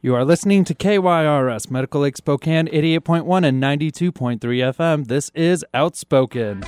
You 0.00 0.14
are 0.14 0.24
listening 0.24 0.62
to 0.66 0.76
KYRS 0.76 1.72
Medical 1.72 2.02
Lake 2.02 2.16
Spokane 2.16 2.68
88.1 2.68 3.44
and 3.44 3.60
92.3 3.60 4.38
FM. 4.38 5.08
This 5.08 5.32
is 5.34 5.66
Outspoken. 5.74 6.62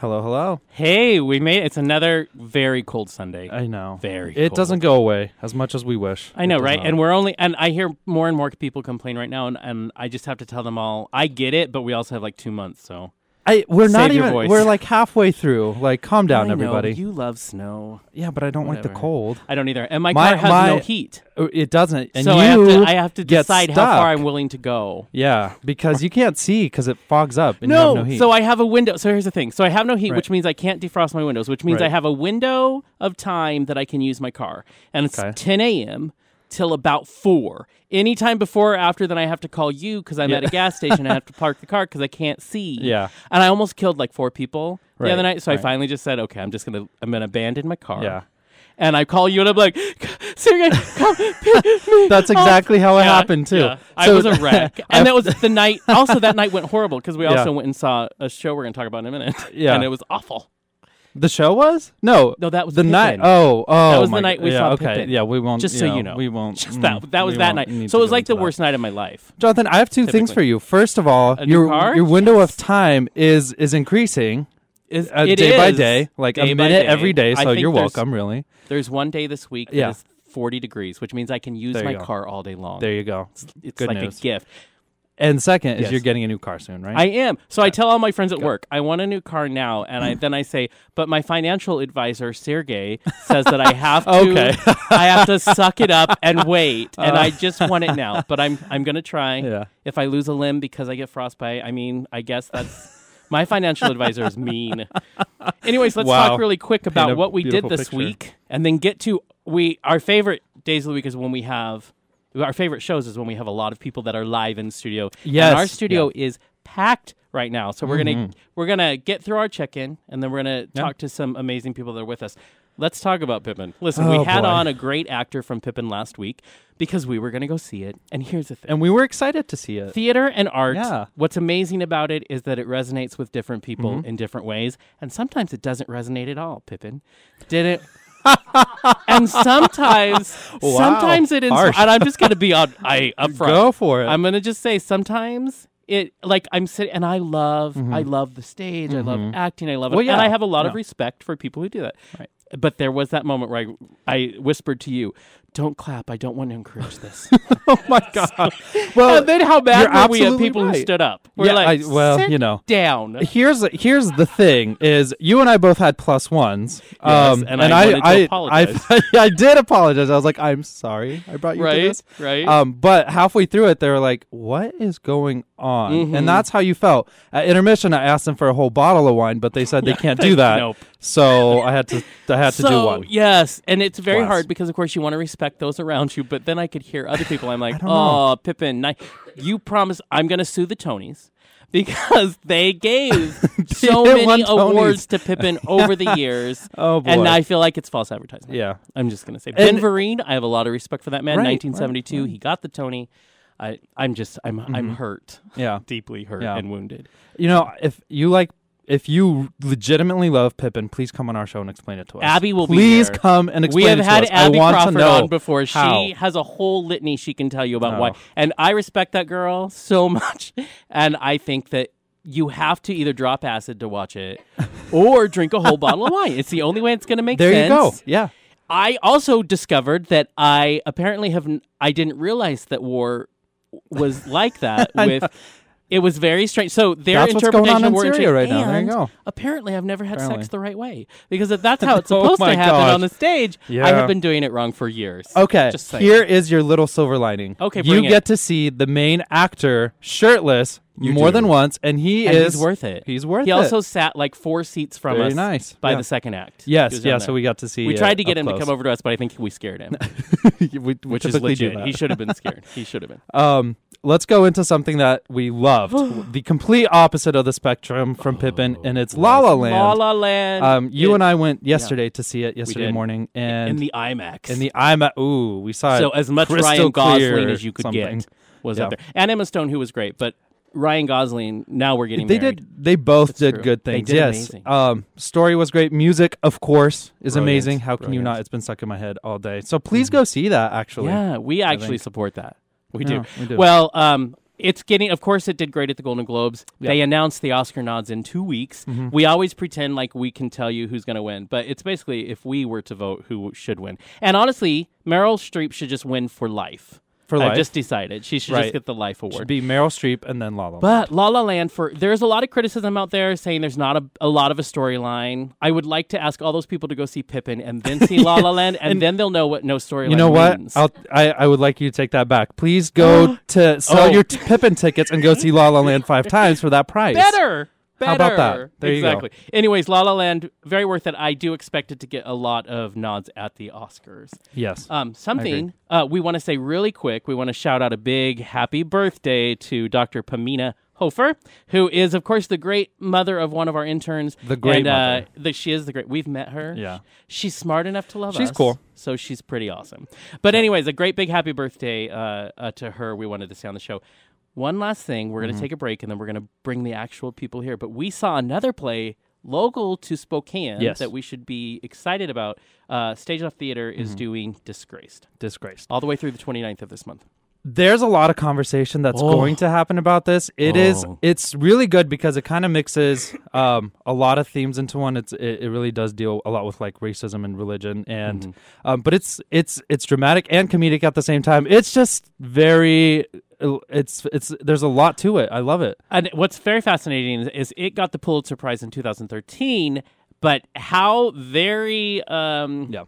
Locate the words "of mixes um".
372.64-373.92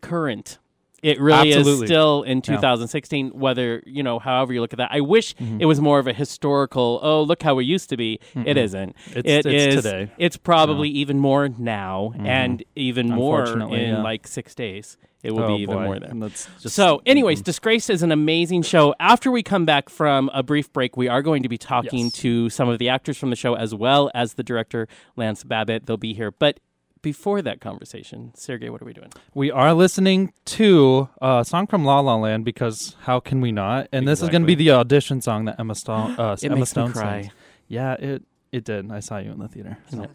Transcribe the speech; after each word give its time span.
current 0.00 0.58
it 1.02 1.20
really 1.20 1.52
Absolutely. 1.52 1.84
is 1.84 1.88
still 1.88 2.22
in 2.22 2.40
2016 2.42 3.30
whether 3.30 3.82
you 3.86 4.02
know 4.02 4.18
however 4.18 4.52
you 4.52 4.60
look 4.60 4.72
at 4.72 4.76
that 4.78 4.88
i 4.92 5.00
wish 5.00 5.34
Mm-hmm. 5.36 5.60
it 5.60 5.64
was 5.66 5.80
more 5.80 5.98
of 5.98 6.06
a 6.06 6.12
historical 6.12 7.00
oh 7.02 7.22
look 7.22 7.42
how 7.42 7.54
we 7.54 7.64
used 7.64 7.88
to 7.90 7.96
be 7.96 8.20
it 8.34 8.56
isn't 8.56 8.94
It's- 9.14 9.24
It 9.24 9.46
it's 9.46 9.74
is- 9.76 9.82
today. 9.82 10.10
it's 10.18 10.36
probably 10.36 10.88
even 10.90 11.18
more 11.18 11.48
now 11.48 12.12
and 12.18 12.62
even 12.76 13.08
more 13.08 13.44
in 13.46 13.70
yeah. 13.94 14.02
like 14.02 14.26
six 14.26 14.54
days 14.54 14.96
it 15.22 15.32
will 15.32 15.44
Oh, 15.44 15.56
be 15.56 15.62
even 15.62 15.76
boy. 15.76 15.84
more 15.84 15.98
there 16.00 16.28
just- 16.28 16.48
so, 16.70 17.00
anyways, 17.06 17.42
Disgrace 17.42 17.88
is 17.88 18.02
an 18.02 18.10
amazing 18.10 18.62
show. 18.62 18.92
After 18.98 19.30
we 19.30 19.44
come 19.44 19.64
back 19.64 19.88
from 19.88 20.28
a 20.34 20.42
brief 20.42 20.72
break, 20.72 20.96
we 20.96 21.06
are 21.06 21.22
going 21.22 21.44
to 21.44 21.48
be 21.48 21.56
talking 21.58 22.06
Yes. 22.06 22.12
to 22.14 22.50
some 22.50 22.68
of 22.68 22.80
the 22.80 22.88
actors 22.88 23.16
from 23.18 23.30
the 23.30 23.36
show 23.36 23.54
as 23.54 23.72
well 23.72 24.10
as 24.16 24.34
the 24.34 24.42
director, 24.42 24.88
Lance 25.14 25.44
Babbitt. 25.44 25.86
They'll 25.86 25.96
be 25.96 26.12
here. 26.12 26.32
But 26.32 26.58
before 27.02 27.42
that 27.42 27.60
conversation, 27.60 28.32
Sergey, 28.34 28.70
what 28.70 28.80
are 28.80 28.84
we 28.84 28.92
doing? 28.92 29.10
We 29.34 29.50
are 29.50 29.74
listening 29.74 30.32
to 30.46 31.08
a 31.20 31.44
song 31.44 31.66
from 31.66 31.84
La 31.84 32.00
La 32.00 32.14
Land 32.16 32.44
because 32.44 32.96
how 33.02 33.20
can 33.20 33.40
we 33.40 33.52
not? 33.52 33.88
And 33.92 34.06
this 34.08 34.22
is 34.22 34.28
going 34.28 34.42
to 34.42 34.46
be 34.46 34.54
the 34.54 34.70
audition 34.70 35.20
song 35.20 35.44
that 35.46 35.58
Emma 35.60 35.74
Stone. 35.74 36.18
Uh, 36.18 36.32
It 36.40 36.44
Emma 36.44 36.54
makes 36.56 36.60
me 36.70 36.82
Stone 36.82 36.92
cry. 36.92 37.22
sings. 37.22 37.34
Yeah, 37.68 37.94
it 37.94 38.22
it 38.52 38.64
did. 38.64 38.90
I 38.90 39.00
saw 39.00 39.18
you 39.18 39.32
in 39.32 39.38
the 39.38 39.48
theater. 39.48 39.78
so. 39.90 40.06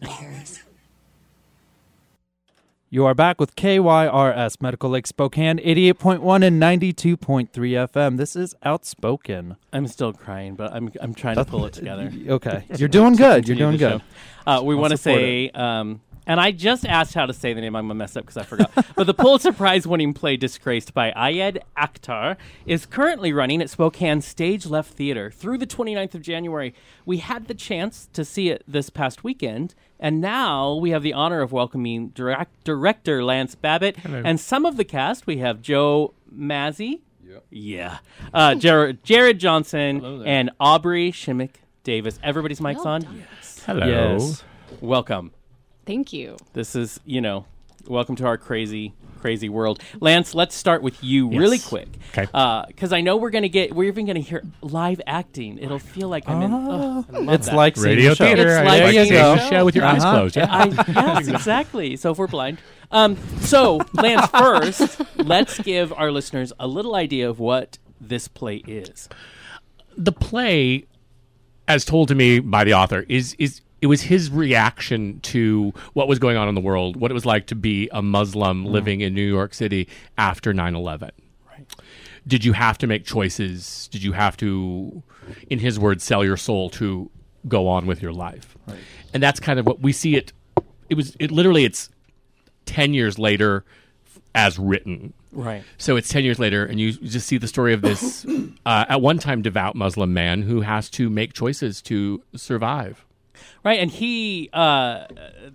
You 2.90 3.04
are 3.04 3.14
back 3.14 3.38
with 3.38 3.54
KYRS 3.54 4.62
Medical 4.62 4.88
Lake 4.88 5.06
Spokane, 5.06 5.58
88.1 5.58 6.42
and 6.42 6.58
92.3 6.62 7.48
FM. 7.52 8.16
This 8.16 8.34
is 8.34 8.54
Outspoken. 8.62 9.56
I'm 9.74 9.86
still 9.88 10.14
crying, 10.14 10.54
but 10.54 10.72
I'm 10.72 10.90
I'm 11.02 11.12
trying 11.14 11.36
to 11.36 11.44
pull 11.44 11.66
it 11.66 11.74
together. 11.74 12.10
Okay. 12.28 12.64
You're 12.78 12.88
doing 12.88 13.14
good. 13.14 13.46
You're 13.46 13.58
doing 13.58 13.76
good. 13.76 14.00
Uh, 14.46 14.62
we 14.64 14.74
want 14.74 14.92
to 14.92 14.96
say, 14.96 15.50
um, 15.50 16.00
and 16.28 16.38
I 16.38 16.52
just 16.52 16.86
asked 16.86 17.14
how 17.14 17.26
to 17.26 17.32
say 17.32 17.52
the 17.54 17.60
name. 17.60 17.74
I'm 17.74 17.84
gonna 17.86 17.94
mess 17.96 18.16
up 18.16 18.24
because 18.24 18.36
I 18.36 18.44
forgot. 18.44 18.70
but 18.94 19.08
the 19.08 19.14
Pulitzer 19.14 19.52
Prize-winning 19.52 20.14
play 20.14 20.36
"Disgraced" 20.36 20.94
by 20.94 21.10
Ayad 21.12 21.58
Akhtar 21.76 22.36
is 22.66 22.86
currently 22.86 23.32
running 23.32 23.60
at 23.60 23.70
Spokane 23.70 24.20
Stage 24.20 24.66
Left 24.66 24.92
Theater 24.92 25.30
through 25.30 25.58
the 25.58 25.66
29th 25.66 26.14
of 26.14 26.22
January. 26.22 26.74
We 27.04 27.16
had 27.16 27.46
the 27.48 27.54
chance 27.54 28.08
to 28.12 28.24
see 28.24 28.50
it 28.50 28.62
this 28.68 28.90
past 28.90 29.24
weekend, 29.24 29.74
and 29.98 30.20
now 30.20 30.74
we 30.74 30.90
have 30.90 31.02
the 31.02 31.14
honor 31.14 31.40
of 31.40 31.50
welcoming 31.50 32.10
direct- 32.10 32.62
director 32.62 33.24
Lance 33.24 33.54
Babbitt 33.56 33.96
and 34.04 34.38
some 34.38 34.64
of 34.64 34.76
the 34.76 34.84
cast. 34.84 35.26
We 35.26 35.38
have 35.38 35.62
Joe 35.62 36.14
Mazzy. 36.32 37.00
Yeah. 37.50 37.98
Uh, 38.34 38.54
Jared, 38.54 39.02
Jared 39.04 39.38
Johnson 39.38 40.22
and 40.26 40.50
Aubrey 40.60 41.10
Shimmick 41.10 41.60
Davis. 41.84 42.18
Everybody's 42.22 42.60
mics 42.60 42.76
Well 42.76 42.88
on. 42.88 43.00
done. 43.02 43.24
Hello. 43.64 43.86
Yes. 43.86 44.44
Welcome. 44.80 45.32
Thank 45.88 46.12
you. 46.12 46.36
This 46.52 46.76
is, 46.76 47.00
you 47.06 47.22
know, 47.22 47.46
welcome 47.86 48.14
to 48.16 48.26
our 48.26 48.36
crazy, 48.36 48.92
crazy 49.22 49.48
world. 49.48 49.82
Lance, 50.00 50.34
let's 50.34 50.54
start 50.54 50.82
with 50.82 51.02
you 51.02 51.30
really 51.30 51.58
quick. 51.58 51.88
Okay. 52.16 52.26
Because 52.68 52.92
I 52.92 53.00
know 53.00 53.16
we're 53.16 53.30
going 53.30 53.42
to 53.42 53.48
get, 53.48 53.74
we're 53.74 53.88
even 53.88 54.04
going 54.04 54.16
to 54.16 54.20
hear 54.20 54.42
live 54.60 55.00
acting. 55.06 55.56
It'll 55.58 55.78
feel 55.78 56.08
like 56.10 56.28
I'm 56.28 56.42
in. 56.42 56.52
Oh, 56.52 57.06
I 57.10 57.18
love 57.20 57.34
It's 57.34 57.46
that. 57.46 57.56
like 57.56 57.76
Radio 57.78 58.12
show. 58.12 58.26
theater. 58.26 58.48
It's 58.48 58.58
I 58.58 58.64
like 58.64 58.82
like 58.82 58.92
seeing 58.92 59.06
seeing 59.08 59.22
the 59.22 59.34
the 59.36 59.48
show 59.48 59.64
with 59.64 59.74
your 59.76 59.86
eyes 59.86 60.04
Uh-huh. 60.04 60.14
closed. 60.18 60.36
Yeah. 60.36 60.46
I, 60.50 60.64
yes, 61.16 61.28
exactly. 61.28 61.96
So 61.96 62.10
if 62.12 62.18
we're 62.18 62.26
blind. 62.26 62.58
Um, 62.90 63.16
so, 63.40 63.80
Lance, 63.94 64.26
first, 64.28 65.00
let's 65.16 65.58
give 65.60 65.90
our 65.94 66.12
listeners 66.12 66.52
a 66.60 66.66
little 66.66 66.94
idea 66.96 67.30
of 67.30 67.38
what 67.38 67.78
this 67.98 68.28
play 68.28 68.56
is. 68.66 69.08
the 69.96 70.12
play, 70.12 70.84
as 71.66 71.84
told 71.86 72.08
to 72.08 72.14
me 72.14 72.40
by 72.40 72.64
the 72.64 72.74
author, 72.74 73.06
is 73.08 73.34
is 73.38 73.62
it 73.80 73.86
was 73.86 74.02
his 74.02 74.30
reaction 74.30 75.20
to 75.20 75.72
what 75.92 76.08
was 76.08 76.18
going 76.18 76.36
on 76.36 76.48
in 76.48 76.54
the 76.54 76.60
world, 76.60 76.96
what 76.96 77.10
it 77.10 77.14
was 77.14 77.26
like 77.26 77.46
to 77.46 77.54
be 77.54 77.88
a 77.92 78.02
Muslim 78.02 78.64
living 78.64 79.00
in 79.00 79.14
New 79.14 79.26
York 79.26 79.54
City 79.54 79.88
after 80.16 80.52
9-11. 80.52 81.10
Right. 81.46 81.66
Did 82.26 82.44
you 82.44 82.52
have 82.52 82.78
to 82.78 82.86
make 82.86 83.04
choices? 83.04 83.88
Did 83.88 84.02
you 84.02 84.12
have 84.12 84.36
to, 84.38 85.02
in 85.48 85.58
his 85.58 85.78
words, 85.78 86.04
sell 86.04 86.24
your 86.24 86.36
soul 86.36 86.70
to 86.70 87.10
go 87.46 87.68
on 87.68 87.86
with 87.86 88.02
your 88.02 88.12
life? 88.12 88.56
Right. 88.66 88.78
And 89.14 89.22
that's 89.22 89.40
kind 89.40 89.58
of 89.58 89.66
what 89.66 89.80
we 89.80 89.92
see 89.92 90.16
it. 90.16 90.32
It 90.88 90.94
was 90.94 91.16
it 91.20 91.30
literally 91.30 91.64
it's 91.64 91.90
ten 92.64 92.94
years 92.94 93.18
later 93.18 93.64
as 94.34 94.58
written. 94.58 95.12
Right. 95.32 95.62
So 95.76 95.96
it's 95.96 96.08
10 96.08 96.24
years 96.24 96.38
later, 96.38 96.64
and 96.64 96.80
you 96.80 96.92
just 96.92 97.26
see 97.26 97.38
the 97.38 97.48
story 97.48 97.74
of 97.74 97.82
this, 97.82 98.24
uh, 98.66 98.86
at 98.88 99.00
one 99.00 99.18
time, 99.18 99.42
devout 99.42 99.74
Muslim 99.74 100.14
man 100.14 100.42
who 100.42 100.62
has 100.62 100.88
to 100.90 101.10
make 101.10 101.32
choices 101.32 101.82
to 101.82 102.22
survive. 102.34 103.04
Right, 103.64 103.80
and 103.80 103.90
he, 103.90 104.50
uh, 104.52 105.06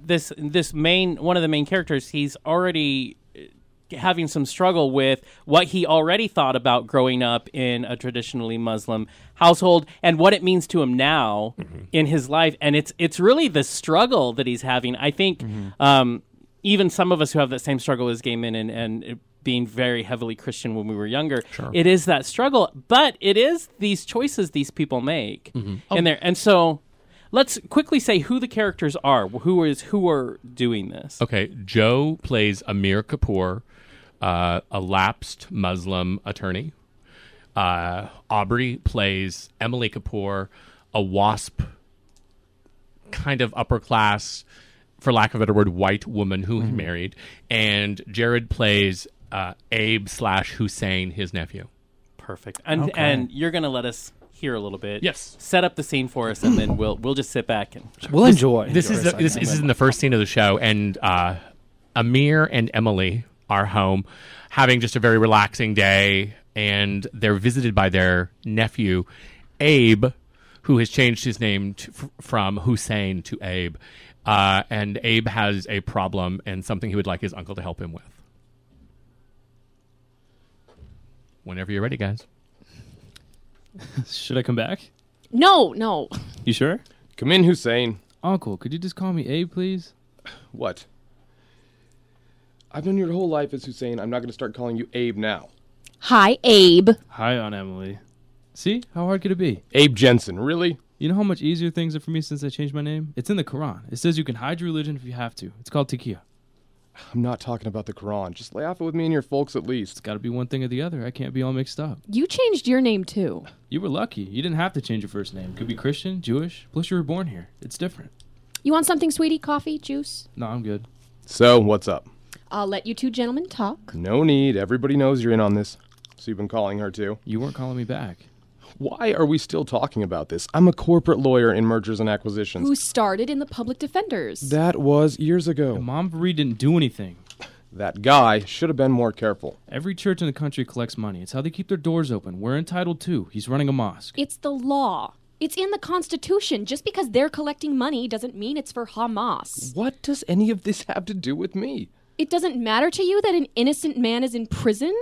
this 0.04 0.32
this 0.38 0.74
main 0.74 1.18
one 1.18 1.36
of 1.38 1.42
the 1.42 1.48
main 1.48 1.66
characters, 1.66 2.10
he's 2.10 2.36
already 2.46 3.18
uh, 3.36 3.98
having 3.98 4.28
some 4.28 4.46
struggle 4.46 4.92
with 4.92 5.22
what 5.46 5.68
he 5.68 5.86
already 5.86 6.28
thought 6.28 6.56
about 6.56 6.88
growing 6.88 7.22
up 7.24 7.50
in 7.54 7.86
a 7.86 7.96
traditionally 7.96 8.58
Muslim 8.58 9.08
household 9.36 9.86
and 10.02 10.18
what 10.20 10.34
it 10.34 10.44
means 10.44 10.68
to 10.68 10.82
him 10.82 10.94
now 10.96 11.56
in 11.92 12.06
his 12.08 12.30
life, 12.30 12.56
and 12.62 12.76
it's 12.76 12.92
it's 12.98 13.20
really 13.20 13.48
the 13.48 13.64
struggle 13.64 14.34
that 14.34 14.48
he's 14.48 14.62
having. 14.64 14.96
I 14.96 15.12
think 15.12 15.44
um, 15.80 16.24
even 16.64 16.90
some 16.90 17.12
of 17.12 17.22
us 17.22 17.34
who 17.34 17.40
have 17.40 17.50
that 17.50 17.60
same 17.60 17.80
struggle 17.80 18.10
as 18.10 18.22
gay 18.22 18.36
men 18.36 18.56
and 18.56 18.70
and 18.72 19.20
being 19.44 19.68
very 19.68 20.04
heavily 20.04 20.36
Christian 20.36 20.74
when 20.74 20.88
we 20.88 20.96
were 20.96 21.06
younger, 21.06 21.44
it 21.74 21.86
is 21.86 22.06
that 22.06 22.26
struggle, 22.26 22.72
but 22.88 23.18
it 23.20 23.36
is 23.36 23.68
these 23.80 24.06
choices 24.06 24.52
these 24.52 24.72
people 24.72 25.02
make 25.02 25.52
in 25.92 26.04
there, 26.06 26.18
and 26.22 26.38
so. 26.38 26.80
Let's 27.34 27.58
quickly 27.68 28.00
say 28.00 28.20
who 28.20 28.40
the 28.40 28.48
characters 28.48 28.96
are. 29.04 29.28
Who 29.28 29.64
is 29.64 29.82
who 29.82 30.08
are 30.08 30.40
doing 30.54 30.90
this? 30.90 31.20
Okay, 31.20 31.48
Joe 31.66 32.20
plays 32.22 32.62
Amir 32.68 33.02
Kapoor, 33.02 33.64
uh, 34.22 34.62
a 34.70 34.80
lapsed 34.80 35.52
Muslim 35.52 36.20
attorney. 36.26 36.74
Uh, 37.56 38.10
Aubrey 38.30 38.78
plays 38.84 39.50
Emily 39.60 39.90
Kapoor, 39.90 40.50
a 40.94 41.02
wasp 41.02 41.64
kind 43.10 43.42
of 43.42 43.52
upper 43.58 43.80
class, 43.80 44.46
for 45.00 45.12
lack 45.12 45.34
of 45.34 45.42
a 45.42 45.44
better 45.44 45.54
word, 45.54 45.70
white 45.70 46.06
woman 46.06 46.44
who 46.44 46.62
he 46.62 46.72
married, 46.72 47.16
and 47.50 48.00
Jared 48.12 48.48
plays 48.52 49.08
uh, 49.32 49.56
Abe 49.72 50.08
slash 50.08 50.52
Hussein, 50.54 51.10
his 51.10 51.34
nephew. 51.34 51.68
Perfect. 52.18 52.62
And 52.64 52.84
Okay. 52.84 52.92
and 52.96 53.32
you're 53.32 53.50
gonna 53.52 53.70
let 53.70 53.86
us 53.86 54.14
hear 54.44 54.56
a 54.56 54.60
little 54.60 54.78
bit. 54.78 55.04
Yes. 55.04 55.38
Set 55.40 55.64
up 55.64 55.76
the 55.76 55.84
scene 55.84 56.10
for 56.10 56.30
us, 56.30 56.44
and 56.44 56.58
then 56.58 56.76
we'll 56.76 56.98
we'll 56.98 57.14
just 57.14 57.32
sit 57.32 57.48
back 57.48 57.78
and. 57.78 57.88
We'll 58.12 58.26
enjoy. 58.26 58.70
This 58.72 58.88
for 58.88 58.94
is 58.94 59.04
the, 59.04 59.12
this, 59.12 59.36
this 59.36 59.54
is 59.54 59.60
in 59.60 59.68
the 59.68 59.74
first 59.74 60.00
scene 60.00 60.12
of 60.12 60.20
the 60.20 60.26
show, 60.26 60.58
and 60.58 60.98
uh, 61.02 61.36
Amir 61.96 62.44
and 62.44 62.70
Emily 62.74 63.24
are 63.50 63.66
home, 63.66 64.04
having 64.50 64.82
just 64.82 64.98
a 64.98 65.00
very 65.00 65.18
relaxing 65.18 65.74
day, 65.74 66.36
and 66.56 67.08
they're 67.14 67.36
visited 67.36 67.74
by 67.74 67.88
their 67.88 68.32
nephew, 68.44 69.06
Abe, 69.62 70.08
who 70.64 70.78
has 70.80 70.90
changed 70.90 71.24
his 71.24 71.40
name 71.40 71.74
to, 71.76 71.94
from 72.20 72.58
Hussein 72.58 73.22
to 73.24 73.38
Abe, 73.42 73.78
uh, 74.26 74.64
and 74.70 75.00
Abe 75.04 75.28
has 75.30 75.68
a 75.70 75.80
problem 75.80 76.42
and 76.46 76.66
something 76.66 76.90
he 76.90 76.98
would 76.98 77.08
like 77.08 77.22
his 77.22 77.34
uncle 77.34 77.56
to 77.56 77.62
help 77.62 77.80
him 77.80 77.94
with. 77.94 78.04
Whenever 81.46 81.72
you're 81.72 81.82
ready, 81.82 81.98
guys. 81.98 82.28
Should 84.08 84.38
I 84.38 84.44
come 84.44 84.56
back? 84.56 84.92
No, 85.32 85.74
no. 85.74 86.10
You 86.46 86.54
sure? 86.54 86.80
Come 87.18 87.32
in, 87.32 87.44
Hussein. 87.44 88.00
Uncle, 88.24 88.58
could 88.58 88.72
you 88.74 88.80
just 88.80 88.96
call 88.96 89.14
me 89.14 89.28
Abe, 89.28 89.52
please? 89.52 89.94
What? 90.52 90.86
I've 92.72 92.86
known 92.86 92.98
your 92.98 93.12
whole 93.12 93.30
life 93.30 93.54
as 93.54 93.66
Hussein. 93.66 94.00
I'm 94.00 94.10
not 94.10 94.20
going 94.20 94.30
to 94.30 94.34
start 94.34 94.56
calling 94.56 94.78
you 94.78 94.88
Abe 94.94 95.18
now. 95.18 95.50
Hi, 96.00 96.38
Abe. 96.44 96.90
Hi, 97.10 97.38
Aunt 97.38 97.56
Emily. 97.56 98.00
See? 98.54 98.84
How 98.94 99.06
hard 99.06 99.22
could 99.22 99.32
it 99.32 99.38
be? 99.38 99.64
Abe 99.74 99.96
Jensen, 99.96 100.40
really? 100.40 100.78
You 100.98 101.10
know 101.10 101.16
how 101.16 101.24
much 101.24 101.42
easier 101.42 101.70
things 101.70 101.96
are 101.96 102.00
for 102.00 102.12
me 102.12 102.22
since 102.22 102.44
I 102.44 102.50
changed 102.50 102.74
my 102.74 102.82
name? 102.82 103.14
It's 103.16 103.30
in 103.30 103.38
the 103.38 103.44
Quran. 103.44 103.92
It 103.92 103.98
says 103.98 104.18
you 104.18 104.24
can 104.24 104.36
hide 104.36 104.62
your 104.62 104.68
religion 104.68 104.96
if 104.96 105.04
you 105.04 105.14
have 105.14 105.36
to. 105.36 105.52
It's 105.60 105.70
called 105.70 105.90
taqiyya. 105.90 106.20
I'm 107.14 107.22
not 107.22 107.40
talking 107.40 107.68
about 107.68 107.86
the 107.86 107.94
Quran. 107.94 108.32
Just 108.32 108.54
lay 108.54 108.66
off 108.66 108.82
it 108.82 108.84
with 108.84 108.96
me 108.96 109.06
and 109.06 109.14
your 109.14 109.22
folks 109.22 109.56
at 109.56 109.66
least. 109.66 109.94
It's 109.94 110.02
got 110.02 110.14
to 110.14 110.20
be 110.20 110.30
one 110.30 110.48
thing 110.48 110.64
or 110.64 110.68
the 110.68 110.82
other. 110.82 111.06
I 111.06 111.12
can't 111.12 111.34
be 111.34 111.42
all 111.42 111.54
mixed 111.54 111.80
up. 111.80 112.00
You 112.08 112.28
changed 112.28 112.68
your 112.68 112.82
name 112.82 113.04
too. 113.04 113.46
You 113.70 113.82
were 113.82 113.90
lucky. 113.90 114.22
You 114.22 114.42
didn't 114.42 114.58
have 114.58 114.74
to 114.74 114.82
change 114.82 115.04
your 115.04 115.10
first 115.10 115.34
name. 115.34 115.54
Could 115.56 115.68
be 115.68 115.76
Christian, 115.76 116.22
Jewish. 116.22 116.68
Plus, 116.72 116.92
you 116.92 116.98
were 116.98 117.04
born 117.04 117.28
here. 117.28 117.50
It's 117.62 117.78
different. 117.78 118.12
You 118.62 118.72
want 118.72 118.86
something, 118.86 119.12
sweetie? 119.12 119.40
Coffee, 119.40 119.78
juice? 119.78 120.28
No, 120.36 120.48
I'm 120.48 120.64
good. 120.64 120.86
So, 121.26 121.60
what's 121.60 121.88
up? 121.88 122.08
I'll 122.52 122.68
let 122.68 122.86
you 122.86 122.94
two 122.94 123.10
gentlemen 123.10 123.48
talk. 123.50 123.94
No 123.96 124.24
need. 124.24 124.56
Everybody 124.56 124.96
knows 124.96 125.24
you're 125.24 125.34
in 125.34 125.40
on 125.40 125.56
this. 125.56 125.78
So 126.18 126.32
you've 126.32 126.38
been 126.38 126.48
calling 126.48 126.80
her 126.80 126.92
too. 126.92 127.18
You 127.26 127.40
weren't 127.40 127.56
calling 127.56 127.76
me 127.76 127.84
back. 127.84 128.28
Why 128.78 129.14
are 129.14 129.26
we 129.26 129.38
still 129.38 129.66
talking 129.66 130.04
about 130.04 130.30
this? 130.30 130.48
I'm 130.54 130.68
a 130.68 130.74
corporate 130.74 131.20
lawyer 131.20 131.54
in 131.54 131.66
mergers 131.66 132.00
and 132.00 132.10
acquisitions. 132.10 132.68
Who 132.68 132.76
started 132.76 133.30
in 133.30 133.40
the 133.40 133.46
public 133.46 133.80
defenders? 133.80 134.42
that 134.50 134.80
was 134.80 135.20
years 135.20 135.48
ago. 135.48 135.78
Mom 135.80 136.10
Marie 136.14 136.34
didn't 136.34 136.58
do 136.58 136.76
anything. 136.78 137.18
That 137.72 138.02
guy 138.02 138.40
should 138.40 138.70
have 138.70 138.76
been 138.76 138.92
more 138.92 139.12
careful. 139.12 139.58
Every 139.70 139.96
church 139.96 140.22
in 140.22 140.28
the 140.28 140.34
country 140.34 140.64
collects 140.64 140.98
money. 140.98 141.22
It's 141.24 141.32
how 141.32 141.42
they 141.42 141.50
keep 141.50 141.68
their 141.70 141.78
doors 141.78 142.12
open. 142.12 142.40
We're 142.40 142.58
entitled 142.58 143.00
to. 143.02 143.26
He's 143.32 143.48
running 143.50 143.68
a 143.68 143.74
mosque. 143.74 144.14
It's 144.18 144.38
the 144.38 144.52
law. 144.52 145.14
It's 145.40 145.58
in 145.58 145.72
the 145.72 145.80
Constitution. 145.80 146.66
Just 146.66 146.86
because 146.86 147.10
they're 147.10 147.30
collecting 147.30 147.76
money 147.78 148.08
doesn't 148.08 148.36
mean 148.36 148.58
it's 148.58 148.72
for 148.72 148.86
Hamas. 148.86 149.76
What 149.76 150.02
does 150.04 150.24
any 150.28 150.52
of 150.52 150.64
this 150.64 150.84
have 150.88 151.06
to 151.06 151.14
do 151.16 151.36
with 151.36 151.56
me? 151.56 151.90
It 152.20 152.30
doesn't 152.30 152.58
matter 152.58 152.92
to 152.92 153.04
you 153.04 153.22
that 153.24 153.34
an 153.34 153.48
innocent 153.56 153.98
man 153.98 154.24
is 154.24 154.36
in 154.36 154.46
prison? 154.46 154.94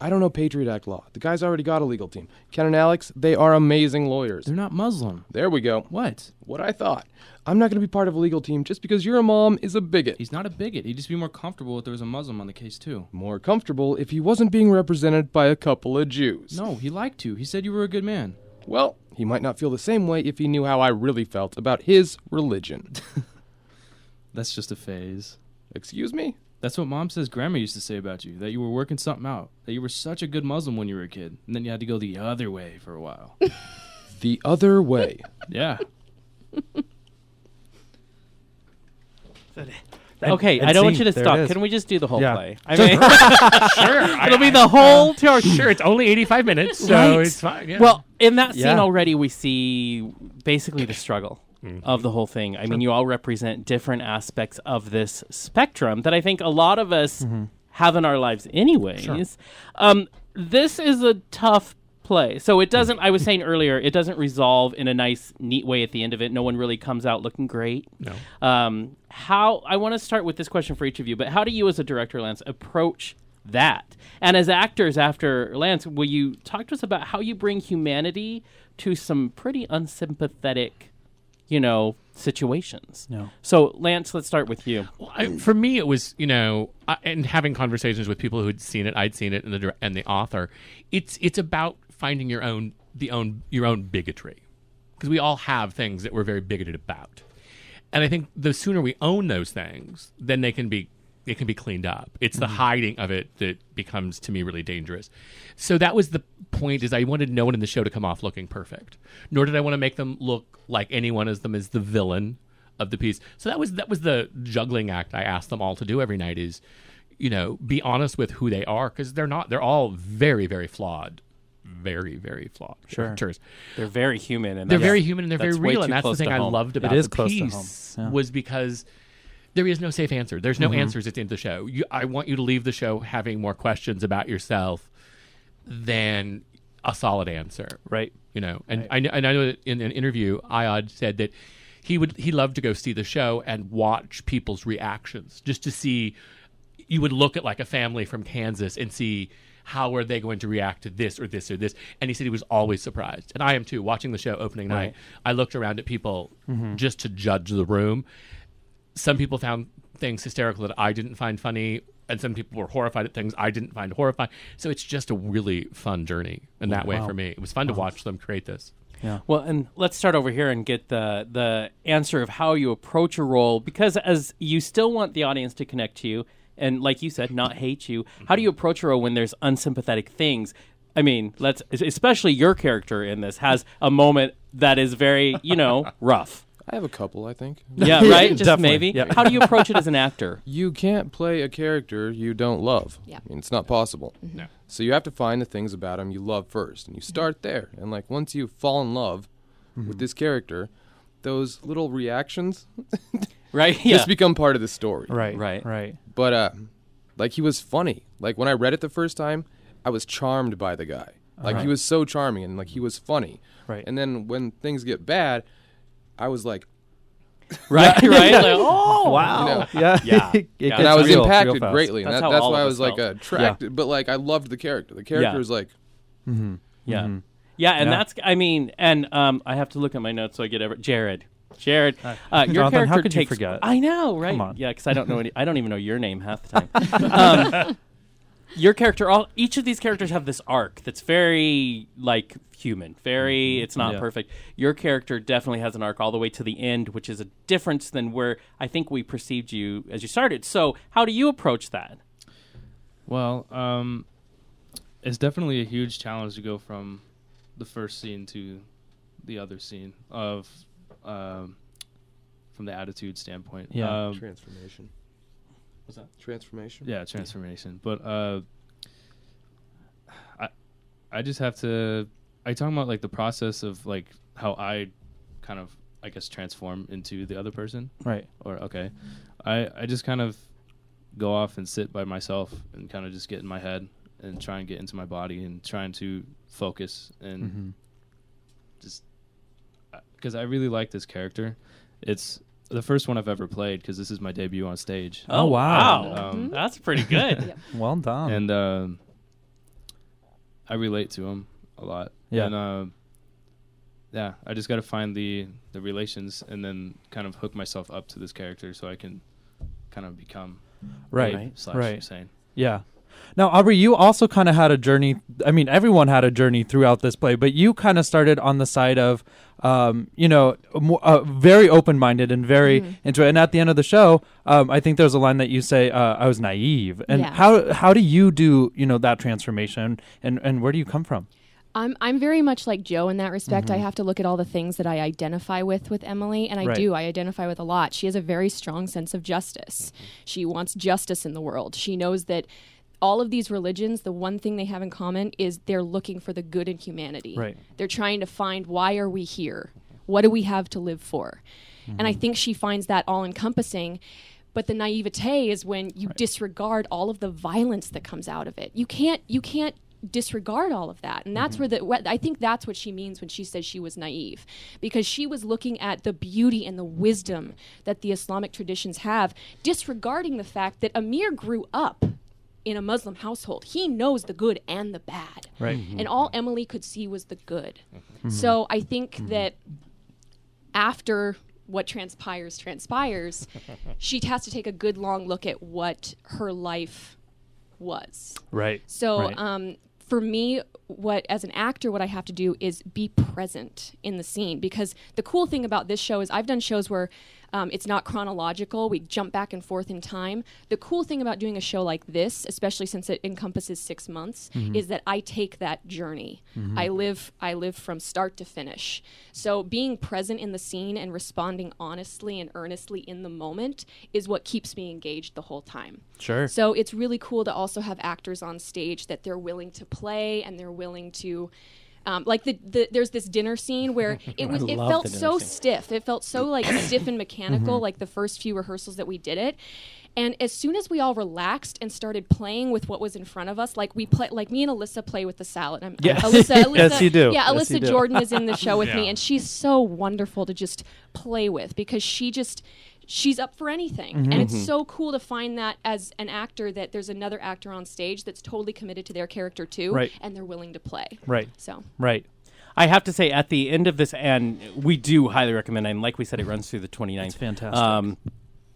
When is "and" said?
2.66-2.76, 31.46-31.54, 40.60-40.70, 74.20-74.36, 87.02-87.26, 89.44-89.52, 89.80-89.94, 97.92-98.04, 124.58-124.70, 125.24-125.32, 125.82-125.92, 138.68-138.86, 139.12-139.26, 143.46-143.70, 148.76-148.92, 152.00-152.10, 153.34-153.42, 162.08-162.20, 169.40-169.66, 170.50-170.64, 176.56-176.80, 196.86-196.96, 197.76-197.90, 212.44-212.56, 213.86-213.98, 220.78-220.88, 222.04-222.12, 227.72-227.90, 228.78-229.06, 281.58-281.68, 282.72-282.90, 284.20-284.40, 284.58-284.66, 285.44-285.62, 287.20-287.42, 298.32-298.50, 302.46-302.54, 306.48-306.64, 322.30-322.46, 323.28-323.38, 327.08-327.20, 330.22-330.38, 330.42-330.60, 336.48-336.60, 351.86-352.06, 361.26-361.36, 366.66-366.78, 374.66-374.94, 375.98-376.08, 399.52-399.64, 410.96-411.12, 412.40-412.50, 420.42-420.58, 427.08-427.16, 430.16-430.36, 431.80-431.90, 434.62-434.70, 439.08-439.18, 444.32-444.42, 450.20-450.34, 454.14-454.58, 455.86-456.02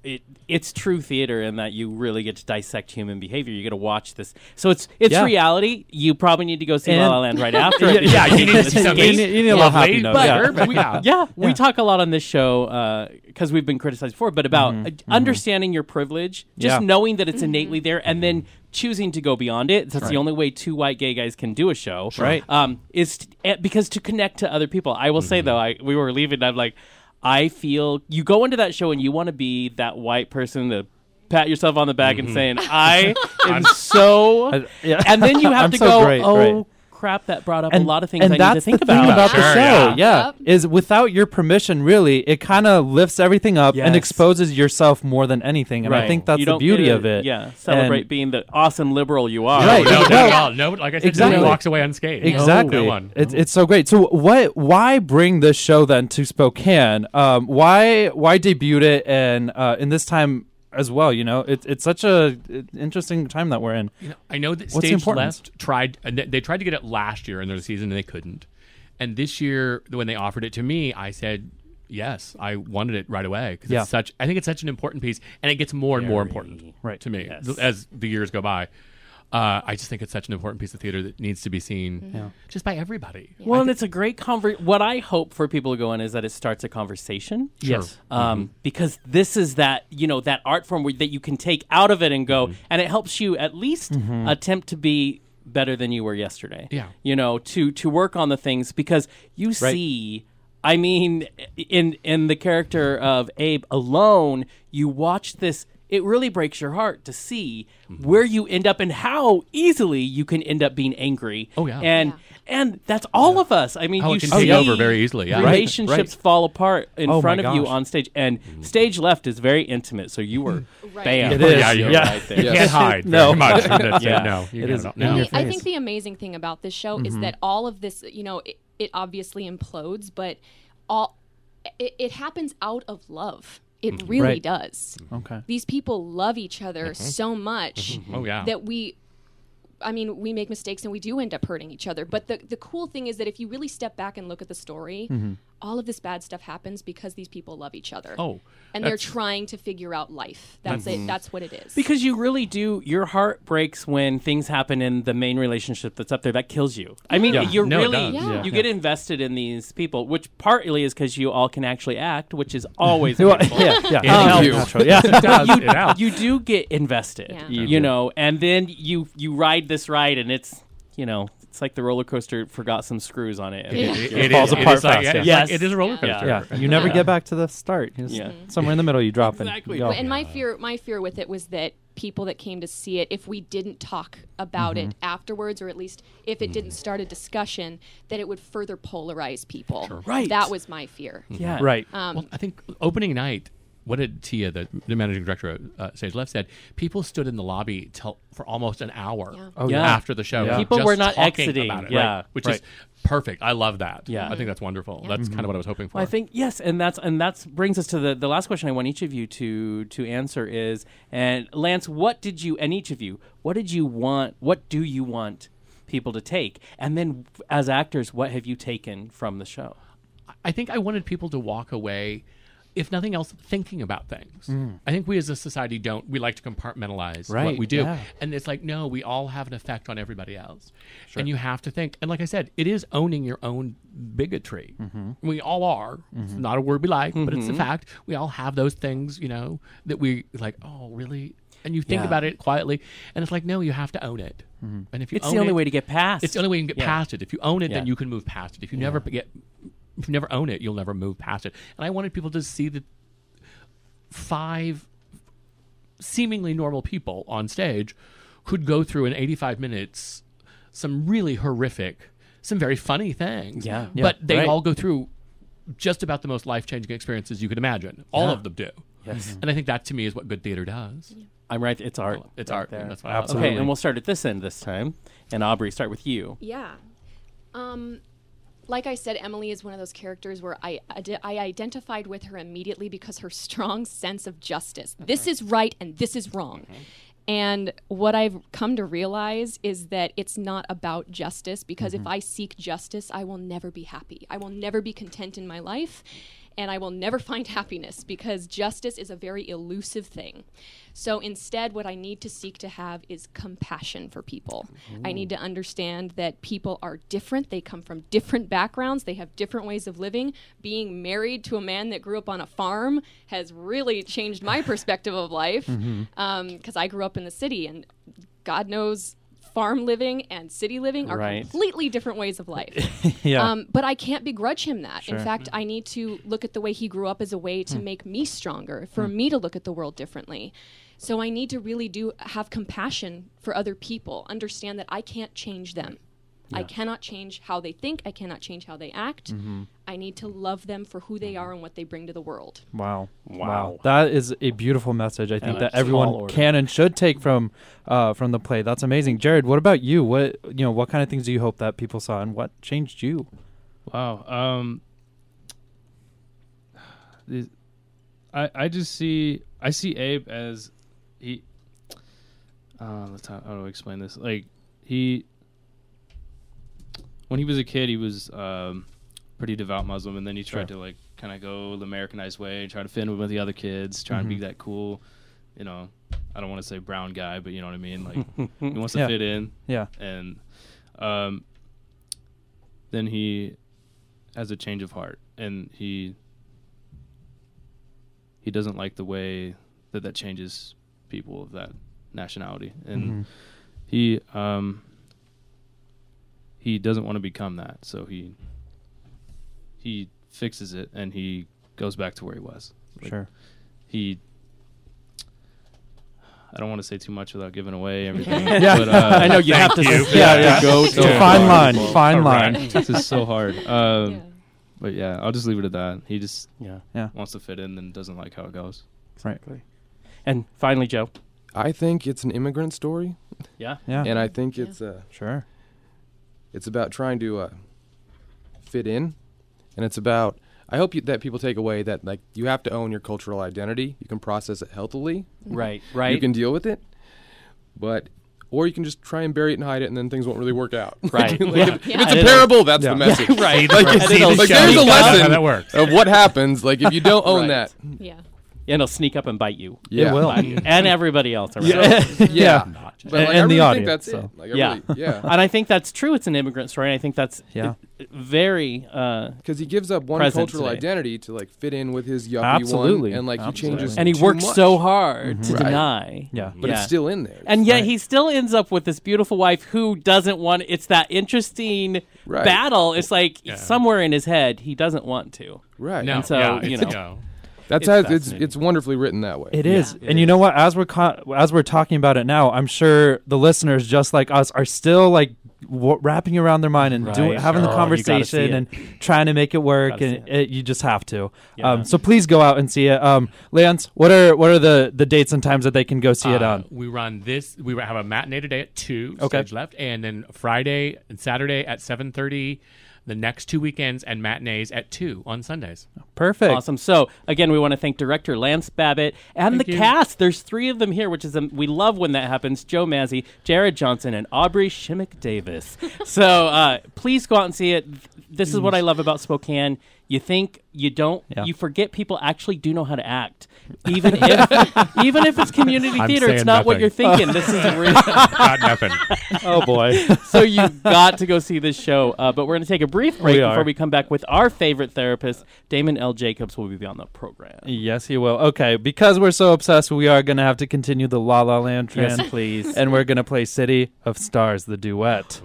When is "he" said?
326.72-326.88, 361.18-361.42, 364.84-365.24, 367.38-367.44, 367.88-367.96, 370.36-370.42, 378.60-378.78, 383.06-383.54, 385.72-386.14, 388.40-388.50, 393.86-394.20, 396.68-396.78, 398.04-398.34, 399.78-400.08, 401.14-401.46, 402.34-402.40, 403.86-404.18, 416.06-416.18, 459.58-459.66, 463.70-463.76, 464.08-464.14, 467.84-467.98, 474.60-474.74, 538.06-538.16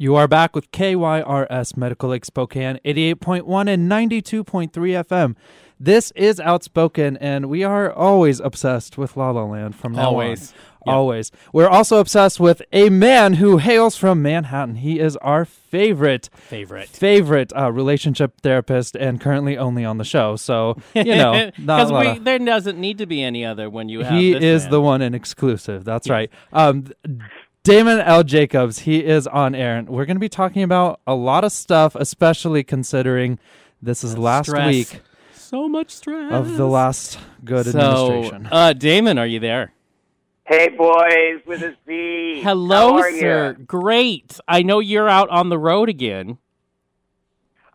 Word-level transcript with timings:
You 0.00 0.14
are 0.14 0.28
back 0.28 0.54
with 0.54 0.70
KYRS 0.70 1.76
Medical 1.76 2.10
Lake 2.10 2.24
Spokane, 2.24 2.78
88.1 2.84 3.68
and 3.68 3.90
92.3 3.90 4.70
FM. 4.70 5.34
This 5.80 6.12
is 6.12 6.38
Outspoken, 6.38 7.16
and 7.16 7.46
we 7.46 7.64
are 7.64 7.90
always 7.92 8.38
obsessed 8.38 8.96
with 8.96 9.16
La 9.16 9.30
La 9.30 9.42
Land 9.44 9.74
from 9.74 9.92
now 9.94 10.10
Always. 10.10 10.52
on. 10.52 10.58
Yep. 10.86 10.94
Always. 10.94 11.32
We're 11.52 11.68
also 11.68 11.98
obsessed 11.98 12.38
with 12.38 12.62
a 12.72 12.88
man 12.90 13.34
who 13.34 13.58
hails 13.58 13.96
from 13.96 14.22
Manhattan. 14.22 14.76
He 14.76 15.00
is 15.00 15.16
our 15.16 15.44
favorite, 15.44 16.30
Favorite. 16.32 16.88
favorite 16.88 17.52
uh, 17.56 17.72
relationship 17.72 18.40
therapist 18.40 18.94
and 18.96 19.20
currently 19.20 19.58
only 19.58 19.84
on 19.84 19.98
the 19.98 20.04
show. 20.04 20.36
So, 20.36 20.76
you 20.94 21.04
know, 21.16 21.50
because 21.56 22.20
there 22.22 22.38
doesn't 22.38 22.78
need 22.78 22.98
to 22.98 23.06
be 23.06 23.22
any 23.22 23.44
other 23.44 23.68
when 23.68 23.88
you 23.88 24.00
have. 24.04 24.12
he 24.12 24.32
is 24.34 24.62
man. 24.62 24.70
the 24.70 24.80
one 24.80 25.02
and 25.02 25.14
exclusive. 25.16 25.84
That's 25.84 26.08
right. 26.08 26.30
Um, 26.52 26.86
Damon 27.62 28.00
L. 28.00 28.22
Jacobs, 28.22 28.80
he 28.80 29.04
is 29.04 29.26
on 29.26 29.54
air, 29.54 29.76
and 29.76 29.88
we're 29.88 30.06
going 30.06 30.16
to 30.16 30.20
be 30.20 30.28
talking 30.28 30.62
about 30.62 31.00
a 31.06 31.14
lot 31.14 31.44
of 31.44 31.52
stuff, 31.52 31.94
especially 31.94 32.62
considering 32.64 33.38
this 33.82 34.02
is 34.02 34.16
last 34.16 34.46
Stress. 34.48 34.66
week 34.68 35.00
So 35.34 35.68
much 35.68 35.90
stress 35.90 36.32
of 36.32 36.56
the 36.56 36.66
last 36.66 37.18
good 37.44 37.66
So, 37.66 37.78
administration. 37.78 38.48
uh, 38.50 38.72
Damon, 38.72 39.18
are 39.18 39.26
you 39.26 39.38
there? 39.40 39.72
Hey, 40.46 40.68
boys, 40.70 41.42
with 41.46 41.62
a 41.62 41.76
Z. 41.86 42.40
Hello, 42.42 42.94
How 42.94 42.98
are 43.00 43.12
sir. 43.12 43.56
ya? 43.58 43.64
Great. 43.66 44.40
I 44.48 44.62
know 44.62 44.78
you're 44.78 45.08
out 45.08 45.28
on 45.28 45.50
the 45.50 45.58
road 45.58 45.90
again. 45.90 46.38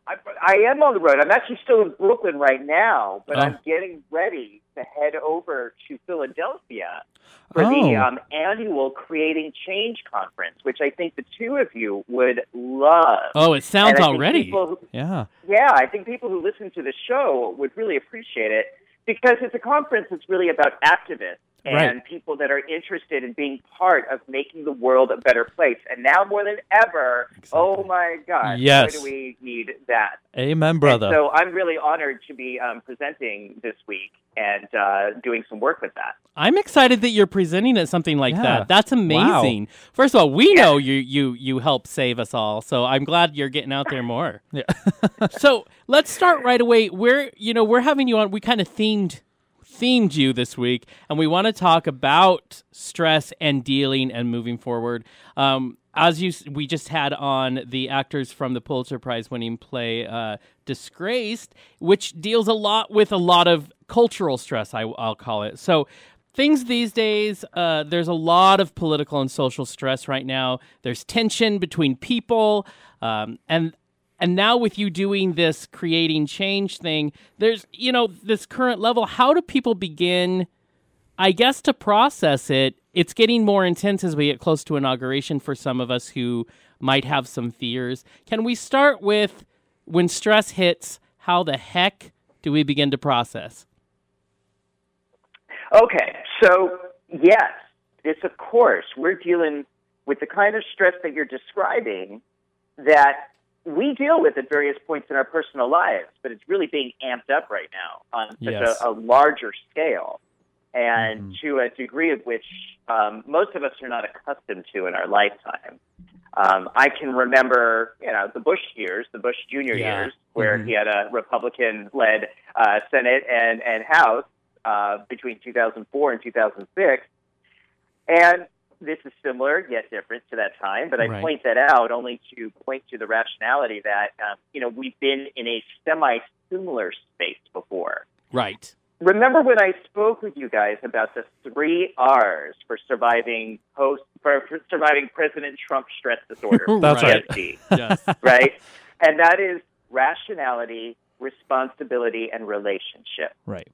I, 0.08 0.16
I 0.42 0.54
am 0.72 0.82
on 0.82 0.96
the 0.96 1.00
road. 1.00 1.20
I'm 1.22 1.30
actually 1.30 1.60
still 1.64 1.84
in 1.84 1.94
Brooklyn 2.00 2.38
right 2.40 2.66
now, 2.66 3.24
but 3.28 3.38
Oh. 3.38 3.42
I'm 3.42 3.60
getting 3.64 4.02
ready 4.10 4.62
to 4.76 4.82
head 4.84 5.14
over 5.16 5.76
to 5.88 6.00
Philadelphia 6.08 7.04
for 7.54 7.64
Oh. 7.64 7.70
the 7.70 7.96
um, 7.96 8.20
annual 8.32 8.90
Creating 8.90 9.54
Change 9.66 10.04
conference, 10.12 10.58
which 10.64 10.80
I 10.82 10.90
think 10.90 11.16
the 11.16 11.24
two 11.38 11.56
of 11.58 11.70
you 11.74 12.04
would 12.08 12.42
love. 12.54 13.32
Oh, 13.36 13.54
it 13.54 13.64
sounds 13.64 13.92
And 13.92 14.00
I 14.00 14.02
think 14.08 14.16
already. 14.16 14.50
who- 14.52 14.80
yeah. 14.92 15.26
yeah, 15.48 15.72
I 15.74 15.86
think 15.86 16.06
people 16.06 16.30
who 16.30 16.42
listen 16.42 16.72
to 16.72 16.82
the 16.82 16.94
show 17.08 17.54
would 17.58 17.72
really 17.76 17.96
appreciate 17.96 18.52
it 18.52 18.66
because 19.06 19.38
it's 19.42 19.54
a 19.56 19.60
conference 19.60 20.08
that's 20.10 20.28
really 20.28 20.50
about 20.50 20.82
activists 20.82 21.38
and 21.66 21.76
Right. 21.76 22.06
people 22.06 22.36
that 22.38 22.52
are 22.52 22.60
interested 22.60 23.24
in 23.24 23.34
being 23.34 23.60
part 23.78 24.06
of 24.12 24.20
making 24.28 24.66
the 24.66 24.72
world 24.74 25.12
a 25.12 25.18
better 25.18 25.46
place. 25.46 25.78
And 25.90 26.04
now 26.04 26.26
more 26.28 26.44
than 26.44 26.58
ever, 26.72 27.30
oh 27.54 27.84
my 27.84 28.18
God, 28.28 28.60
Yes. 28.60 28.94
boy, 28.94 29.00
do 29.00 29.04
we 29.06 29.38
need 29.42 29.72
that. 29.88 30.18
Amen, 30.38 30.78
brother. 30.80 31.08
And 31.08 31.16
so 31.16 31.30
I'm 31.32 31.54
really 31.54 31.78
honored 31.78 32.20
to 32.28 32.34
be 32.34 32.60
um, 32.60 32.82
presenting 32.82 33.60
this 33.64 33.76
week 33.88 34.12
and 34.36 34.68
uh, 34.74 35.12
doing 35.24 35.44
some 35.48 35.60
work 35.60 35.82
with 35.82 35.94
that. 35.94 36.16
I'm 36.36 36.58
excited 36.58 37.02
that 37.02 37.10
you're 37.10 37.28
presenting 37.28 37.78
at 37.78 37.88
something 37.88 38.18
like 38.18 38.34
Yeah. 38.36 38.42
that. 38.42 38.68
That's 38.68 38.92
amazing. 38.92 39.68
First 39.94 40.16
of 40.16 40.22
all, 40.22 40.32
we 40.32 40.54
know 40.56 40.78
you 40.78 40.94
you 40.96 41.34
you 41.34 41.60
help 41.60 41.86
save 41.86 42.18
us 42.18 42.34
all, 42.34 42.62
so 42.62 42.84
I'm 42.86 43.04
glad 43.04 43.36
you're 43.36 43.50
getting 43.50 43.72
out 43.72 43.88
there 43.92 44.02
more. 44.16 44.42
Yeah. 44.52 44.64
so 45.32 45.66
let's 45.88 46.10
start 46.10 46.44
right 46.44 46.60
away. 46.60 46.90
We're 46.90 47.30
you 47.38 47.54
know 47.54 47.64
we're 47.64 47.82
having 47.82 48.08
you 48.08 48.18
on. 48.18 48.32
We 48.32 48.40
kind 48.40 48.60
of 48.60 48.68
themed 48.68 49.22
themed 49.74 50.16
you 50.16 50.34
this 50.34 50.58
week, 50.58 50.88
and 51.10 51.18
we 51.18 51.28
want 51.28 51.48
to 51.48 51.54
talk 51.54 51.88
about 51.88 52.64
stress 52.72 53.34
and 53.42 53.64
dealing 53.64 54.12
and 54.12 54.30
moving 54.30 54.58
forward. 54.58 55.06
Um, 55.36 55.78
as 55.96 56.22
you, 56.22 56.32
we 56.52 56.66
just 56.66 56.90
had 56.90 57.14
on 57.14 57.62
the 57.68 57.90
actors 57.90 58.32
from 58.32 58.54
the 58.54 58.62
Pulitzer 58.62 59.00
Prize 59.00 59.30
winning 59.30 59.58
play 59.58 60.08
uh, 60.08 60.38
"Disgraced," 60.66 61.54
which 61.80 62.20
deals 62.20 62.48
a 62.48 62.54
lot 62.54 62.92
with 62.92 63.12
a 63.12 63.18
lot 63.18 63.48
of 63.48 63.72
cultural 63.88 64.38
stress. 64.38 64.74
I, 64.74 64.82
I'll 64.82 65.16
call 65.16 65.44
it 65.44 65.60
so. 65.60 65.88
Things 66.36 66.66
these 66.66 66.92
days, 66.92 67.46
uh, 67.54 67.84
there's 67.84 68.08
a 68.08 68.14
lot 68.14 68.60
of 68.60 68.74
political 68.74 69.22
and 69.22 69.30
social 69.30 69.68
stress 69.68 70.08
right 70.08 70.26
now. 70.26 70.58
There's 70.82 71.04
tension 71.04 71.60
between 71.60 71.96
people, 71.96 72.66
um, 73.04 73.38
and 73.48 73.76
and 74.20 74.36
now 74.36 74.58
with 74.58 74.78
you 74.78 74.90
doing 74.90 75.34
this 75.34 75.68
creating 75.68 76.28
change 76.28 76.78
thing, 76.78 77.12
there's 77.38 77.66
you 77.72 77.92
know 77.92 78.08
this 78.08 78.46
current 78.46 78.80
level. 78.80 79.06
How 79.06 79.34
do 79.34 79.42
people 79.42 79.76
begin? 79.76 80.48
I 81.18 81.32
guess 81.32 81.62
to 81.64 81.74
process 81.74 82.50
it, 82.50 82.76
it's 82.94 83.14
getting 83.14 83.46
more 83.46 83.66
intense 83.66 84.04
as 84.04 84.16
we 84.16 84.28
get 84.28 84.40
close 84.40 84.64
to 84.66 84.76
inauguration 84.78 85.40
for 85.40 85.54
some 85.54 85.80
of 85.80 85.92
us 85.92 86.10
who 86.10 86.48
might 86.80 87.06
have 87.06 87.28
some 87.28 87.52
fears. 87.52 88.04
Can 88.26 88.44
we 88.44 88.56
start 88.56 89.02
with 89.02 89.46
when 89.86 90.08
stress 90.08 90.52
hits? 90.52 91.00
How 91.20 91.44
the 91.44 91.58
heck 91.58 92.12
do 92.42 92.52
we 92.52 92.64
begin 92.64 92.92
to 92.92 92.98
process? 92.98 93.66
Okay, 95.74 96.18
so 96.44 96.78
yes, 97.10 97.52
it's 98.04 98.24
of 98.24 98.38
course 98.38 98.86
we're 98.98 99.16
dealing 99.16 99.66
with 100.06 100.20
the 100.20 100.28
kind 100.28 100.56
of 100.56 100.64
stress 100.74 100.94
that 101.02 101.14
you're 101.14 101.26
describing 101.26 102.22
that 102.78 103.30
we 103.66 103.94
deal 103.94 104.22
with 104.22 104.38
at 104.38 104.50
various 104.50 104.78
points 104.86 105.08
in 105.10 105.16
our 105.16 105.24
personal 105.24 105.70
lives, 105.70 106.10
but 106.22 106.32
it's 106.32 106.44
really 106.48 106.68
being 106.68 106.92
amped 107.04 107.34
up 107.34 107.50
right 107.50 107.70
now 107.72 108.02
on 108.18 108.30
such 108.44 108.54
Yes. 108.54 108.78
a, 108.82 108.90
a 108.90 108.92
larger 108.92 109.54
scale 109.72 110.20
and 110.74 111.36
to 111.42 111.60
a 111.60 111.70
degree 111.70 112.12
of 112.12 112.22
which 112.26 112.46
um, 112.88 113.24
most 113.28 113.56
of 113.56 113.64
us 113.64 113.72
are 113.82 113.88
not 113.88 114.04
accustomed 114.06 114.66
to 114.74 114.88
in 114.88 114.96
our 114.96 115.08
lifetime. 115.08 115.80
Um, 116.36 116.68
I 116.76 116.90
can 116.90 117.14
remember, 117.14 117.96
you 118.02 118.12
know, 118.12 118.28
the 118.34 118.40
Bush 118.40 118.60
years, 118.76 119.06
the 119.12 119.20
Bush 119.20 119.36
Junior 119.52 119.76
Yeah. 119.76 120.02
years, 120.02 120.14
where 120.34 120.58
he 120.64 120.74
had 120.74 120.88
a 120.88 121.10
Republican-led 121.12 122.28
uh, 122.56 122.80
Senate 122.90 123.24
and 123.30 123.62
and 123.62 123.84
House 123.88 124.26
uh, 124.66 124.98
between 125.10 125.40
2004 125.44 126.12
and 126.12 126.24
2006, 126.24 127.04
and 128.08 128.48
this 128.86 129.00
is 129.06 129.12
similar 129.24 129.66
yet 129.70 129.90
different 129.90 130.24
to 130.32 130.36
that 130.36 130.52
time. 130.60 130.90
But 130.90 131.00
I 131.02 131.08
Right. 131.08 131.22
point 131.22 131.44
that 131.44 131.58
out 131.58 131.92
only 131.92 132.20
to 132.36 132.52
point 132.66 132.84
to 132.92 132.98
the 132.98 133.08
rationality 133.08 133.82
that 133.84 134.10
um, 134.20 134.38
you 134.54 134.62
know 134.62 134.70
we've 134.70 135.00
been 135.00 135.28
in 135.36 135.48
a 135.48 135.64
semi-similar 135.86 136.92
space 137.16 137.38
before. 137.54 138.06
Right. 138.32 138.74
Remember 139.00 139.42
when 139.42 139.60
I 139.60 139.74
spoke 139.86 140.22
with 140.22 140.38
you 140.38 140.48
guys 140.48 140.78
about 140.84 141.14
the 141.14 141.26
three 141.44 141.94
R's 141.98 142.56
for 142.68 142.78
surviving 142.88 143.60
post 143.76 144.04
for, 144.22 144.42
for 144.48 144.60
surviving 144.70 145.10
President 145.14 145.58
Trump 145.68 145.88
stress 146.00 146.20
disorder? 146.30 146.66
That's 146.80 147.04
right. 147.04 147.28
PTSD, 147.28 147.58
Yes. 147.78 148.02
right? 148.22 148.54
And 149.02 149.20
that 149.20 149.40
is 149.42 149.62
rationality, 149.90 150.96
responsibility, 151.20 152.30
and 152.32 152.48
relationship. 152.48 153.34
right. 153.46 153.68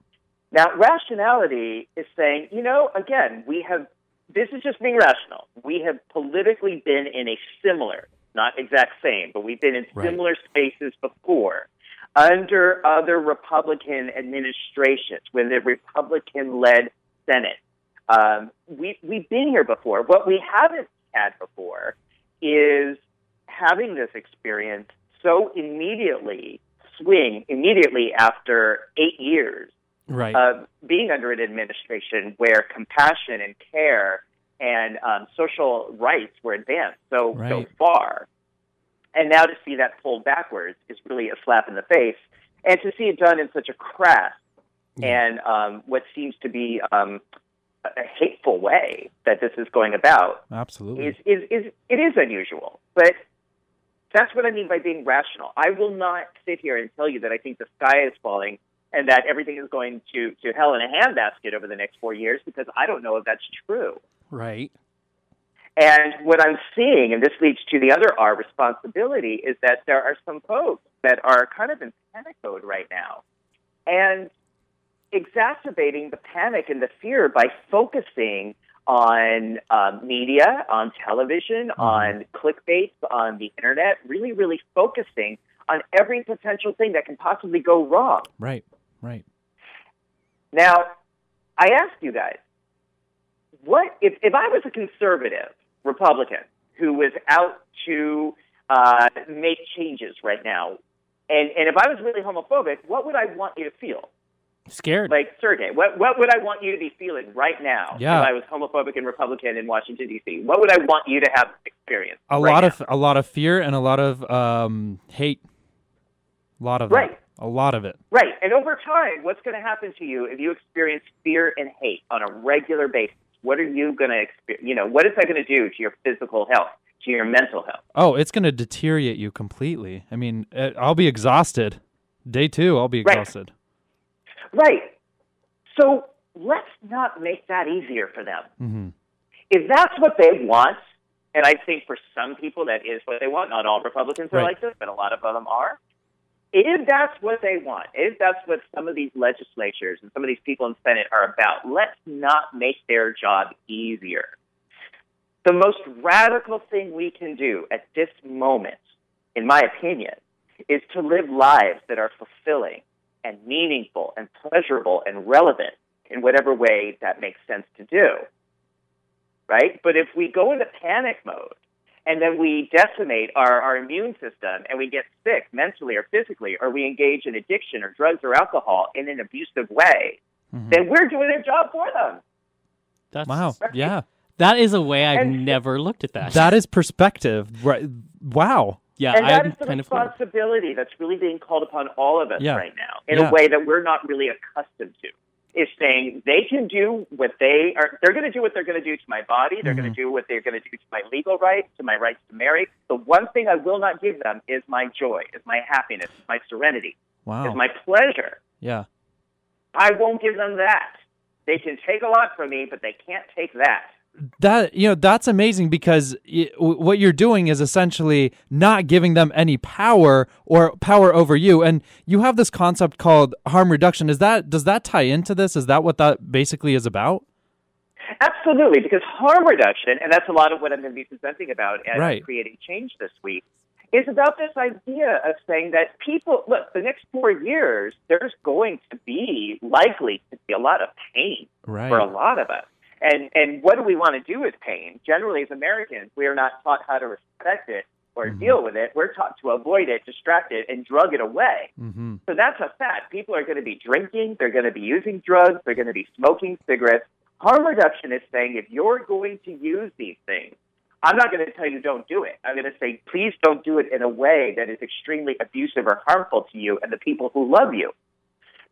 Now, 0.52 0.66
rationality 0.76 1.88
is 1.96 2.08
saying, 2.18 2.48
you 2.52 2.64
know, 2.64 2.90
again, 2.96 3.44
we 3.46 3.64
have, 3.70 3.86
this 4.34 4.50
is 4.52 4.62
just 4.62 4.80
being 4.80 4.98
rational. 4.98 5.48
We 5.64 5.82
have 5.86 5.98
politically 6.10 6.82
been 6.86 7.08
in 7.08 7.28
a 7.28 7.38
similar, 7.64 8.08
not 8.36 8.58
exact 8.58 8.94
same, 9.02 9.32
but 9.34 9.44
we've 9.44 9.60
been 9.60 9.76
in 9.76 9.86
Right. 9.94 10.10
similar 10.10 10.36
spaces 10.50 10.94
before 11.02 11.68
under 12.16 12.86
other 12.86 13.20
Republican 13.20 14.10
administrations 14.10 15.22
with 15.34 15.50
the 15.50 15.62
Republican 15.62 16.60
led 16.60 16.92
Senate. 17.26 17.58
Um, 18.08 18.52
we, 18.68 18.98
we've 19.04 19.30
been 19.30 19.50
here 19.50 19.64
before. 19.64 20.02
What 20.04 20.26
we 20.26 20.42
haven't 20.52 20.88
had 21.14 21.34
before 21.40 21.96
is 22.42 22.98
having 23.46 23.96
this 23.96 24.10
experience 24.16 24.90
so 25.22 25.52
immediately 25.56 26.60
swing 26.98 27.46
immediately 27.48 28.14
after 28.14 28.80
eight 28.98 29.20
years 29.20 29.72
Right. 30.10 30.36
of 30.36 30.68
being 30.86 31.12
under 31.12 31.32
an 31.32 31.40
administration 31.40 32.34
where 32.38 32.66
compassion 32.74 33.42
and 33.42 33.56
care 33.72 34.24
and 34.60 34.98
um, 34.98 35.28
social 35.38 35.96
rights 35.98 36.34
were 36.44 36.54
advanced 36.54 37.00
so 37.10 37.36
so 37.48 37.66
far, 37.78 38.28
and 39.14 39.30
now 39.30 39.46
to 39.46 39.54
see 39.64 39.78
that 39.78 40.02
pulled 40.04 40.26
backwards 40.26 40.78
is 40.90 40.98
really 41.08 41.30
a 41.30 41.36
slap 41.46 41.70
in 41.70 41.76
the 41.76 41.84
face, 41.84 42.18
and 42.66 42.80
to 42.82 42.92
see 42.98 43.06
it 43.06 43.20
done 43.20 43.40
in 43.40 43.50
such 43.54 43.70
a 43.70 43.74
crass 43.74 44.34
and 45.02 45.40
um, 45.42 45.84
what 45.86 46.04
seems 46.14 46.36
to 46.42 46.50
be 46.50 46.82
um, 46.92 47.22
a 47.86 47.90
a 47.90 48.04
hateful 48.20 48.60
way 48.60 49.10
that 49.26 49.40
this 49.40 49.52
is 49.58 49.68
going 49.72 49.94
about 49.94 50.44
Absolutely. 50.52 51.06
is, 51.06 51.16
is, 51.26 51.44
is 51.50 51.74
it 51.88 51.96
is 51.96 52.14
unusual, 52.18 52.82
but 52.94 53.14
that's 54.14 54.36
what 54.36 54.46
I 54.46 54.52
mean 54.52 54.68
by 54.68 54.80
being 54.80 55.06
rational. 55.06 55.52
I 55.56 55.70
will 55.70 55.96
not 55.96 56.24
sit 56.46 56.60
here 56.60 56.78
and 56.78 56.90
tell 56.96 57.08
you 57.08 57.22
that 57.22 57.32
I 57.32 57.38
think 57.38 57.58
the 57.58 57.68
sky 57.78 58.06
is 58.06 58.14
falling 58.22 58.58
and 58.92 59.10
that 59.10 59.24
everything 59.30 59.58
is 59.58 59.70
going 59.70 60.02
to, 60.14 60.32
to 60.42 60.52
hell 60.52 60.74
in 60.74 60.82
a 60.82 60.88
handbasket 60.88 61.54
over 61.54 61.68
the 61.68 61.76
next 61.76 61.98
four 62.02 62.14
years 62.14 62.42
because 62.46 62.66
I 62.76 62.86
don't 62.86 63.04
know 63.04 63.18
if 63.18 63.26
that's 63.26 63.44
true. 63.66 64.00
right. 64.32 64.72
And 65.78 66.26
what 66.26 66.46
I'm 66.46 66.58
seeing, 66.76 67.14
and 67.14 67.24
this 67.24 67.32
leads 67.40 67.60
to 67.72 67.80
the 67.80 67.94
other 67.94 68.20
R 68.20 68.36
responsibility, 68.36 69.36
is 69.36 69.56
that 69.62 69.84
there 69.86 70.04
are 70.04 70.18
some 70.26 70.42
folks 70.42 70.84
that 71.04 71.24
are 71.24 71.48
kind 71.56 71.72
of 71.72 71.82
in 71.82 71.94
panic 72.14 72.36
mode 72.44 72.66
right 72.66 72.88
now. 72.92 73.24
And 73.88 74.30
exacerbating 75.12 76.10
the 76.10 76.18
panic 76.18 76.66
and 76.70 76.82
the 76.82 76.90
fear 77.02 77.30
by 77.30 77.46
focusing 77.72 78.56
on 78.88 79.60
um, 79.70 80.06
media, 80.06 80.66
on 80.70 80.92
television, 81.06 81.72
on 81.78 82.26
clickbait, 82.34 82.92
on 83.10 83.38
the 83.38 83.54
internet, 83.58 84.00
really, 84.06 84.34
really 84.34 84.60
focusing 84.76 85.38
on 85.70 85.82
every 85.98 86.24
potential 86.24 86.74
thing 86.74 86.94
that 86.94 87.06
can 87.06 87.16
possibly 87.16 87.60
go 87.60 87.86
wrong. 87.86 88.24
right. 88.40 88.66
Right. 89.02 89.26
Now, 90.52 90.76
I 91.58 91.70
ask 91.74 91.94
you 92.02 92.12
guys, 92.12 92.38
what 93.64 93.96
if, 94.02 94.14
if 94.22 94.34
I 94.34 94.48
was 94.48 94.62
a 94.66 94.72
conservative 94.72 95.50
Republican 95.84 96.40
who 96.78 96.94
was 96.94 97.12
out 97.28 97.58
to 97.86 98.36
uh, 98.70 99.08
make 99.30 99.58
changes 99.78 100.16
right 100.24 100.44
now, 100.44 100.78
and, 101.30 101.50
and 101.52 101.68
if 101.68 101.76
I 101.78 101.90
was 101.90 102.00
really 102.04 102.22
homophobic, 102.22 102.78
what 102.88 103.06
would 103.06 103.16
I 103.16 103.26
want 103.36 103.54
you 103.58 103.66
to 103.66 103.72
feel? 103.78 104.10
Scared. 104.68 105.10
Like 105.10 105.30
Sergey, 105.42 105.70
what 105.74 105.98
what 105.98 106.20
would 106.20 106.30
I 106.32 106.38
want 106.44 106.62
you 106.62 106.72
to 106.74 106.78
be 106.78 106.92
feeling 107.00 107.34
right 107.34 107.56
now 107.62 107.98
Yeah. 108.00 108.22
if 108.22 108.28
I 108.28 108.34
was 108.34 108.44
homophobic 108.52 108.96
and 108.98 109.06
Republican 109.06 109.58
in 109.58 109.66
Washington 109.66 110.08
D.C.? 110.08 110.42
What 110.46 110.60
would 110.60 110.72
I 110.72 110.78
want 110.78 111.08
you 111.08 111.20
to 111.22 111.30
have 111.34 111.48
experienced? 111.66 112.22
A 112.30 112.40
right 112.40 112.52
lot 112.54 112.62
now? 112.62 112.68
of 112.68 112.84
a 112.88 112.96
lot 112.96 113.18
of 113.18 113.26
fear 113.26 113.60
and 113.62 113.74
a 113.74 113.80
lot 113.80 114.00
of 114.00 114.30
um, 114.30 115.00
hate. 115.10 115.42
A 116.62 116.64
lot 116.64 116.84
of 116.84 116.92
Right. 116.92 117.10
that. 117.12 117.20
A 117.42 117.48
lot 117.48 117.74
of 117.74 117.86
it. 117.86 117.98
Right. 118.12 118.34
And 118.42 118.52
over 118.54 118.78
time, 118.86 119.24
what's 119.24 119.42
going 119.44 119.56
to 119.56 119.62
happen 119.62 119.94
to 119.98 120.06
you 120.06 120.26
if 120.26 120.40
you 120.40 120.52
experience 120.52 121.04
fear 121.24 121.54
and 121.58 121.70
hate 121.82 122.04
on 122.12 122.22
a 122.22 122.32
regular 122.32 122.88
basis? 122.88 123.16
What 123.42 123.60
are 123.60 123.64
you 123.68 123.94
going 123.94 124.10
to 124.10 124.20
experience? 124.22 124.68
You 124.68 124.76
know, 124.76 124.86
what 124.86 125.06
is 125.06 125.14
that 125.16 125.26
going 125.28 125.44
to 125.44 125.56
do 125.56 125.70
to 125.70 125.76
your 125.78 125.94
physical 126.04 126.48
health, 126.52 126.68
to 127.06 127.12
your 127.12 127.24
mental 127.24 127.64
health? 127.64 127.80
Oh, 127.96 128.16
it's 128.16 128.32
going 128.32 128.44
to 128.44 128.52
deteriorate 128.52 129.18
you 129.18 129.32
completely. 129.32 130.04
I 130.12 130.18
mean, 130.18 130.46
uh, 130.54 130.72
I'll 130.78 130.96
be 130.96 131.08
exhausted. 131.08 131.80
Day 132.30 132.50
two, 132.50 132.78
I'll 132.78 132.90
be 132.90 133.00
exhausted. 133.00 133.52
Right. 134.52 134.98
So 135.80 136.06
let's 136.36 136.68
not 136.90 137.22
make 137.22 137.48
that 137.48 137.68
easier 137.70 138.10
for 138.14 138.24
them. 138.26 138.44
hmm 138.58 138.88
If 139.50 139.70
that's 139.70 139.94
what 140.00 140.16
they 140.18 140.44
want, 140.44 140.78
and 141.34 141.46
I 141.46 141.54
think 141.66 141.86
for 141.88 141.98
some 142.14 142.36
people 142.36 142.66
that 142.66 142.86
is 142.86 143.02
what 143.06 143.20
they 143.22 143.28
want, 143.28 143.50
not 143.52 143.66
all 143.66 143.82
Republicans 143.82 144.30
are 144.34 144.38
Right. 144.38 144.44
like 144.44 144.62
this, 144.62 144.74
but 144.80 144.90
a 144.90 144.94
lot 144.94 145.14
of 145.14 145.22
them 145.22 145.48
are. 145.48 145.80
If 146.52 146.88
that's 146.88 147.14
what 147.22 147.42
they 147.42 147.58
want, 147.64 147.88
if 147.94 148.18
that's 148.18 148.40
what 148.46 148.62
some 148.74 148.88
of 148.88 148.96
these 148.96 149.12
legislatures 149.14 150.00
and 150.02 150.12
some 150.14 150.24
of 150.24 150.28
these 150.28 150.40
people 150.44 150.66
in 150.66 150.76
Senate 150.84 151.08
are 151.12 151.26
about, 151.34 151.72
let's 151.72 151.98
not 152.06 152.56
make 152.56 152.78
their 152.88 153.14
job 153.14 153.50
easier. 153.68 154.30
The 155.46 155.54
most 155.54 155.78
radical 156.02 156.60
thing 156.72 156.94
we 156.94 157.12
can 157.12 157.36
do 157.36 157.66
at 157.72 157.86
this 157.96 158.10
moment, 158.28 158.80
in 159.36 159.46
my 159.46 159.62
opinion, 159.62 160.16
is 160.68 160.82
to 160.94 161.02
live 161.02 161.30
lives 161.30 161.82
that 161.88 162.00
are 162.00 162.12
fulfilling 162.18 162.82
and 163.24 163.38
meaningful 163.46 164.14
and 164.18 164.28
pleasurable 164.42 165.04
and 165.06 165.28
relevant 165.28 165.74
in 166.10 166.22
whatever 166.22 166.54
way 166.54 166.98
that 167.02 167.22
makes 167.22 167.40
sense 167.48 167.66
to 167.78 167.84
do. 167.86 168.16
Right? 169.48 169.80
But 169.84 169.96
if 169.96 170.08
we 170.16 170.32
go 170.32 170.52
into 170.52 170.66
panic 170.82 171.18
mode 171.26 171.54
and 172.10 172.20
then 172.22 172.38
we 172.40 172.70
decimate 172.76 173.30
our, 173.36 173.62
our 173.62 173.78
immune 173.78 174.14
system 174.14 174.64
and 174.68 174.78
we 174.80 174.90
get 174.90 175.06
sick 175.24 175.48
mentally 175.54 175.96
or 175.96 176.06
physically, 176.12 176.58
or 176.60 176.70
we 176.72 176.86
engage 176.86 177.26
in 177.26 177.36
addiction 177.36 177.84
or 177.84 177.94
drugs 177.96 178.20
or 178.24 178.34
alcohol 178.34 178.88
in 178.96 179.08
an 179.08 179.20
abusive 179.20 179.70
way, 179.70 180.20
mm-hmm. 180.54 180.70
then 180.70 180.90
we're 180.90 181.08
doing 181.08 181.28
their 181.30 181.44
job 181.44 181.72
for 181.72 181.86
them. 181.94 182.20
That's, 183.12 183.30
Wow. 183.30 183.56
Yeah. 183.74 184.02
That 184.38 184.58
is 184.58 184.74
a 184.74 184.82
way 184.82 185.06
I've 185.06 185.22
And- 185.22 185.46
never 185.46 185.80
looked 185.80 186.04
at 186.04 186.14
that. 186.14 186.34
That 186.34 186.54
is 186.54 186.66
perspective. 186.66 187.64
Right. 187.64 187.86
Wow. 188.22 188.80
yeah, 188.98 189.14
and 189.16 189.26
that 189.28 189.46
I'm 189.46 189.52
is 189.52 189.58
the 189.60 189.66
kind 189.66 189.80
of. 189.80 189.86
responsibility 189.86 190.74
that's 190.74 190.92
really 191.00 191.16
being 191.16 191.40
called 191.40 191.64
upon 191.64 191.88
all 191.90 192.22
of 192.22 192.32
us 192.32 192.42
Yeah. 192.42 192.56
right 192.56 192.74
now 192.76 193.02
in 193.08 193.20
Yeah. 193.20 193.30
a 193.30 193.32
way 193.32 193.48
that 193.48 193.66
we're 193.66 193.84
not 193.84 194.08
really 194.10 194.30
accustomed 194.30 194.96
to. 195.04 195.10
Is 195.60 195.68
saying 195.78 196.24
they 196.26 196.48
can 196.50 196.68
do 196.68 197.06
what 197.10 197.32
they 197.40 197.74
are. 197.76 198.00
They're 198.02 198.14
going 198.14 198.24
to 198.24 198.32
do 198.32 198.42
what 198.42 198.54
they're 198.54 198.64
going 198.64 198.82
to 198.82 198.84
do 198.84 198.96
to 198.96 199.04
my 199.08 199.22
body. 199.24 199.58
They're 199.62 199.74
Mm-hmm. 199.74 199.82
going 199.82 199.94
to 199.94 200.02
do 200.02 200.10
what 200.12 200.26
they're 200.30 200.40
going 200.42 200.54
to 200.54 200.62
do 200.62 200.78
to 200.78 200.84
my 200.92 201.02
legal 201.12 201.38
rights, 201.38 201.68
to 201.78 201.84
my 201.84 201.96
rights 201.98 202.20
to 202.30 202.36
marry. 202.36 202.68
The 202.88 202.96
one 202.96 203.28
thing 203.34 203.48
I 203.50 203.56
will 203.56 203.80
not 203.80 204.02
give 204.02 204.20
them 204.22 204.42
is 204.48 204.64
my 204.68 204.88
joy, 204.98 205.24
is 205.34 205.42
my 205.46 205.60
happiness, 205.68 206.10
is 206.18 206.24
my 206.30 206.40
serenity, 206.50 206.96
Wow. 207.26 207.50
is 207.50 207.56
my 207.56 207.68
pleasure. 207.86 208.40
yeah. 208.62 208.86
I 209.76 209.92
won't 209.94 210.22
give 210.22 210.36
them 210.36 210.58
that. 210.58 210.94
They 211.46 211.58
can 211.60 211.78
take 211.86 212.02
a 212.02 212.08
lot 212.08 212.36
from 212.36 212.50
me, 212.52 212.66
but 212.70 212.82
they 212.82 212.96
can't 213.06 213.26
take 213.36 213.54
that. 213.54 213.88
That 214.40 214.74
you 214.74 214.88
know 214.88 214.96
that's 214.96 215.28
amazing 215.28 215.70
because 215.70 216.16
y- 216.32 216.50
w- 216.56 216.80
what 216.80 217.00
you're 217.00 217.14
doing 217.14 217.48
is 217.48 217.62
essentially 217.62 218.34
not 218.50 218.88
giving 218.88 219.14
them 219.14 219.32
any 219.36 219.58
power 219.58 220.28
or 220.46 220.76
power 220.78 221.14
over 221.14 221.36
you. 221.36 221.64
And 221.64 221.82
you 222.06 222.22
have 222.22 222.36
this 222.36 222.50
concept 222.50 222.98
called 222.98 223.36
harm 223.48 223.72
reduction. 223.72 224.10
Is 224.10 224.18
that 224.20 224.50
does 224.50 224.66
that 224.66 224.84
tie 224.84 225.04
into 225.04 225.34
this? 225.34 225.56
Is 225.56 225.68
that 225.68 225.84
what 225.84 225.98
that 225.98 226.32
basically 226.32 226.76
is 226.76 226.86
about? 226.86 227.24
Absolutely, 228.22 228.82
because 228.82 229.02
harm 229.06 229.46
reduction, 229.46 229.98
and 230.02 230.12
that's 230.12 230.28
a 230.28 230.32
lot 230.32 230.52
of 230.52 230.62
what 230.62 230.74
I'm 230.74 230.82
going 230.82 230.92
to 230.92 230.96
be 230.96 231.04
presenting 231.04 231.52
about 231.52 231.88
at 231.88 232.00
Right. 232.00 232.24
Creating 232.24 232.58
Change 232.66 232.92
this 233.00 233.12
week, 233.24 233.44
is 233.94 234.08
about 234.08 234.38
this 234.38 234.50
idea 234.58 235.22
of 235.24 235.36
saying 235.48 235.72
that 235.72 235.98
people, 236.00 236.44
look, 236.48 236.74
the 236.74 236.82
next 236.82 237.06
four 237.12 237.32
years, 237.32 237.94
there's 238.08 238.34
going 238.44 238.80
to 238.92 238.98
be 239.06 239.60
likely 239.62 240.22
to 240.32 240.38
be 240.48 240.54
a 240.54 240.58
lot 240.58 240.82
of 240.82 240.90
pain 241.14 241.48
right 241.66 241.90
for 241.90 242.00
a 242.00 242.06
lot 242.06 242.40
of 242.40 242.50
us. 242.50 242.66
And, 243.02 243.30
and 243.34 243.64
what 243.64 243.76
do 243.78 243.84
we 243.84 243.96
want 243.96 244.16
to 244.16 244.34
do 244.34 244.42
with 244.42 244.56
pain? 244.60 245.00
Generally, 245.06 245.44
as 245.44 245.52
Americans, 245.52 246.12
we 246.16 246.26
are 246.26 246.36
not 246.36 246.64
taught 246.64 246.82
how 246.88 246.98
to 247.00 247.08
respect 247.08 247.70
it 247.70 247.86
or 248.16 248.26
Mm-hmm. 248.28 248.40
deal 248.40 248.64
with 248.64 248.76
it. 248.76 248.92
We're 248.96 249.14
taught 249.14 249.36
to 249.42 249.52
avoid 249.52 249.88
it, 249.88 250.06
distract 250.06 250.52
it, 250.52 250.66
and 250.68 250.84
drug 250.84 251.14
it 251.14 251.22
away. 251.22 251.72
mm-hmm. 251.80 252.16
So 252.28 252.36
that's 252.36 252.60
a 252.60 252.74
fact. 252.78 253.12
People 253.12 253.36
are 253.36 253.44
going 253.44 253.56
to 253.58 253.64
be 253.64 253.80
drinking, 253.82 254.36
they're 254.40 254.52
going 254.52 254.66
to 254.66 254.72
be 254.72 254.82
using 254.82 255.22
drugs, 255.26 255.62
they're 255.64 255.76
going 255.76 255.88
to 255.88 255.94
be 255.94 256.08
smoking 256.18 256.58
cigarettes. 256.68 257.06
Harm 257.38 257.66
reduction 257.66 258.12
is 258.12 258.22
saying 258.32 258.58
if 258.58 258.70
you're 258.70 259.00
going 259.06 259.40
to 259.46 259.52
use 259.52 259.92
these 259.98 260.18
things, 260.26 260.56
I'm 261.02 261.16
not 261.16 261.32
going 261.32 261.46
to 261.46 261.52
tell 261.54 261.66
you 261.66 261.82
don't 261.82 262.06
do 262.10 262.24
it. 262.26 262.38
I'm 262.44 262.56
going 262.56 262.66
to 262.70 262.78
say 262.78 263.02
please 263.10 263.34
don't 263.42 263.64
do 263.64 263.80
it 263.80 263.86
in 263.94 264.02
a 264.02 264.10
way 264.10 264.54
that 264.58 264.70
is 264.70 264.80
extremely 264.82 265.38
abusive 265.40 265.88
or 265.88 266.02
harmful 266.06 266.48
to 266.52 266.58
you 266.58 266.78
and 266.84 266.92
the 266.92 266.98
people 266.98 267.32
who 267.34 267.50
love 267.50 267.74
you. 267.74 267.94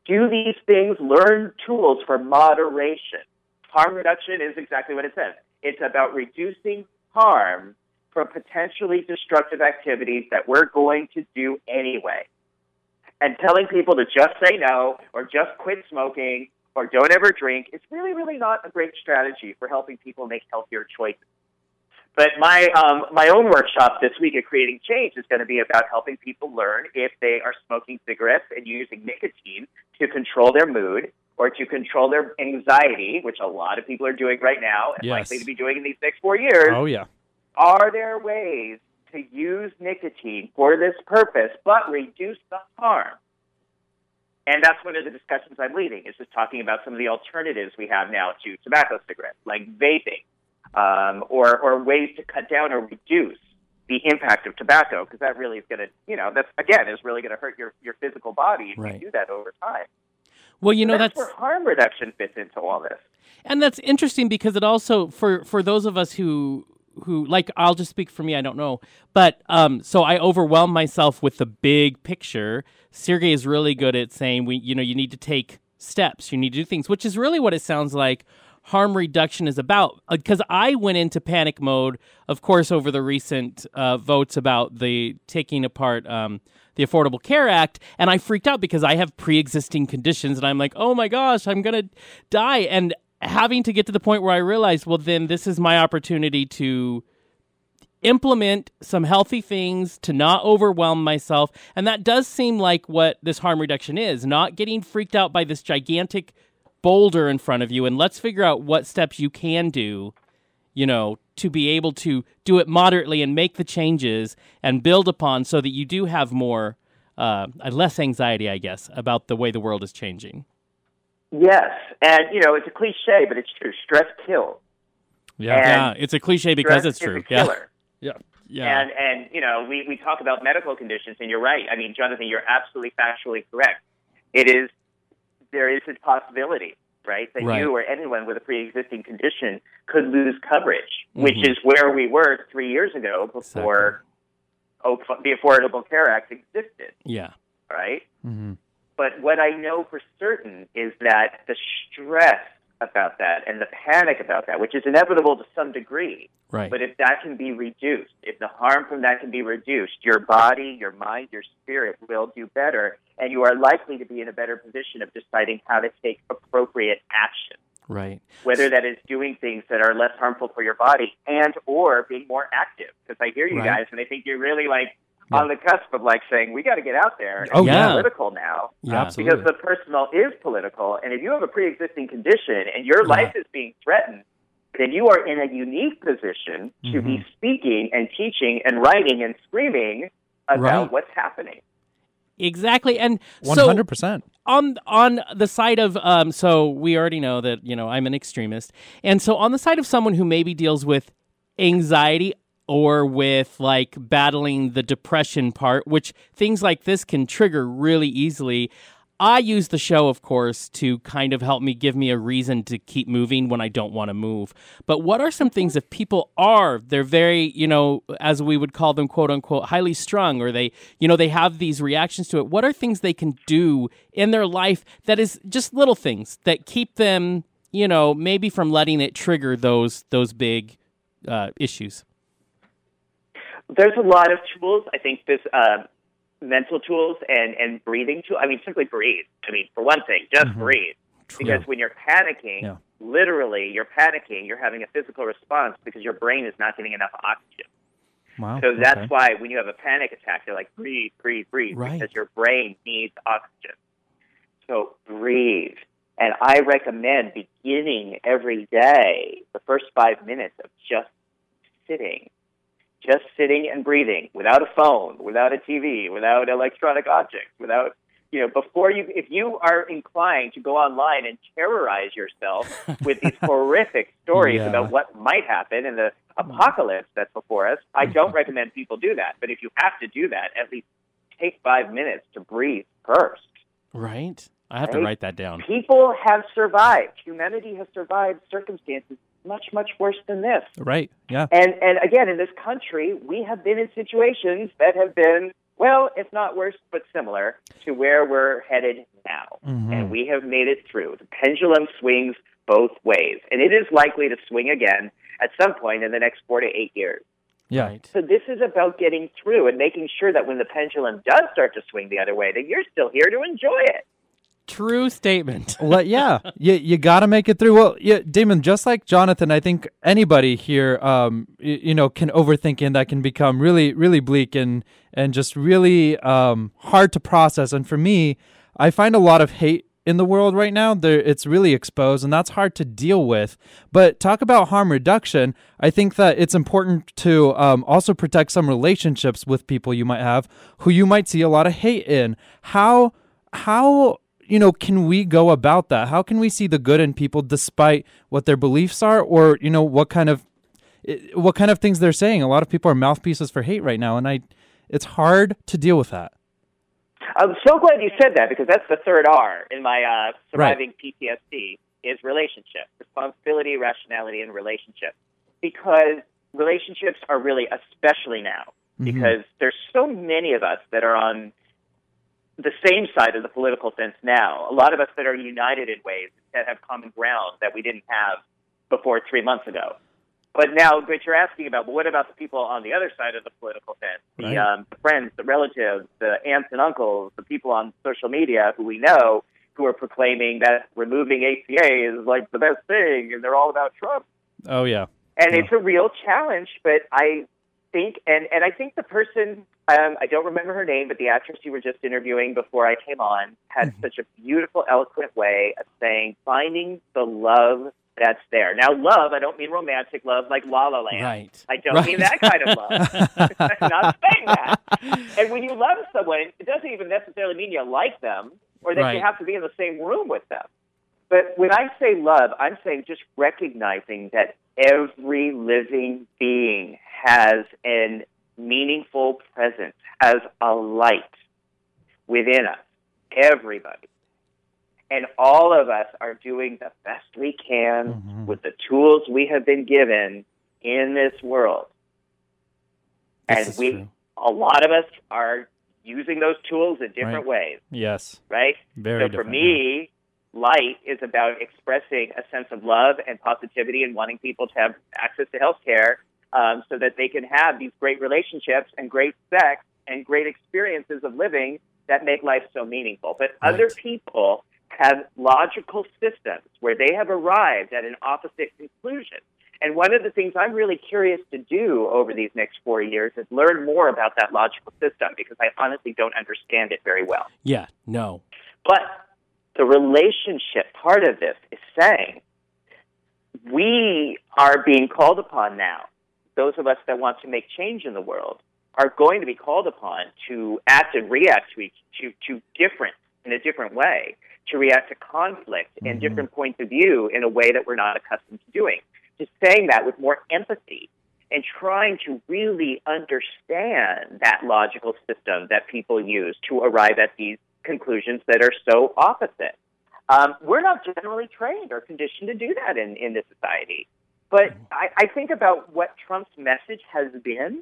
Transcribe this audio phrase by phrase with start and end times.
[0.06, 3.24] Do these things, learn tools for moderation.
[3.70, 5.34] Harm reduction is exactly what it says.
[5.61, 7.76] It's about reducing harm
[8.11, 12.26] from potentially destructive activities that we're going to do anyway
[13.22, 17.68] and telling people to just say no or just quit smoking or don't ever drink
[17.74, 21.22] is really, really not a great strategy for helping people make healthier choices.
[22.15, 25.59] But my um, my own workshop this week at Creating Change is going to be
[25.59, 29.68] about helping people learn if they are smoking cigarettes and using nicotine
[29.99, 34.14] to control their mood or to control their anxiety, which a lot of people are
[34.14, 35.12] doing right now and Yes.
[35.20, 36.72] likely to be doing in these next four years.
[36.74, 37.06] oh yeah
[37.56, 38.80] Are there ways
[39.14, 43.14] to use nicotine for this purpose but reduce the harm?
[44.48, 47.10] And that's one of the discussions I'm leading, is just talking about some of the
[47.10, 50.24] alternatives we have now to tobacco cigarettes, like vaping,
[50.74, 53.38] um, or, or ways to cut down or reduce
[53.90, 57.00] the impact of tobacco, because that really is going to, you know, that's, again, is
[57.04, 58.94] really going to hurt your, your physical body if Right.
[58.94, 59.86] you do that over time.
[60.62, 62.97] Well, you know that's, that's where harm reduction fits into all this.
[63.45, 66.66] and that's interesting because it also for for those of us who
[67.03, 68.80] who like I'll just speak for me I don't know.
[69.14, 72.64] But um so I overwhelm myself with the big picture.
[72.91, 76.39] Sergey is really good at saying we you know you need to take steps you
[76.39, 78.26] need to do things which is really what it sounds like
[78.64, 80.01] harm reduction is about.
[80.10, 85.16] Because I went into panic mode of course over the recent uh, votes about the
[85.28, 86.41] taking apart um,
[86.78, 90.58] the Affordable Care Act, and I freaked out because I have pre-existing conditions, and I'm
[90.58, 91.84] like, oh my gosh, I'm gonna
[92.30, 95.60] die, and having to get to the point where I realized, well, then this is
[95.60, 97.04] my opportunity to
[98.04, 103.40] implement some healthy things to not overwhelm myself, and that does seem like what this
[103.40, 106.32] harm reduction is, not getting freaked out by this gigantic
[106.82, 110.14] boulder in front of you, and let's figure out what steps you can do
[110.78, 115.08] you know, to be able to do it moderately and make the changes and build
[115.08, 116.78] upon so that you do have more,
[117.18, 120.46] uh, less anxiety, I guess, about the way the world is changing.
[121.32, 121.72] Yes,
[122.02, 123.72] and, you know, it's a cliche, but it's true.
[123.84, 124.58] Stress kills.
[125.38, 127.18] yeah And yeah, it's a cliche because it's true.
[127.18, 127.44] Is a Yeah.
[127.44, 127.70] killer.
[128.50, 128.80] Yeah.
[128.82, 131.66] And and you know, we, we talk about medical conditions, and you're right.
[131.70, 133.82] I mean, Jonathan, you're absolutely factually correct.
[134.32, 134.70] It is
[135.52, 136.78] there is a possibility,
[137.08, 137.62] right, that Right.
[137.62, 141.49] you or anyone with a pre-existing condition could lose coverage, which Mhm.
[141.51, 144.03] is where we were three years ago before
[144.84, 147.32] oh, the Affordable Care Act existed, yeah.
[147.70, 148.03] right?
[148.26, 148.53] mm-hmm.
[148.95, 151.55] But what I know for certain is that the
[151.91, 152.39] stress
[152.80, 156.70] about that and the panic about that, which is inevitable to some degree, Right.
[156.70, 160.20] but if that can be reduced, if the harm from that can be reduced, your
[160.20, 164.28] body, your mind, your spirit will do better, and you are likely to be in
[164.28, 167.57] a better position of deciding how to take appropriate action.
[167.89, 168.20] right.
[168.43, 172.26] Whether that is doing things that are less harmful for your body and or being
[172.28, 172.89] more active.
[173.07, 173.65] Because I hear you Right.
[173.78, 174.97] guys, and I think you're really like
[175.32, 177.43] on the cusp of like saying we got to get out there.
[177.43, 177.91] and Oh, be yeah.
[177.91, 179.09] political now Yeah.
[179.15, 180.99] because the personal is political.
[181.01, 183.09] And if you have a pre-existing condition and your Yeah.
[183.09, 184.24] life is being threatened,
[184.78, 187.30] then you are in a unique position to be Mm-hmm.
[187.38, 190.09] speaking and teaching and writing and screaming
[190.49, 190.91] about Right.
[190.91, 191.61] what's happening.
[192.40, 194.24] Exactly, and hundred percent.
[194.46, 198.14] on on the side of um, so we already know that you know I'm an
[198.14, 198.72] extremist,
[199.04, 201.12] and so on the side of someone who maybe deals with
[201.58, 202.34] anxiety
[202.68, 208.70] or with like battling the depression part, which things like this can trigger really easily.
[209.20, 212.63] I use the show, of course, to kind of help me give me a reason
[212.65, 214.53] to keep moving when I don't want to move.
[214.86, 218.74] But what are some things if people are, they're very, you know, as we would
[218.74, 222.38] call them, quote unquote, highly strung, or they, you know, they have these reactions to
[222.38, 222.47] it.
[222.47, 226.68] What are things they can do in their life that is just little things that
[226.68, 230.78] keep them, you know, maybe from letting it trigger those those big
[231.28, 232.05] uh, issues?
[233.76, 234.86] There's a lot of tools.
[234.93, 235.84] I think this uh,
[236.42, 238.40] mental tools and and breathing tools.
[238.42, 239.26] I mean, simply breathe.
[239.48, 240.60] I mean, for one thing, just mm-hmm.
[240.60, 240.96] breathe.
[241.38, 242.78] Because when you're panicking, Yeah.
[243.00, 244.48] literally, you're panicking.
[244.48, 247.66] You're having a physical response because your brain is not getting enough oxygen.
[248.40, 248.62] Wow.
[248.62, 249.08] So that's okay.
[249.08, 252.00] why when you have a panic attack, they're like, breathe, breathe, breathe, Right.
[252.00, 253.76] because your brain needs oxygen.
[254.68, 255.78] So breathe.
[256.18, 261.10] And I recommend beginning every day the first five minutes of just
[261.88, 262.30] sitting,
[263.06, 267.95] just sitting and breathing without a phone, without a TV, without electronic objects, without,
[268.32, 272.68] you know, before you, if you are inclined to go online and terrorize yourself
[273.04, 274.68] with these horrific stories Yeah.
[274.70, 279.16] about what might happen in the apocalypse that's before us, I don't recommend people do
[279.16, 279.36] that.
[279.39, 280.88] But if you have to do that, at least
[281.39, 283.41] take five minutes to breathe first.
[283.93, 284.48] Right.
[284.70, 285.62] I have to write that down.
[285.66, 287.14] People have survived.
[287.24, 290.64] Humanity has survived circumstances much, much worse than this.
[290.78, 291.12] Right.
[291.30, 291.48] Yeah.
[291.52, 296.10] And and again, in this country, we have been in situations that have been well,
[296.18, 299.60] if not worse, but similar to where we're headed now.
[299.66, 299.94] Mhm.
[299.94, 301.18] And we have made it through.
[301.20, 302.36] The pendulum swings
[302.66, 306.42] both ways, and it is likely to swing again at some point in the next
[306.48, 307.24] four to eight years.
[307.70, 307.88] Yeah.
[307.88, 308.06] Right.
[308.08, 311.74] So this is about getting through and making sure that when the pendulum does start
[311.76, 314.06] to swing the other way, that you're still here to enjoy it.
[314.68, 315.78] True statement.
[315.82, 317.74] yeah, you you got to make it through.
[317.74, 322.30] Well, yeah, Damon, just like Jonathan, I think anybody here, um, y- you know, can
[322.32, 327.20] overthink and that can become really, really bleak and and just really um hard to
[327.20, 327.72] process.
[327.72, 328.38] And for me,
[328.76, 330.93] I find a lot of hate in the world right now.
[330.93, 333.57] There, it's really exposed, and that's hard to deal with.
[333.91, 335.55] But talk about harm reduction.
[335.80, 340.22] I think that it's important to um, also protect some relationships with people you might
[340.22, 340.47] have
[340.80, 342.36] who you might see a lot of hate in.
[342.63, 343.13] How
[343.53, 344.18] how
[344.48, 346.08] you know can we go about that?
[346.08, 349.22] How can we see the good in people despite what their beliefs are?
[349.22, 350.45] Or you know what kind of
[351.34, 352.41] what kind of things they're saying?
[352.41, 354.39] A lot of people are mouthpieces for hate right now and i
[354.89, 356.32] it's hard to deal with that.
[357.36, 360.93] I'm so glad you said that because that's the third R in my uh, surviving
[360.93, 365.14] PTSD is relationship, responsibility, rationality, and relationship.
[365.62, 366.24] Because
[366.54, 368.64] relationships are really especially now
[369.00, 371.52] because there's so many of us that are on
[372.58, 374.68] the same side of the political fence now.
[374.70, 377.82] A lot of us that are united in ways that have common ground that we
[377.82, 378.39] didn't have
[378.89, 379.95] before three months ago.
[380.53, 383.36] But now, but you're asking about, well, what about the people on the other side
[383.36, 384.22] of the political fence?
[384.39, 384.55] Right.
[384.55, 388.74] The, um, the friends, the relatives, the aunts and uncles, the people on social media
[388.76, 389.43] who we know
[389.76, 391.86] who are proclaiming that removing ACA
[392.20, 394.26] is like the best thing and they're all about Trump.
[394.68, 395.05] oh yeah
[395.38, 395.60] And Yeah.
[395.60, 397.45] it's a real challenge, but I
[397.98, 401.30] think, and, and I think the person, um, I don't remember her name, but the
[401.30, 405.74] actress you were just interviewing before I came on had such a beautiful, eloquent way
[405.80, 408.76] of saying, finding the love that's there.
[408.76, 411.24] Now, love, I don't mean romantic love like La La Land.
[411.24, 411.66] Right.
[411.70, 412.06] I don't Right.
[412.06, 413.08] mean that kind of love.
[413.60, 414.80] I'm not saying that.
[415.38, 419.02] And when you love someone, it doesn't even necessarily mean you like them or that
[419.02, 419.16] Right.
[419.16, 420.66] you have to be in the same room with them.
[421.30, 428.24] But when I say love, I'm saying just recognizing that every living being has a
[428.58, 431.24] meaningful presence, has a light
[432.28, 432.78] within us.
[433.36, 434.08] Everybody.
[435.10, 438.46] And all of us are doing the best we can Mhm.
[438.46, 440.44] with the tools we have been given
[440.82, 441.88] in this world.
[443.48, 444.08] This and we, true.
[444.38, 445.70] a lot of us are
[446.04, 448.76] using those tools in different ways, yes right?
[448.96, 450.10] very so for me,
[450.58, 454.95] light is about expressing a sense of love and positivity and wanting people to have
[455.18, 456.20] access to health care
[456.53, 461.24] um, so that they can have these great relationships and great sex and great experiences
[461.24, 463.36] of living that make life so meaningful.
[463.38, 469.39] But other people have logical systems where they have arrived at an opposite conclusion.
[469.82, 473.34] And one of the things I'm really curious to do over these next four years
[473.38, 477.45] is learn more about that logical system because I honestly don't understand it very well.
[477.64, 477.86] Yeah.
[478.08, 478.41] No.
[478.86, 479.27] But
[479.78, 482.42] the relationship part of this is saying
[483.72, 486.06] we are being called upon now,
[486.56, 488.60] those of us that want to make change in the world,
[488.96, 493.16] are going to be called upon to act and react to each, to, to difference
[493.46, 494.36] in a different way,
[494.70, 496.20] to react to conflict and mm-hmm.
[496.20, 499.00] different points of view in a way that we're not accustomed to doing.
[499.38, 501.10] Just saying that with more empathy
[501.52, 507.58] and trying to really understand that logical system that people use to arrive at these
[507.88, 509.78] conclusions that are so opposite.
[510.30, 514.08] Um, we're not generally trained or conditioned to do that in, in this society.
[514.50, 517.82] But I, I think about what Trump's message has been,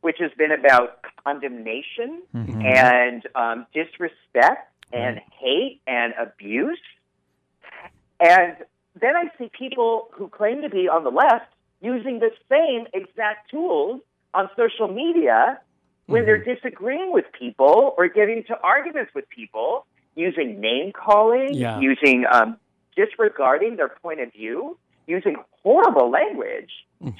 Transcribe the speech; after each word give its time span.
which 0.00 0.16
has 0.20 0.30
been 0.36 0.52
about 0.52 1.04
condemnation 1.24 2.22
and 2.64 3.22
um, 3.34 3.66
disrespect 3.72 4.72
and 4.92 5.20
hate 5.38 5.80
and 5.86 6.14
abuse. 6.18 6.80
And 8.20 8.56
then 9.00 9.16
I 9.16 9.24
see 9.38 9.50
people 9.56 10.08
who 10.12 10.28
claim 10.28 10.62
to 10.62 10.70
be 10.70 10.88
on 10.88 11.04
the 11.04 11.10
left 11.10 11.52
using 11.80 12.18
the 12.18 12.30
same 12.48 12.86
exact 12.92 13.50
tools 13.50 14.00
on 14.34 14.48
social 14.56 14.88
media 14.88 15.60
when 16.08 16.24
they're 16.24 16.42
disagreeing 16.42 17.12
with 17.12 17.26
people 17.38 17.94
or 17.98 18.08
getting 18.08 18.38
into 18.38 18.58
arguments 18.62 19.12
with 19.14 19.28
people, 19.28 19.86
using 20.16 20.58
name 20.60 20.92
calling, 20.92 21.52
Yeah. 21.52 21.78
using 21.80 22.24
um, 22.30 22.56
disregarding 22.96 23.76
their 23.76 23.90
point 23.90 24.20
of 24.20 24.32
view, 24.32 24.78
using 25.06 25.36
horrible 25.62 26.10
language 26.10 26.70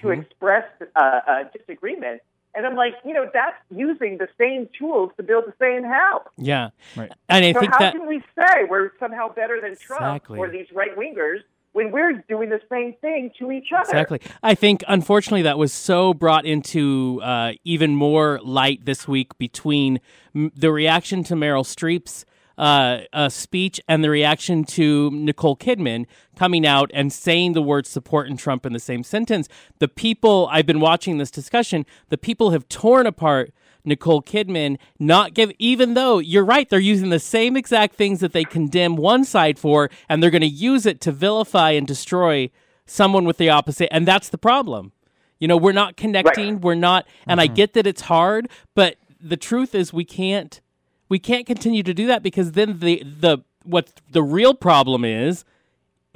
to 0.01 0.11
express 0.11 0.65
uh, 0.97 0.99
uh, 0.99 1.45
disagreement. 1.57 2.21
And 2.55 2.67
I'm 2.67 2.75
like, 2.75 2.95
you 3.05 3.13
know, 3.13 3.31
that's 3.33 3.57
using 3.71 4.19
the 4.19 4.27
same 4.39 4.69
tools 4.77 5.13
to 5.19 5.23
build 5.23 5.45
the 5.47 5.55
same 5.61 5.85
house. 5.85 6.27
Yeah. 6.37 6.71
Right. 6.97 7.13
And 7.29 7.45
I 7.45 7.53
So 7.53 7.61
think 7.61 7.73
how 7.73 7.79
that 7.79 7.93
can 7.93 8.09
we 8.09 8.21
say 8.37 8.65
we're 8.69 8.91
somehow 8.99 9.29
better 9.33 9.61
than 9.61 9.77
Trump 9.77 10.17
Exactly. 10.17 10.39
or 10.39 10.49
these 10.49 10.67
right 10.75 10.97
wingers 10.97 11.41
when 11.73 11.91
we're 11.93 12.25
doing 12.29 12.49
the 12.51 12.61
same 12.71 12.95
thing 13.01 13.31
to 13.39 13.51
each 13.53 13.69
other? 13.73 13.91
Exactly. 13.91 14.21
I 14.43 14.55
think, 14.55 14.83
unfortunately, 14.89 15.43
that 15.43 15.59
was 15.59 15.73
so 15.73 16.15
brought 16.15 16.45
into 16.47 17.21
uh, 17.23 17.53
even 17.65 17.95
more 17.95 18.41
light 18.43 18.85
this 18.85 19.07
week 19.07 19.37
between 19.39 20.01
m- 20.35 20.51
the 20.57 20.73
reaction 20.73 21.23
to 21.25 21.35
Meryl 21.35 21.65
Streep's 21.65 22.25
uh, 22.57 23.03
uh, 23.13 23.29
speech 23.29 23.81
and 23.87 24.03
the 24.03 24.11
reaction 24.11 24.65
to 24.65 25.11
Nicole 25.13 25.57
Kidman 25.57 26.07
coming 26.35 26.67
out 26.67 26.91
and 26.93 27.13
saying 27.13 27.53
the 27.53 27.63
word 27.63 27.87
support 27.87 28.29
and 28.29 28.37
Trump 28.37 28.67
in 28.67 28.73
the 28.73 28.81
same 28.81 29.05
sentence. 29.05 29.49
The 29.79 29.87
people, 29.89 30.49
I've 30.51 30.67
been 30.67 30.81
watching 30.81 31.19
this 31.19 31.31
discussion, 31.31 31.87
the 32.09 32.19
people 32.19 32.51
have 32.51 32.69
torn 32.69 33.07
apart 33.07 33.53
Nicole 33.89 34.23
Kidman, 34.23 34.79
not 34.99 35.35
give, 35.35 35.53
even 35.59 35.95
though 35.95 36.19
you're 36.19 36.45
right, 36.45 36.69
they're 36.69 36.79
using 36.79 37.11
the 37.11 37.19
same 37.19 37.57
exact 37.57 37.95
things 37.95 38.21
that 38.21 38.33
they 38.33 38.45
condemn 38.45 38.97
one 38.97 39.25
side 39.25 39.59
for, 39.59 39.91
and 40.09 40.23
they're 40.23 40.31
going 40.31 40.43
to 40.43 40.47
use 40.47 40.87
it 40.87 41.01
to 41.03 41.13
vilify 41.13 41.71
and 41.71 41.87
destroy 41.87 42.51
someone 42.87 43.25
with 43.25 43.39
the 43.39 43.51
opposite. 43.51 43.93
And 43.93 44.07
that's 44.07 44.29
the 44.29 44.39
problem. 44.39 44.93
You 45.39 45.49
know, 45.49 45.57
we're 45.57 45.73
not 45.73 45.97
connecting, 45.97 46.61
we're 46.61 46.75
not, 46.75 47.07
and 47.27 47.41
I 47.41 47.47
mm-hmm. 47.47 47.55
get 47.55 47.75
that 47.75 47.87
it's 47.87 48.03
hard, 48.03 48.49
but 48.75 48.97
the 49.21 49.37
truth 49.37 49.75
is 49.75 49.93
we 49.93 50.05
can't, 50.05 50.61
we 51.09 51.19
can't 51.19 51.47
continue 51.47 51.83
to 51.83 51.95
do 51.95 52.07
that 52.09 52.23
because 52.23 52.53
then 52.53 52.81
the, 52.81 53.03
the, 53.05 53.39
what 53.65 54.01
the 54.11 54.23
real 54.23 54.55
problem 54.55 55.05
is, 55.05 55.45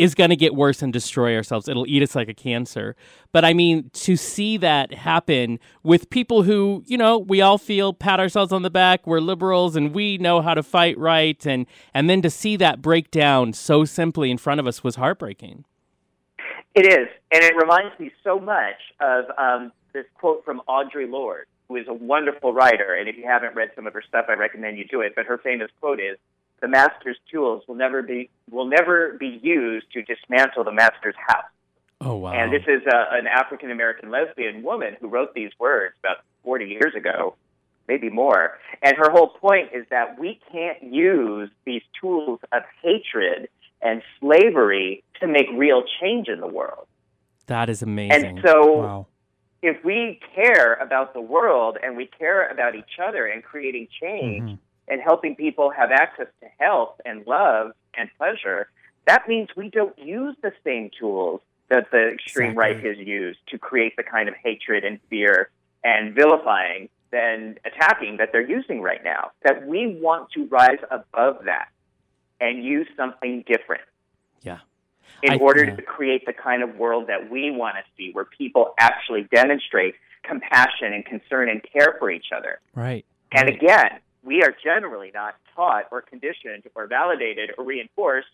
is 0.03 0.16
going 0.16 0.30
to 0.30 0.36
get 0.36 0.57
worse 0.57 0.82
and 0.82 0.92
destroy 0.92 1.36
ourselves. 1.36 1.68
It'll 1.68 1.86
eat 1.86 2.03
us 2.03 2.16
like 2.16 2.28
a 2.28 2.34
cancer. 2.34 2.96
But 3.30 3.44
I 3.44 3.53
mean, 3.53 3.88
to 3.92 4.16
see 4.16 4.57
that 4.57 4.92
happen 4.92 5.61
with 5.84 6.11
people 6.11 6.42
who, 6.42 6.82
you 6.88 6.98
know, 6.98 7.18
we 7.18 7.40
all 7.40 7.57
feel 7.57 7.92
pat 7.92 8.18
ourselves 8.18 8.53
on 8.53 8.62
the 8.62 8.70
back, 8.70 9.07
we're 9.07 9.20
liberals 9.20 9.76
and 9.76 9.94
we 9.94 10.18
know 10.18 10.42
how 10.42 10.55
to 10.55 10.62
fight 10.64 10.98
right 10.98 11.46
and 11.46 11.66
and 11.94 12.11
then 12.11 12.20
to 12.22 12.30
see 12.30 12.57
that 12.57 12.82
break 12.82 13.12
down 13.12 13.53
so 13.53 13.84
simply 13.84 14.28
in 14.32 14.38
front 14.38 14.59
of 14.59 14.66
us 14.66 14.82
was 14.82 14.96
heartbreaking. 14.96 15.64
It 16.74 16.86
is, 16.86 17.07
and 17.30 17.44
it 17.44 17.55
reminds 17.55 17.96
me 18.00 18.11
so 18.24 18.40
much 18.40 18.80
of 18.98 19.26
um, 19.38 19.72
this 19.92 20.07
quote 20.14 20.44
from 20.44 20.62
Audre 20.68 21.09
Lorde, 21.09 21.46
who 21.68 21.76
is 21.76 21.86
a 21.86 21.92
wonderful 21.92 22.53
writer. 22.53 22.94
And 22.94 23.09
if 23.09 23.16
you 23.16 23.24
haven't 23.24 23.55
read 23.55 23.70
some 23.76 23.86
of 23.86 23.92
her 23.92 24.03
stuff, 24.03 24.24
I 24.28 24.32
recommend 24.32 24.78
you 24.78 24.86
do 24.86 25.03
it. 25.03 25.12
But 25.14 25.26
her 25.26 25.38
famous 25.38 25.70
quote 25.80 26.00
is, 26.00 26.16
"The 26.62 26.68
master's 26.68 27.18
tools 27.30 27.62
will 27.68 27.74
never 27.74 28.00
be 28.02 28.30
will 28.50 28.64
never 28.66 29.12
be 29.18 29.38
used 29.42 29.92
to 29.92 30.02
dismantle 30.02 30.64
the 30.64 30.72
master's 30.72 31.16
house." 31.28 31.44
Oh 32.00 32.16
wow. 32.16 32.32
And 32.32 32.52
this 32.52 32.62
is 32.66 32.82
a, 32.86 33.14
an 33.14 33.26
African 33.26 33.70
American 33.70 34.10
lesbian 34.10 34.62
woman 34.62 34.96
who 35.00 35.08
wrote 35.08 35.34
these 35.34 35.50
words 35.58 35.94
about 36.00 36.18
40 36.44 36.64
years 36.64 36.94
ago, 36.96 37.36
maybe 37.86 38.08
more. 38.08 38.58
And 38.82 38.96
her 38.96 39.10
whole 39.10 39.28
point 39.28 39.68
is 39.72 39.84
that 39.90 40.18
we 40.18 40.40
can't 40.50 40.82
use 40.82 41.50
these 41.64 41.82
tools 42.00 42.40
of 42.50 42.62
hatred 42.82 43.48
and 43.80 44.02
slavery 44.20 45.04
to 45.20 45.26
make 45.28 45.46
real 45.54 45.82
change 46.00 46.28
in 46.28 46.40
the 46.40 46.46
world. 46.48 46.86
that 47.46 47.68
is 47.68 47.82
amazing. 47.82 48.38
And 48.38 48.40
so, 48.44 48.72
Wow. 48.78 49.06
if 49.62 49.84
we 49.84 50.20
care 50.34 50.74
about 50.74 51.12
the 51.12 51.20
world 51.20 51.76
and 51.82 51.96
we 51.96 52.06
care 52.06 52.46
about 52.48 52.74
each 52.74 52.98
other 53.04 53.26
and 53.26 53.42
creating 53.44 53.88
change 54.00 54.44
mm-hmm. 54.44 54.54
And 54.89 55.01
helping 55.01 55.35
people 55.37 55.70
have 55.70 55.91
access 55.91 56.26
to 56.41 56.47
health 56.59 57.01
and 57.05 57.26
love 57.26 57.72
and 57.97 58.09
pleasure, 58.18 58.68
that 59.07 59.28
means 59.28 59.49
we 59.57 59.68
don't 59.68 59.97
use 59.99 60.37
the 60.43 60.53
same 60.64 60.91
tools 60.99 61.41
that 61.68 61.91
the 61.91 62.09
extreme 62.09 62.51
Exactly. 62.53 62.74
right 62.74 62.85
has 62.85 62.99
used 63.07 63.39
to 63.49 63.59
create 63.59 63.97
the 63.97 64.03
kind 64.03 64.28
of 64.28 64.35
hatred 64.35 64.85
and 64.85 64.99
fear 65.09 65.51
and 65.85 66.14
vilifying 66.14 66.89
and 67.12 67.59
attacking 67.64 68.16
that 68.18 68.30
they're 68.33 68.47
using 68.49 68.80
right 68.80 69.03
now. 69.05 69.30
That 69.43 69.66
we 69.66 69.99
want 70.01 70.30
to 70.33 70.47
rise 70.47 70.78
above 70.91 71.45
that 71.45 71.68
and 72.41 72.64
use 72.64 72.89
something 72.97 73.45
different 73.47 73.83
yeah. 74.43 74.59
in 75.22 75.33
I- 75.35 75.37
order 75.37 75.64
yeah. 75.64 75.76
to 75.76 75.83
create 75.83 76.26
the 76.26 76.33
kind 76.33 76.62
of 76.62 76.76
world 76.76 77.07
that 77.09 77.30
we 77.30 77.51
want 77.51 77.76
to 77.76 77.83
see, 77.97 78.11
where 78.12 78.24
people 78.24 78.74
actually 78.78 79.24
demonstrate 79.35 79.95
compassion 80.22 80.93
and 80.93 81.05
concern 81.05 81.49
and 81.49 81.62
care 81.72 81.97
for 81.99 82.11
each 82.11 82.26
other. 82.37 82.61
Right. 82.74 83.05
And 83.33 83.49
Right. 83.49 83.57
again, 83.57 83.99
we 84.24 84.42
are 84.42 84.54
generally 84.62 85.10
not 85.12 85.34
taught 85.54 85.84
or 85.90 86.00
conditioned 86.02 86.64
or 86.74 86.86
validated 86.86 87.50
or 87.58 87.64
reinforced 87.64 88.28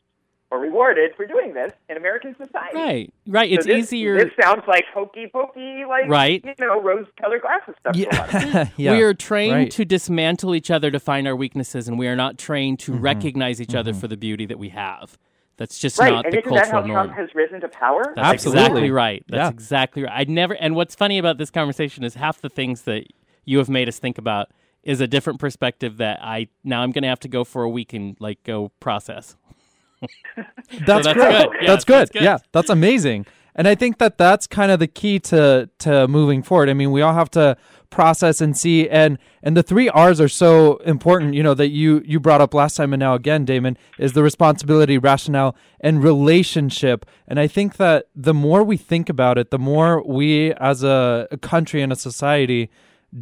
or 0.51 0.59
rewarded 0.59 1.11
for 1.14 1.26
doing 1.26 1.53
this 1.53 1.72
in 1.91 1.97
American 1.99 2.34
society. 2.36 2.74
Right. 2.74 3.14
Right. 3.26 3.51
So 3.51 3.55
It's 3.57 3.66
this, 3.66 3.93
easier 3.93 4.16
This 4.24 4.32
sounds 4.41 4.62
like 4.66 4.84
hokey 4.95 5.26
pokey, 5.30 5.84
like 5.86 6.09
Right. 6.09 6.43
you 6.43 6.55
know, 6.66 6.80
rose-colored 6.80 7.43
glasses 7.43 7.74
stuff. 7.80 7.93
to 7.95 8.03
a 8.05 8.09
lot 8.16 8.34
of 8.34 8.43
people. 8.43 8.51
Yeah. 8.51 8.68
yeah. 8.78 8.93
We 8.97 9.03
are 9.03 9.12
trained 9.12 9.55
Right. 9.55 9.70
to 9.72 9.84
dismantle 9.84 10.55
each 10.55 10.70
other 10.70 10.91
to 10.91 10.99
find 10.99 11.28
our 11.28 11.36
weaknesses, 11.36 11.86
and 11.86 11.99
we 11.99 12.09
are 12.09 12.16
not 12.16 12.39
trained 12.39 12.78
Mm-hmm. 12.78 12.93
to 12.95 12.99
recognize 12.99 13.61
each 13.61 13.74
other 13.74 13.93
for 13.93 14.09
the 14.09 14.16
beauty 14.16 14.47
that 14.47 14.59
we 14.59 14.70
have. 14.70 15.18
That's 15.59 15.78
just 15.78 15.99
right? 15.99 16.12
not 16.12 16.24
And 16.24 16.32
the 16.32 16.39
isn't 16.39 16.55
that 16.55 16.66
how 16.66 16.70
cultural 16.80 16.89
norm. 16.95 17.07
Trump 17.09 17.18
has 17.18 17.34
risen 17.34 17.61
to 17.61 17.68
power? 17.68 18.12
That's 18.16 18.26
Absolutely. 18.28 18.61
exactly 18.62 18.91
right. 18.91 19.24
That's 19.28 19.39
Yeah. 19.41 19.49
exactly 19.51 20.03
right. 20.05 20.12
I'd 20.14 20.30
never. 20.30 20.55
And 20.55 20.74
what's 20.76 20.95
funny 20.95 21.18
about 21.18 21.36
this 21.36 21.51
conversation 21.51 22.05
is 22.05 22.14
half 22.14 22.41
the 22.41 22.49
things 22.49 22.82
that 22.82 23.05
you 23.45 23.59
have 23.59 23.68
made 23.68 23.89
us 23.89 23.99
think 23.99 24.16
about 24.18 24.49
is 24.83 25.01
a 25.01 25.07
different 25.07 25.41
perspective 25.41 25.99
that 25.99 26.20
I 26.22 26.49
now 26.64 26.83
I'm 26.83 26.93
going 26.93 27.03
to 27.03 27.09
have 27.09 27.20
to 27.20 27.29
go 27.29 27.45
for 27.45 27.62
a 27.62 27.68
week 27.70 27.93
and 27.93 28.16
like 28.20 28.43
go 28.45 28.70
process. 28.81 29.37
That's, 30.87 31.05
that's 31.05 31.09
great. 31.09 31.16
good. 31.16 31.49
Yeah, 31.61 31.66
that's 31.66 31.85
good. 31.85 31.95
that's 31.95 32.11
good. 32.12 32.22
Yeah, 32.22 32.39
that's 32.53 32.70
amazing. 32.70 33.26
And 33.57 33.66
I 33.66 33.74
think 33.74 33.99
that 33.99 34.16
that's 34.16 34.47
kind 34.47 34.70
of 34.70 34.79
the 34.79 34.87
key 34.87 35.18
to 35.20 35.68
to 35.81 36.07
moving 36.07 36.45
forward. 36.45 36.68
I 36.68 36.74
mean, 36.74 36.93
we 36.93 37.03
all 37.03 37.14
have 37.14 37.31
to 37.33 37.57
process 37.91 38.41
and 38.41 38.57
see, 38.57 38.89
and 38.89 39.18
and 39.43 39.57
the 39.57 39.64
three 39.64 39.89
R's 39.89 40.20
are 40.20 40.29
so 40.29 40.76
important. 40.79 41.35
You 41.35 41.43
know 41.43 41.55
that 41.55 41.70
you 41.70 42.01
you 42.07 42.20
brought 42.20 42.41
up 42.41 42.55
last 42.55 42.76
time, 42.76 42.93
and 42.93 43.01
now 43.01 43.14
again, 43.14 43.45
Damon 43.45 43.76
is 43.99 44.12
the 44.12 44.22
responsibility, 44.22 44.97
rationale, 44.97 45.57
and 45.81 46.05
relationship. 46.05 47.05
And 47.26 47.41
I 47.41 47.49
think 47.49 47.79
that 47.79 48.07
the 48.14 48.35
more 48.35 48.62
we 48.62 48.76
think 48.76 49.09
about 49.09 49.39
it, 49.39 49.51
the 49.51 49.59
more 49.59 50.07
we 50.07 50.53
as 50.55 50.85
a, 50.85 51.26
a 51.33 51.37
country 51.37 51.83
and 51.83 51.93
a 51.93 51.97
society 51.97 52.70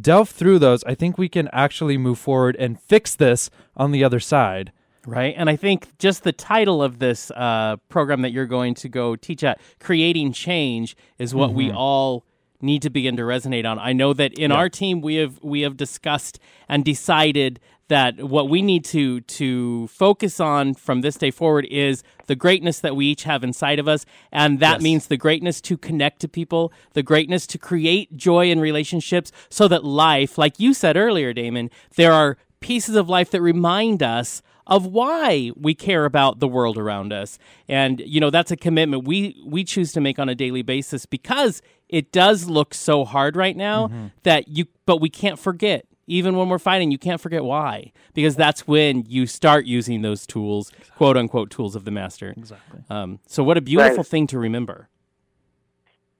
delve 0.01 0.29
through 0.29 0.59
those. 0.59 0.83
I 0.83 0.95
think 0.95 1.17
we 1.17 1.29
can 1.29 1.49
actually 1.53 1.97
move 1.97 2.19
forward 2.19 2.55
and 2.57 2.79
fix 2.79 3.15
this 3.15 3.49
on 3.75 3.91
the 3.91 4.03
other 4.03 4.19
side. 4.19 4.71
Right. 5.05 5.33
And 5.37 5.49
I 5.49 5.55
think 5.55 5.97
just 5.99 6.23
the 6.23 6.33
title 6.33 6.83
of 6.83 6.99
this 6.99 7.31
uh, 7.31 7.77
program 7.87 8.23
that 8.23 8.33
you're 8.33 8.45
going 8.45 8.73
to 8.75 8.89
go 8.89 9.15
teach 9.15 9.41
at, 9.43 9.61
Creating 9.79 10.33
Change, 10.33 10.97
is 11.17 11.33
what 11.33 11.53
we 11.53 11.71
all 11.71 12.25
need 12.61 12.81
to 12.81 12.89
begin 12.89 13.15
to 13.17 13.23
resonate 13.23 13.69
on. 13.69 13.79
I 13.79 13.93
know 13.93 14.13
that 14.13 14.33
in 14.33 14.51
our 14.51 14.67
team 14.67 14.99
we 14.99 15.15
have 15.15 15.39
we 15.41 15.61
have 15.61 15.77
discussed 15.77 16.39
and 16.67 16.83
decided 16.83 17.59
that 17.87 18.21
what 18.23 18.49
we 18.49 18.61
need 18.61 18.83
to 18.85 19.21
to 19.21 19.87
focus 19.87 20.39
on 20.39 20.73
from 20.73 21.01
this 21.01 21.15
day 21.15 21.31
forward 21.31 21.65
is 21.69 22.03
the 22.27 22.35
greatness 22.35 22.79
that 22.79 22.95
we 22.95 23.05
each 23.07 23.23
have 23.23 23.43
inside 23.43 23.79
of 23.79 23.87
us. 23.87 24.05
And 24.31 24.59
that 24.59 24.81
means 24.81 25.07
the 25.07 25.17
greatness 25.17 25.61
to 25.61 25.77
connect 25.77 26.19
to 26.21 26.27
people 26.27 26.71
the 26.93 27.03
greatness 27.03 27.47
to 27.47 27.57
create 27.57 28.15
joy 28.15 28.49
in 28.49 28.59
relationships 28.59 29.31
so 29.49 29.67
that 29.67 29.83
life 29.83 30.37
like 30.37 30.59
you 30.59 30.73
said 30.73 30.97
earlier 30.97 31.33
Damon 31.33 31.69
there 31.95 32.11
are 32.11 32.37
pieces 32.59 32.95
of 32.95 33.07
life 33.07 33.31
that 33.31 33.41
remind 33.41 34.01
us 34.03 34.41
of 34.65 34.85
why 34.85 35.51
we 35.55 35.73
care 35.73 36.05
about 36.05 36.39
the 36.39 36.47
world 36.47 36.77
around 36.77 37.13
us. 37.13 37.39
And 37.67 38.01
you 38.05 38.19
know, 38.19 38.29
that's 38.29 38.51
a 38.51 38.57
commitment 38.57 39.07
we 39.07 39.41
we 39.45 39.63
choose 39.63 39.93
to 39.93 40.01
make 40.01 40.19
on 40.19 40.29
a 40.29 40.35
daily 40.35 40.61
basis 40.61 41.05
because 41.05 41.61
it 41.89 42.11
does 42.11 42.49
look 42.49 42.73
so 42.73 43.05
hard 43.05 43.35
right 43.35 43.55
now 43.55 43.87
mm-hmm. 43.87 44.07
that 44.23 44.49
you 44.49 44.65
but 44.85 44.97
we 44.97 45.09
can't 45.09 45.39
forget 45.39 45.85
even 46.07 46.35
when 46.37 46.49
we're 46.49 46.57
fighting, 46.59 46.89
you 46.91 46.97
can't 46.97 47.19
forget 47.21 47.43
why, 47.43 47.91
because 48.13 48.35
that's 48.35 48.67
when 48.67 49.03
you 49.07 49.27
start 49.27 49.65
using 49.65 50.01
those 50.01 50.25
tools, 50.25 50.71
quote 50.95 51.17
unquote, 51.17 51.49
tools 51.51 51.75
of 51.75 51.83
the 51.85 51.91
master. 51.91 52.33
Exactly. 52.37 52.79
Um, 52.89 53.19
so, 53.27 53.43
what 53.43 53.57
a 53.57 53.61
beautiful 53.61 53.97
Right. 53.97 54.05
thing 54.07 54.27
to 54.27 54.39
remember. 54.39 54.89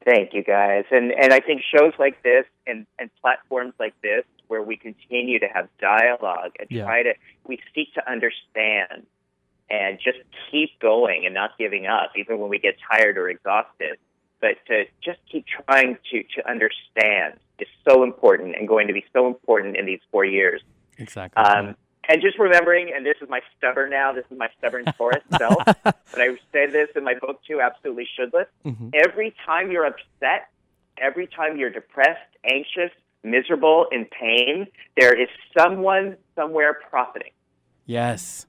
Thank 0.05 0.33
you, 0.33 0.43
guys. 0.43 0.85
And 0.91 1.11
and 1.11 1.33
I 1.33 1.39
think 1.39 1.61
shows 1.75 1.93
like 1.99 2.21
this 2.23 2.45
and, 2.65 2.85
and 2.99 3.09
platforms 3.21 3.73
like 3.79 3.93
this, 4.01 4.23
where 4.47 4.61
we 4.61 4.77
continue 4.77 5.39
to 5.39 5.47
have 5.47 5.67
dialogue 5.79 6.51
and 6.59 6.67
Yeah. 6.69 6.85
try 6.85 7.03
to 7.03 7.13
we 7.45 7.59
seek 7.75 7.93
to 7.95 8.09
understand 8.09 9.05
and 9.69 9.99
just 9.99 10.19
keep 10.49 10.79
going 10.79 11.25
and 11.25 11.33
not 11.33 11.57
giving 11.57 11.88
up, 11.88 12.11
even 12.15 12.39
when 12.39 12.49
we 12.49 12.57
get 12.59 12.75
tired 12.89 13.17
or 13.17 13.29
exhausted. 13.29 13.97
But 14.39 14.57
to 14.67 14.85
just 15.03 15.19
keep 15.29 15.45
trying 15.47 15.97
to 16.11 16.23
to 16.23 16.49
understand 16.49 17.33
is 17.60 17.68
so 17.88 18.03
important 18.03 18.55
and 18.55 18.68
going 18.68 18.88
to 18.88 18.93
be 18.93 19.03
so 19.14 19.28
important 19.28 19.76
in 19.78 19.86
these 19.86 19.99
four 20.12 20.26
years. 20.26 20.62
Exactly. 20.97 21.43
Um, 21.43 21.76
and 22.10 22.22
just 22.22 22.39
remembering, 22.39 22.91
and 22.95 23.05
this 23.05 23.16
is 23.22 23.30
my 23.30 23.41
stubborn 23.58 23.89
now, 23.89 24.14
this 24.14 24.26
is 24.32 24.38
my 24.38 24.47
stubborn 24.58 24.86
Taurus 24.97 25.24
self, 25.38 25.64
but 25.84 26.22
I 26.22 26.30
say 26.53 26.68
this 26.68 26.88
in 26.95 27.03
my 27.03 27.16
book 27.20 27.39
too, 27.47 27.60
absolutely 27.62 28.08
should 28.18 28.34
list. 28.34 28.49
Mhm. 28.66 28.91
Every 28.95 29.36
time 29.45 29.72
you're 29.72 29.86
upset, 29.86 30.47
every 30.99 31.28
time 31.28 31.58
you're 31.58 31.70
depressed, 31.70 32.32
anxious, 32.49 32.91
miserable, 33.24 33.88
in 33.91 34.05
pain, 34.05 34.68
there 34.99 35.14
is 35.20 35.28
someone 35.58 36.18
somewhere 36.36 36.78
profiting. 36.89 37.32
yes. 37.86 38.45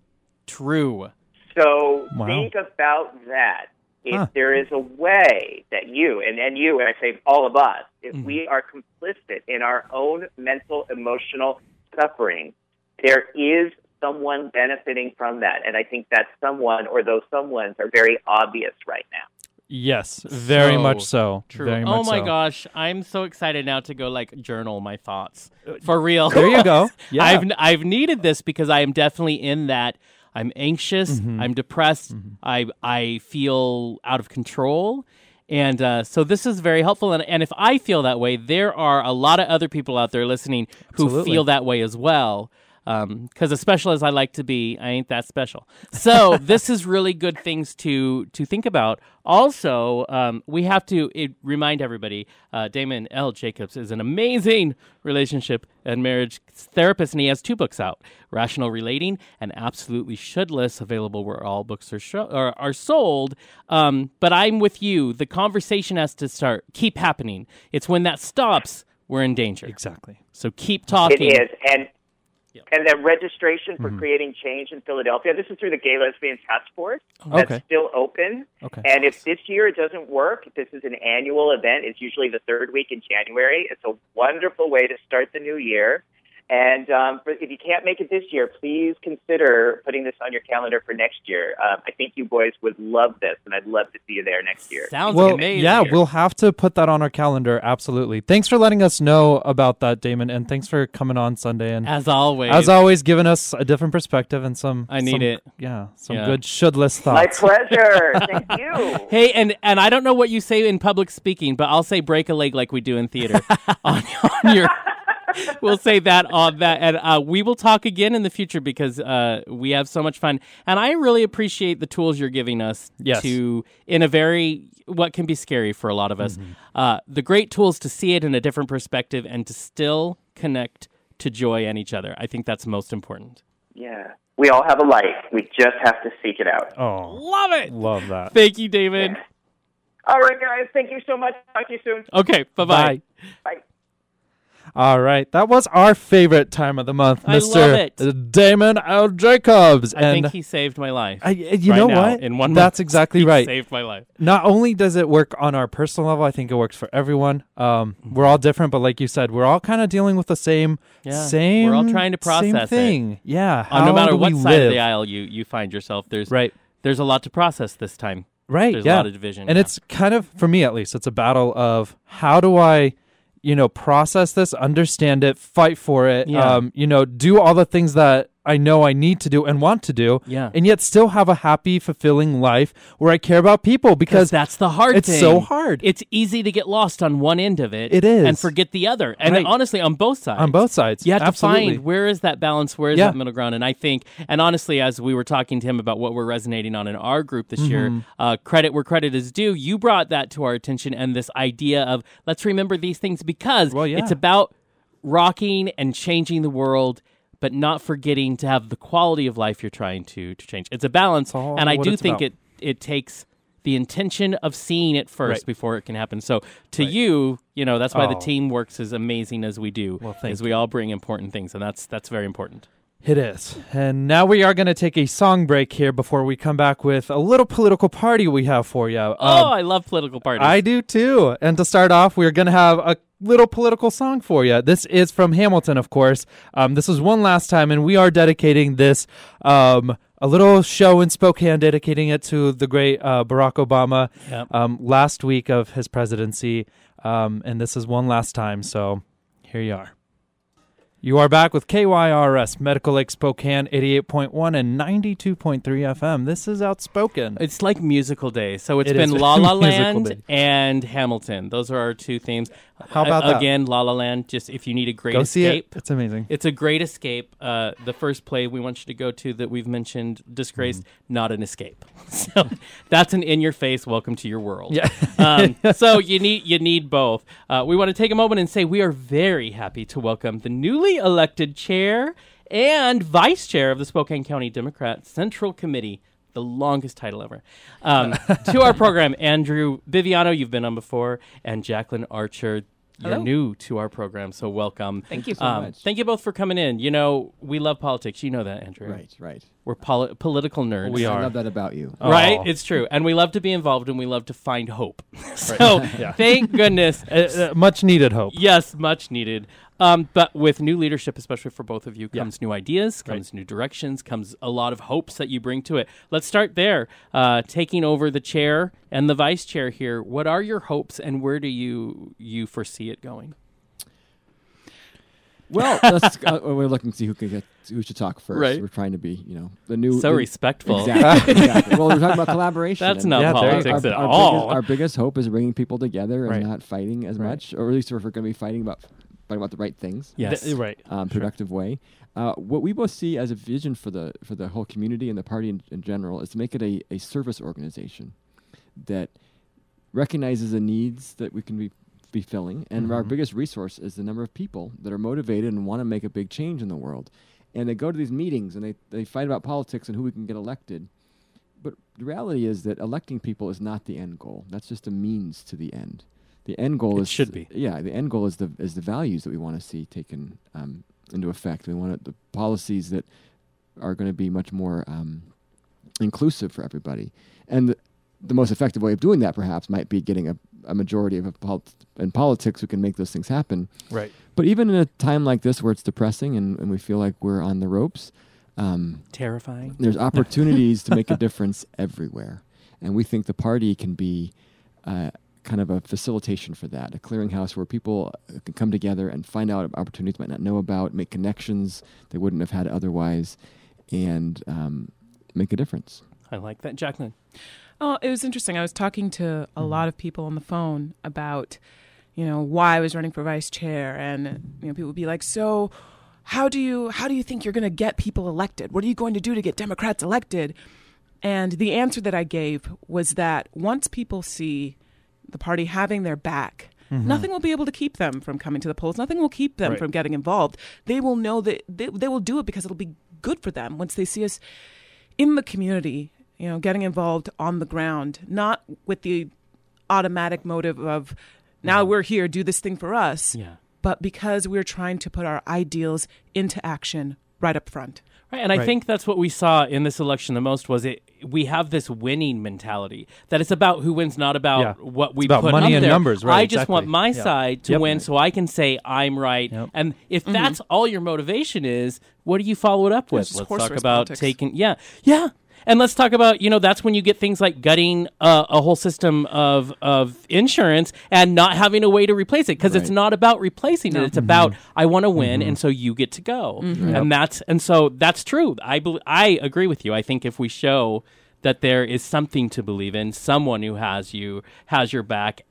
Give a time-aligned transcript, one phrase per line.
[0.47, 1.11] True.
[1.59, 2.27] So Wow.
[2.27, 3.67] think about that.
[4.05, 4.27] If Huh.
[4.35, 7.85] there is a way that you, and, and you, and I say all of us,
[8.03, 8.25] if Mhm.
[8.25, 11.61] we are complicit in our own mental, emotional
[11.95, 12.55] suffering,
[13.03, 15.63] there is someone benefiting from that.
[15.67, 19.25] And I think that someone or those someones are very obvious right now.
[19.71, 21.45] Yes, very So much so.
[21.51, 21.67] True.
[21.67, 22.25] Very oh my so.
[22.25, 25.51] gosh, I'm so excited now to go like journal my thoughts
[25.83, 26.31] for real.
[26.31, 26.91] There you go.
[27.11, 27.25] Yeah.
[27.25, 29.99] I've I've needed this because I am definitely in that.
[30.39, 31.19] I'm anxious.
[31.19, 31.41] Mm-hmm.
[31.43, 32.15] I'm depressed.
[32.43, 35.05] I I feel out of control.
[35.49, 37.13] And uh, so this is very helpful.
[37.15, 40.11] And, and if I feel that way, there are a lot of other people out
[40.13, 41.33] there listening who Absolutely.
[41.33, 42.51] feel that way as well.
[42.89, 45.69] Because as special as I like to be, I ain't that special.
[45.93, 49.01] So this is really good things to to think about.
[49.25, 53.33] Also, um, we have to it, remind everybody: uh, Damon L.
[53.33, 58.71] Jacobs is an amazing relationship and marriage therapist, and he has two books out: Rational
[58.71, 63.35] Relating and Absolutely Shouldless, available where all books are sho- are, are sold.
[63.69, 65.13] Um, but I'm with you.
[65.13, 67.47] The conversation has to start, keep happening.
[67.71, 69.67] It's when that stops, we're in danger.
[69.67, 70.21] Exactly.
[70.33, 71.31] So keep talking.
[71.31, 71.49] It is.
[71.71, 71.89] And
[72.59, 72.69] Yep.
[72.73, 73.99] and the registration for Mm-hmm.
[73.99, 77.01] creating change in Philadelphia, this is through the Gay Lesbian Task Force.
[77.27, 77.63] That's Okay.
[77.67, 78.47] still open.
[78.63, 78.83] Okay.
[78.85, 81.85] And if this year it doesn't work, this is an annual event.
[81.85, 83.67] It's usually the third week in January.
[83.71, 86.05] It's a wonderful way to start the new year.
[86.51, 90.33] And um, for, if you can't make it this year, please consider putting this on
[90.33, 91.55] your calendar for next year.
[91.63, 94.43] Um, I think you boys would love this, and I'd love to see you there
[94.43, 94.89] next year.
[94.89, 95.63] Sounds well, amazing.
[95.65, 97.61] yeah, we'll have to put that on our calendar.
[97.63, 98.21] Absolutely.
[98.23, 101.87] Thanks for letting us know about that, Damon, and thanks for coming on Sunday and
[101.87, 102.51] as always.
[102.53, 104.87] as always giving us a different perspective and some.
[104.89, 105.43] I need some- it.
[105.59, 106.25] Yeah, some Yeah.
[106.27, 107.43] good shouldless My thoughts.
[107.43, 108.13] My pleasure.
[108.27, 109.07] Thank you.
[109.11, 112.01] Hey, and and I don't know what you say in public speaking, but I'll say
[112.01, 113.41] break a leg like we do in theater.
[113.85, 114.03] on,
[114.45, 114.69] on your,
[115.63, 118.99] we'll say that on that, and uh, we will talk again in the future because
[119.01, 122.91] uh, we have so much fun, and I really appreciate the tools you're giving us
[122.99, 123.23] Yes.
[123.23, 126.39] to in a very what can be scary for a lot of us.
[126.75, 130.89] Uh, the great tools to see it in a different perspective and to still connect
[131.19, 132.15] to joy and each other.
[132.17, 133.43] I think that's most important.
[133.75, 134.13] Yeah.
[134.39, 135.17] We all have a light.
[135.33, 136.73] We just have to seek it out.
[136.79, 137.73] oh, Love it.
[137.73, 138.33] love that.
[138.33, 139.17] Thank you, David.
[140.07, 140.69] All right, guys.
[140.73, 141.35] Thank you so much.
[141.53, 142.05] Talk to you soon.
[142.15, 143.03] Okay, bye bye.
[143.45, 143.57] Bye.
[144.77, 147.91] All right, that was our favorite time of the month, I Mr.
[148.01, 148.31] it.
[148.33, 149.09] Damon L.
[149.09, 149.95] Jacobs.
[149.95, 151.21] I and think he saved my life.
[151.23, 152.23] I, you right know now, what?
[152.23, 153.47] In one That's month, exactly he right.
[153.47, 154.05] Saved my life.
[154.19, 157.45] Not only does it work on our personal level, I think it works for everyone.
[157.57, 160.37] Um, we're all different, but like you said, we're all kind of dealing with the
[160.37, 161.69] same, Yeah, same.
[161.69, 162.69] we're all trying to same process it.
[162.75, 163.21] thing.
[163.25, 166.53] Yeah, Uh, no matter what side of the aisle you, you find yourself, there's Right,
[166.83, 168.27] there's a lot to process this time.
[168.49, 168.73] right.
[168.73, 169.61] There's yeah, a lot of division, and yeah.
[169.61, 172.95] it's kind of for me at least, it's a battle of how do I,
[173.49, 176.29] you know, process this, understand it, fight for it.
[176.29, 176.41] Yeah.
[176.41, 179.61] Um, you know, do all the things that I know I need to do and
[179.61, 180.21] want to do.
[180.27, 180.51] Yeah.
[180.55, 184.57] and yet still have a happy, fulfilling life where I care about people because that's
[184.57, 185.21] the hard it's thing.
[185.21, 185.81] so hard.
[185.85, 187.93] It's easy to get lost on one end of it.
[187.95, 188.25] It is.
[188.25, 189.15] and forget the other.
[189.21, 189.47] And Right.
[189.47, 190.41] honestly, on both sides.
[190.41, 191.07] on both sides.
[191.07, 191.61] You have Absolutely.
[191.61, 193.09] to find where is that balance, where is Yeah.
[193.09, 195.99] that middle ground, and I think, and honestly, as we were talking to him about
[195.99, 197.99] what we're resonating on in our group this year, Mm-hmm.
[198.19, 199.53] uh, credit where credit is due.
[199.55, 203.73] You brought that to our attention, and this idea of let's remember these things because
[203.73, 203.99] Well, yeah.
[203.99, 204.55] it's about
[205.03, 207.03] rocking and changing the world.
[207.41, 210.67] But not forgetting to have the quality of life you're trying to to change.
[210.73, 212.23] It's a balance, all and I do think about.
[212.23, 213.25] it it takes
[213.63, 215.47] the intention of seeing it first Right.
[215.47, 216.21] before it can happen.
[216.21, 216.41] So
[216.73, 218.21] to you, you know, that's why the Oh.
[218.21, 219.99] team works as amazing as we do.
[220.01, 222.67] Well, as we all bring important things, and that's that's very important.
[223.05, 223.57] It is.
[223.73, 226.85] And now we are going to take a song break here before we come back
[226.85, 228.99] with a little political party we have for you.
[228.99, 230.45] oh, Um, I love political parties.
[230.45, 231.37] I do too.
[231.41, 234.61] And to start off, we're going to have a little political song for you.
[234.63, 236.27] This is from Hamilton, of course.
[236.55, 239.07] Um, this is one last time, and we are dedicating this
[239.43, 244.49] um, a little show in Spokane, dedicating it to the great uh, Barack Obama Yep.
[244.53, 246.67] um, last week of his presidency.
[247.05, 248.63] Um, and this is one last time.
[248.65, 249.03] So
[249.43, 249.93] here you are.
[251.01, 256.27] You are back with KYRS Medical Lake Spokane 88.1 and 92.3 FM.
[256.27, 257.39] This is Outspoken.
[257.41, 258.59] It's like musical day.
[258.59, 261.51] So it's It been is La La musical Land and Hamilton.
[261.51, 262.51] Those are our two themes.
[262.91, 263.37] How about that?
[263.39, 263.67] again?
[263.67, 264.29] La La Land.
[264.29, 265.79] Just if you need a great Go see escape, it.
[265.79, 266.27] It's amazing.
[266.29, 267.35] It's a great escape.
[267.41, 271.15] Uh, the first play we want you to go to that we've mentioned, Disgraced, Mm-hmm.
[271.15, 271.85] not an escape.
[272.09, 272.49] So
[272.89, 274.75] that's an in your face welcome to your world.
[274.75, 274.89] Yeah.
[275.19, 277.25] um, so you need you need both.
[277.51, 280.39] Uh, we want to take a moment and say we are very happy to welcome
[280.39, 282.15] the newly elected chair
[282.51, 286.01] and vice chair of the Spokane County Democrat Central Committee.
[286.39, 287.43] The longest title ever.
[287.83, 288.13] Um,
[288.53, 292.63] to our program, Andrew Biviano, you've been on before, and Jaclyn Archer.
[293.01, 293.23] You're Hello.
[293.25, 295.03] new to our program, so welcome.
[295.03, 295.83] Thank you so Um, much.
[295.83, 296.79] Thank you both for coming in.
[296.81, 298.23] You know, we love politics.
[298.25, 298.89] You know that, Andrew.
[298.91, 299.45] Right, right.
[299.65, 300.91] We're poli- political nerds.
[300.93, 301.19] We are.
[301.19, 301.95] I love that about you.
[302.01, 302.39] Right?
[302.41, 302.45] Oh.
[302.45, 302.89] It's true.
[302.91, 305.03] And we love to be involved and we love to find hope.
[305.37, 305.81] so
[306.17, 307.05] thank goodness.
[307.11, 308.33] Uh, uh, much needed hope.
[308.37, 309.47] yes, much needed.
[309.81, 312.23] Um, but with new leadership, especially for both of you, Yeah.
[312.23, 315.77] comes new ideas, comes new directions, comes a lot of hopes that you bring to
[315.77, 315.89] it.
[316.11, 316.89] Let's start there.
[317.15, 320.03] Uh, taking over the chair and the vice chair here.
[320.03, 323.35] What are your hopes and where do you you foresee it going?
[325.51, 328.39] Well, let's, uh, we're looking to see who can get who should talk first.
[328.41, 328.61] Right.
[328.61, 330.01] We're trying to be, you know, the new.
[330.01, 330.81] So the- respectful.
[330.89, 331.33] Exactly.
[331.33, 331.77] exactly.
[331.77, 332.87] Well, we're talking about collaboration.
[332.87, 333.89] That's not Yeah, there you politics go.
[333.91, 334.33] at our, our all.
[334.41, 336.43] Biggest, our biggest hope is bringing people together and Right.
[336.43, 337.29] not fighting as Right.
[337.29, 338.81] much, or at least if we're going to be fighting about
[339.29, 340.15] fighting about the right things.
[340.17, 340.43] yes.
[340.43, 340.79] Th- right.
[340.91, 341.79] um, productive way.
[342.17, 345.17] Uh, what we both see as a vision for the for the whole community and
[345.19, 348.13] the party in, in general is to make it a, a service organization
[348.87, 349.11] that
[349.93, 351.71] recognizes the needs that we can be
[352.11, 353.09] be filling, and our Mhm.
[353.09, 356.09] biggest resource is the number of people that are motivated and want to make a
[356.09, 357.11] big change in the world.
[357.55, 360.11] And they go to these meetings and they, they fight about politics and who we
[360.13, 360.89] can get elected.
[361.63, 364.47] But the reality is that electing people is not the end goal.
[364.49, 366.05] That's just a means to the end.
[366.49, 367.47] The end goal It is should be.
[367.51, 370.39] Yeah, the end goal is the is the values that we want to see taken
[370.55, 370.83] um,
[371.13, 371.69] into effect.
[371.69, 373.05] We want the policies that
[373.83, 375.25] are going to be much more um,
[376.01, 377.13] inclusive for everybody.
[377.49, 377.77] And the,
[378.23, 381.27] the most effective way of doing that, perhaps, might be getting a, a majority of
[381.27, 381.63] a pol-
[381.99, 383.69] in politics who can make those things happen.
[383.91, 384.11] Right.
[384.35, 387.15] But even in a time like this, where it's depressing and, and we feel like
[387.21, 388.11] we're on the ropes,
[388.57, 389.77] um, Terrifying.
[389.79, 392.41] there's opportunities to make a difference everywhere.
[392.81, 394.33] And we think the party can be
[394.85, 395.11] uh,
[395.49, 399.25] kind of a facilitation for that, a clearinghouse where people uh, can come together and
[399.25, 403.39] find out opportunities they might not know about, make connections they wouldn't have had otherwise,
[403.91, 404.93] and um,
[405.35, 406.03] make a difference.
[406.31, 406.77] I like that.
[406.77, 407.15] Jaclyn.
[407.81, 408.59] Oh, it was interesting.
[408.59, 411.59] I was talking to a lot of people on the phone about,
[412.15, 415.07] you know, why I was running for vice chair, and you know, people would be
[415.07, 415.71] like, "So,
[416.25, 418.73] how do you how do you think you're going to get people elected?
[418.73, 420.53] What are you going to do to get Democrats elected?"
[421.23, 424.77] And the answer that I gave was that once people see
[425.29, 427.07] the party having their back, mm-hmm.
[427.07, 428.97] nothing will be able to keep them from coming to the polls.
[428.99, 429.79] Nothing will keep them Right.
[429.79, 430.57] from getting involved.
[430.87, 433.79] They will know that they, they will do it because it'll be good for them
[433.79, 434.39] once they see us
[435.17, 439.29] in the community, you know, getting involved on the ground, not with the
[439.91, 441.15] automatic motive of
[441.63, 441.91] now mm-hmm.
[441.91, 443.57] we're here, do this thing for us, Yeah.
[443.83, 448.03] but because we're trying to put our ideals into action right up front.
[448.31, 448.67] Right, and I Right.
[448.67, 451.01] think that's what we saw in this election the most was it.
[451.27, 454.75] We have this winning mentality that it's about who wins, not about Yeah.
[454.81, 455.91] what we It's about put money up and there.
[455.93, 456.73] numbers, right, I just exactly.
[456.75, 457.13] want my Yeah.
[457.23, 457.81] side to Yep.
[457.81, 459.51] win, so I can say I'm right.
[459.51, 459.71] Yep.
[459.73, 460.33] And if mm-hmm.
[460.35, 463.23] that's all your motivation is, what do you follow it up with?
[463.23, 464.21] it's just Let's horse talk about politics.
[464.21, 464.55] taking.
[464.55, 464.75] Yeah,
[465.05, 465.29] yeah.
[465.69, 468.61] And let's talk about you know that's when you get things like gutting uh, a
[468.61, 472.91] whole system of of insurance and not having a way to replace it because it's
[472.91, 474.03] not about replacing it.
[474.03, 474.25] It's Mm-hmm.
[474.25, 476.61] about I want to win and so you get to go.
[476.63, 478.57] And that's and so that's true.
[478.63, 479.95] I bel I agree with you.
[479.95, 481.05] I think if we show
[481.43, 485.43] that there is something to believe in, someone who has you has your back,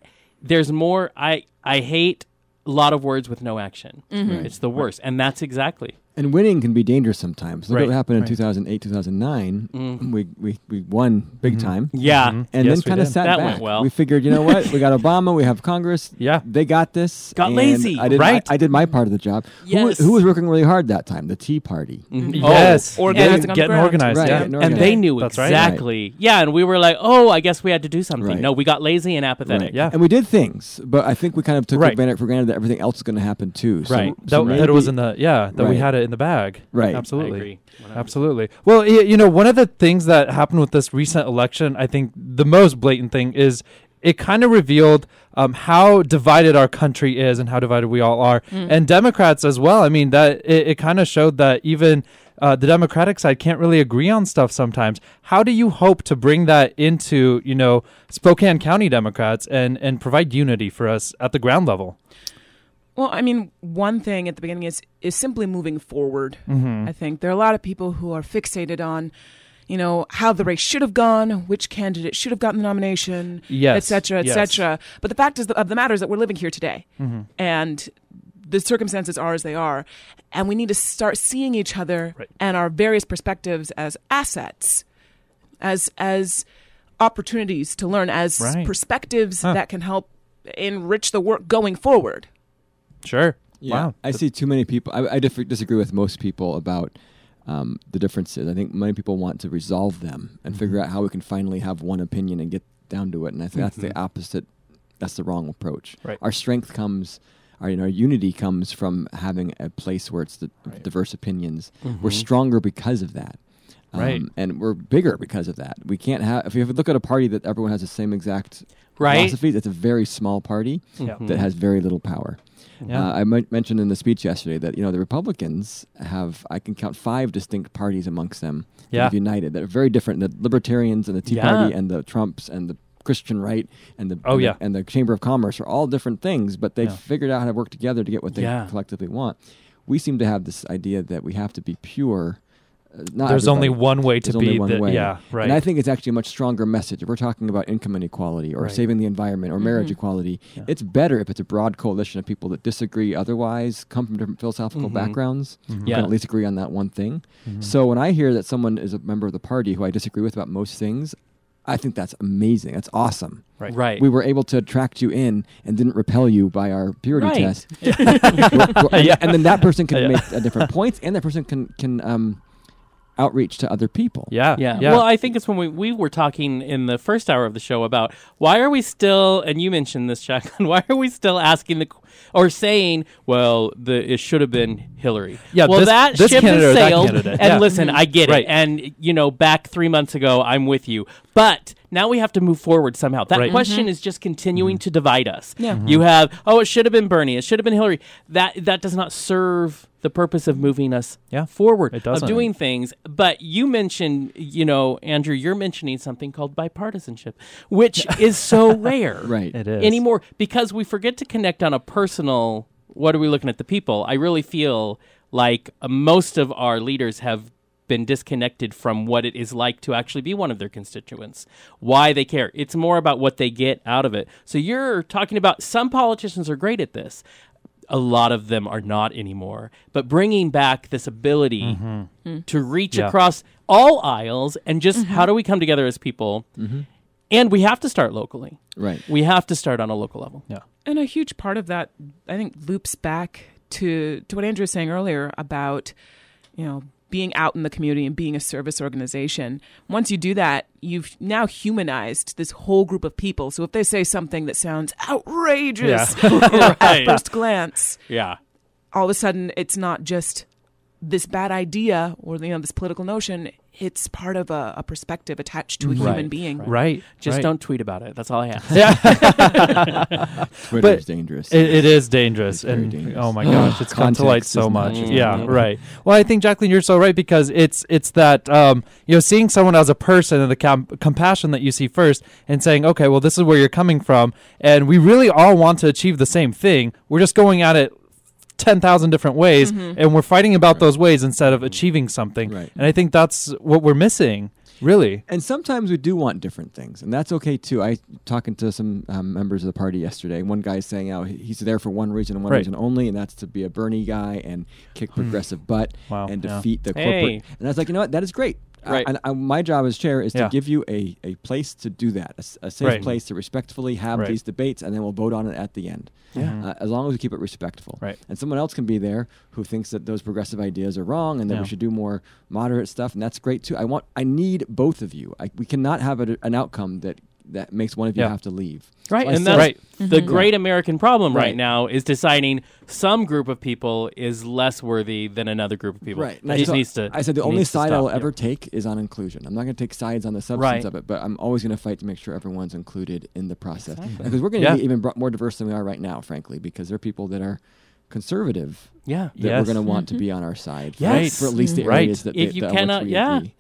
[0.42, 1.12] there's more.
[1.16, 2.26] I I hate
[2.66, 4.04] a lot of words with no action.
[4.46, 5.96] It's the worst, and that's exactly.
[6.18, 7.70] And winning can be dangerous sometimes.
[7.70, 8.28] Look Right, at what happened in right.
[8.30, 9.70] 2008, 2009.
[9.72, 10.12] Mm-hmm.
[10.12, 11.68] We, we, we won big mm-hmm.
[11.68, 11.90] time.
[11.94, 12.30] Yeah.
[12.30, 12.42] Mm-hmm.
[12.54, 13.14] And Yes, then kind of did.
[13.14, 13.46] sat That back.
[13.46, 13.84] went well.
[13.84, 14.72] We figured, you know what?
[14.72, 15.36] We got Obama.
[15.36, 16.12] We have Congress.
[16.18, 16.42] Yeah.
[16.44, 17.34] they got this.
[17.36, 18.44] Got lazy, I did, right?
[18.50, 19.46] I, I did my part of the job.
[19.66, 20.00] Who, Yes.
[20.00, 21.28] who was working really hard that time?
[21.28, 22.04] The Tea Party.
[22.12, 22.98] Oh, yes.
[22.98, 24.18] organizing Getting- on getting organized.
[24.18, 24.40] Right, Yeah.
[24.40, 25.46] getting And they knew That's right.
[25.52, 26.16] exactly.
[26.18, 28.40] Yeah, and we were like, "Oh, I guess we had to do something." Right.
[28.40, 29.62] No, we got lazy and apathetic.
[29.68, 29.74] Right.
[29.74, 29.90] Yeah.
[29.92, 31.92] And we did things, but I think we kind of took Right.
[31.92, 33.86] advantage for granted that everything else is going to happen too.
[33.86, 34.14] So, right.
[34.26, 36.62] that, that it was in the yeah that we had it in the bag.
[36.72, 36.96] Right.
[36.96, 37.32] Absolutely.
[37.34, 37.60] I agree.
[37.96, 38.50] Absolutely.
[38.66, 41.88] Well, y- you know, one of the things that happened with this recent election, I
[41.88, 43.64] think the most blatant thing is
[44.02, 45.06] it kind of revealed
[45.36, 49.60] um, how divided our country is and how divided we all are, and Democrats as
[49.60, 49.84] well.
[49.84, 52.04] I mean, that it, it kind of showed that even
[52.40, 55.02] uh, the Democratic side can't really agree on stuff sometimes.
[55.24, 60.00] How do you hope to bring that into, you know, Spokane County Democrats and and
[60.00, 61.98] provide unity for us at the ground level?
[62.98, 66.38] Well, I mean, one thing at the beginning is is simply moving forward.
[66.50, 66.90] Mm-hmm.
[66.90, 69.12] I think there are a lot of people who are fixated on,
[69.68, 73.42] you know, how the race should have gone, which candidate should have gotten the nomination,
[73.48, 74.34] Yes, et cetera, et yes.
[74.34, 74.80] cetera.
[75.02, 77.22] But the fact is of the matter is that we're living here today, Mm-hmm.
[77.38, 77.88] and
[78.50, 79.86] the circumstances are as they are,
[80.32, 82.30] and we need to start seeing each other Right.
[82.40, 84.86] and our various perspectives as assets,
[85.62, 86.46] as as
[87.00, 88.66] opportunities to learn, as Right.
[88.66, 89.54] perspectives Huh.
[89.54, 90.10] that can help
[90.58, 92.28] enrich the work going forward.
[93.06, 93.38] Sure.
[93.60, 93.96] Yeah, Wow.
[94.04, 94.94] I see too many people.
[94.94, 96.98] I, I disagree with most people about
[97.48, 98.48] um, the differences.
[98.48, 101.60] I think many people want to resolve them and figure out how we can finally
[101.60, 103.34] have one opinion and get down to it.
[103.34, 104.46] And I think that's the opposite.
[105.00, 105.96] That's the wrong approach.
[106.04, 106.18] Right.
[106.22, 107.20] Our strength comes,
[107.62, 110.50] our, you know, our unity comes from having a place where it's the
[110.84, 111.72] diverse opinions.
[112.02, 113.40] We're stronger because of that.
[113.94, 114.22] Um, Right.
[114.36, 115.78] and we're bigger because of that.
[115.86, 118.66] We can't have if you look at a party that everyone has the same exact
[119.00, 119.16] Right.
[119.16, 119.50] philosophy.
[119.56, 122.38] It's a very small party that has very little power.
[122.86, 123.08] Yeah.
[123.10, 126.76] Uh, I mentioned in the speech yesterday that you know the Republicans have I can
[126.76, 129.04] count five distinct parties amongst them that Yeah.
[129.06, 130.20] have united that are very different.
[130.20, 131.50] The Libertarians and the Tea Yeah.
[131.52, 133.68] Party and the Trumps and the Christian right
[133.98, 136.76] and the Oh, and the- and the Chamber of Commerce are all different things, but
[136.76, 136.96] they've Yeah.
[136.96, 138.66] figured out how to work together to get what they Yeah.
[138.68, 139.38] collectively want.
[139.86, 142.40] We seem to have this idea that we have to be pure.
[142.98, 144.60] Uh, not There's only one way to There's only be.
[144.60, 144.94] one the, way.
[144.94, 145.18] Yeah.
[145.32, 145.44] Right.
[145.44, 147.04] And I think it's actually a much stronger message.
[147.04, 148.72] If we're talking about income inequality or Right.
[148.72, 150.64] saving the environment or marriage equality, Yeah.
[150.68, 154.40] it's better if it's a broad coalition of people that disagree otherwise, come from different
[154.40, 154.94] philosophical Mhm.
[154.94, 155.96] backgrounds, who Yeah.
[155.98, 157.22] can at least agree on that one thing.
[157.48, 157.64] Mhm.
[157.64, 160.24] So when I hear that someone is a member of the party who I disagree
[160.24, 161.14] with about most things,
[161.70, 162.74] I think that's amazing.
[162.76, 163.44] That's awesome.
[163.60, 163.76] Right.
[163.76, 164.02] Right.
[164.02, 167.38] We were able to attract you in and didn't repel you by our purity Right.
[167.40, 167.68] test.
[167.82, 169.16] We're- we're- and, Yeah.
[169.20, 170.08] and then that person can Yeah.
[170.08, 172.42] make a different points, and that person can can um,
[173.18, 174.28] outreach to other people.
[174.32, 174.56] yeah.
[174.58, 174.80] Yeah.
[174.80, 174.92] Yeah.
[174.92, 177.60] Well, I think it's when we, we were talking in the first hour of the
[177.60, 181.40] show about why are we still, and you mentioned this, Jaclyn, why are we still
[181.40, 181.88] asking the,
[182.34, 185.40] or saying, well, the it should have been Hillary.
[185.54, 187.06] Yeah, Well, this- that this ship candidate has or that sailed.
[187.08, 187.40] candidate.
[187.40, 187.60] And Yeah.
[187.60, 188.44] listen, I get Right.
[188.44, 188.48] it.
[188.48, 191.06] And, you know, back three months ago, I'm with you.
[191.34, 193.24] But now we have to move forward somehow.
[193.26, 193.52] That Right.
[193.52, 195.54] question is just continuing to divide us.
[195.58, 195.76] Yeah.
[195.76, 195.88] Mm-hmm.
[195.88, 197.38] You have, oh, it should have been Bernie.
[197.38, 198.00] It should have been Hillary.
[198.28, 201.46] That that does not serve the purpose of moving us Yeah.
[201.46, 202.28] forward It of doesn't.
[202.28, 202.94] doing things.
[203.04, 207.34] But you mentioned, you know, Andrew, you're mentioning something called bipartisanship,
[207.70, 209.54] which is so rare Right.
[209.54, 209.84] It is.
[209.84, 212.68] anymore because we forget to connect on a personal.
[212.86, 214.06] What are we looking at the people?
[214.08, 215.00] I really feel
[215.32, 217.52] like uh, most of our leaders have
[217.88, 221.48] been disconnected from what it is like to actually be one of their constituents,
[221.80, 222.52] why they care.
[222.54, 224.28] It's more about what they get out of it.
[224.46, 227.24] So you're talking about some politicians are great at this.
[227.90, 229.72] A lot of them are not anymore.
[229.92, 231.78] But bringing back this ability
[232.46, 233.08] to reach Yeah.
[233.08, 236.46] across all aisles and just how do we come together as people?
[237.30, 238.58] And we have to start locally.
[238.78, 239.02] Right.
[239.10, 240.44] We have to start on a local level.
[240.48, 240.60] Yeah.
[240.86, 241.92] And a huge part of that,
[242.28, 245.94] I think, loops back to to what Andrew was saying earlier about,
[246.56, 249.62] you know, being out in the community and being a service organization.
[249.90, 253.50] Once you do that, you've now humanized this whole group of people.
[253.52, 257.06] So if they say something that sounds outrageous at Right.
[257.06, 258.38] first glance, Yeah.
[258.94, 260.46] all of a sudden it's not just
[261.02, 263.52] this bad idea or you know this political notion.
[263.80, 266.58] It's part of a, a perspective attached to a human being.
[266.58, 266.68] Right.
[266.68, 267.04] right.
[267.20, 267.44] Just right.
[267.44, 268.16] don't tweet about it.
[268.16, 268.68] That's all I have.
[270.70, 271.52] Twitter But is dangerous.
[271.54, 273.16] It, it is dangerous, It's very and dangerous.
[273.20, 274.94] oh my gosh, it's come to light so is much.
[274.96, 275.80] not- Yeah, right.
[276.06, 279.50] Well, I think Jaclyn, you're so right because it's it's that um, you know seeing
[279.50, 283.08] someone as a person and the com- compassion that you see first, and saying, okay,
[283.08, 286.26] well, this is where you're coming from, and we really all want to achieve the
[286.26, 286.94] same thing.
[287.10, 287.94] We're just going at it.
[288.58, 292.50] 10,000 different ways and we're fighting about those ways instead of achieving something.
[292.50, 292.72] Right.
[292.76, 294.52] And I think that's what we're missing,
[294.82, 295.24] really.
[295.30, 297.82] And sometimes we do want different things, and that's okay too.
[297.84, 300.42] I talking to some um, members of the party yesterday.
[300.42, 302.60] One guy's saying, "Oh, he's there for one reason and one Right.
[302.60, 306.44] reason only, and that's to be a Bernie guy and kick progressive butt Wow, and
[306.44, 306.58] yeah.
[306.58, 307.04] defeat the Hey.
[307.04, 308.12] corporate." And I was like, "You know what?
[308.12, 309.06] That is great." Uh, Right.
[309.08, 310.44] and I, my job as chair is Yeah.
[310.44, 313.02] to give you a, a place to do that, a s- a, safe Right.
[313.02, 314.28] place to respectfully have Right.
[314.30, 316.10] these debates, and then we'll vote on it at the end.
[316.34, 316.66] Yeah.
[316.68, 317.98] Uh, as long as we keep it respectful.
[318.02, 318.18] Right.
[318.30, 321.50] And someone else can be there who thinks that those progressive ideas are wrong and
[321.50, 321.62] that Yeah.
[321.62, 323.76] we should do more moderate stuff, and that's great too.
[323.76, 325.34] I want, I need both of you.
[325.40, 327.20] I, we cannot have a, an outcome that
[327.52, 328.30] that makes one of you Yeah.
[328.30, 328.90] have to leave.
[329.10, 329.80] Right, So and that's Right.
[330.00, 330.26] the mm-hmm.
[330.28, 331.46] great American problem right.
[331.46, 331.56] Right.
[331.56, 336.24] now is deciding some group of people is less worthy than another group of people.
[336.24, 336.42] Right.
[336.44, 337.10] And I, just so needs to.
[337.14, 337.94] I said the only side.
[337.94, 338.16] I'll Yeah.
[338.16, 339.46] ever take is on inclusion.
[339.46, 340.86] I'm not going to take sides on the substance Right.
[340.86, 343.56] of it, but I'm always going to fight to make sure everyone's included in the
[343.56, 343.98] process.
[343.98, 344.24] Exactly.
[344.26, 344.76] Because we're going to Yeah.
[344.76, 347.28] be even bro- more diverse than we are right now, frankly, because there are people
[347.30, 347.60] that are
[348.10, 349.30] conservative Yeah.
[349.38, 350.20] that we're going to want to mm-hmm.
[350.20, 350.96] be on our side.
[350.96, 351.40] for- Yes.
[351.40, 352.04] For, at least the Right.
[352.04, 353.38] areas that If they- you that on cannot- we yeah.
[353.38, 353.54] agree.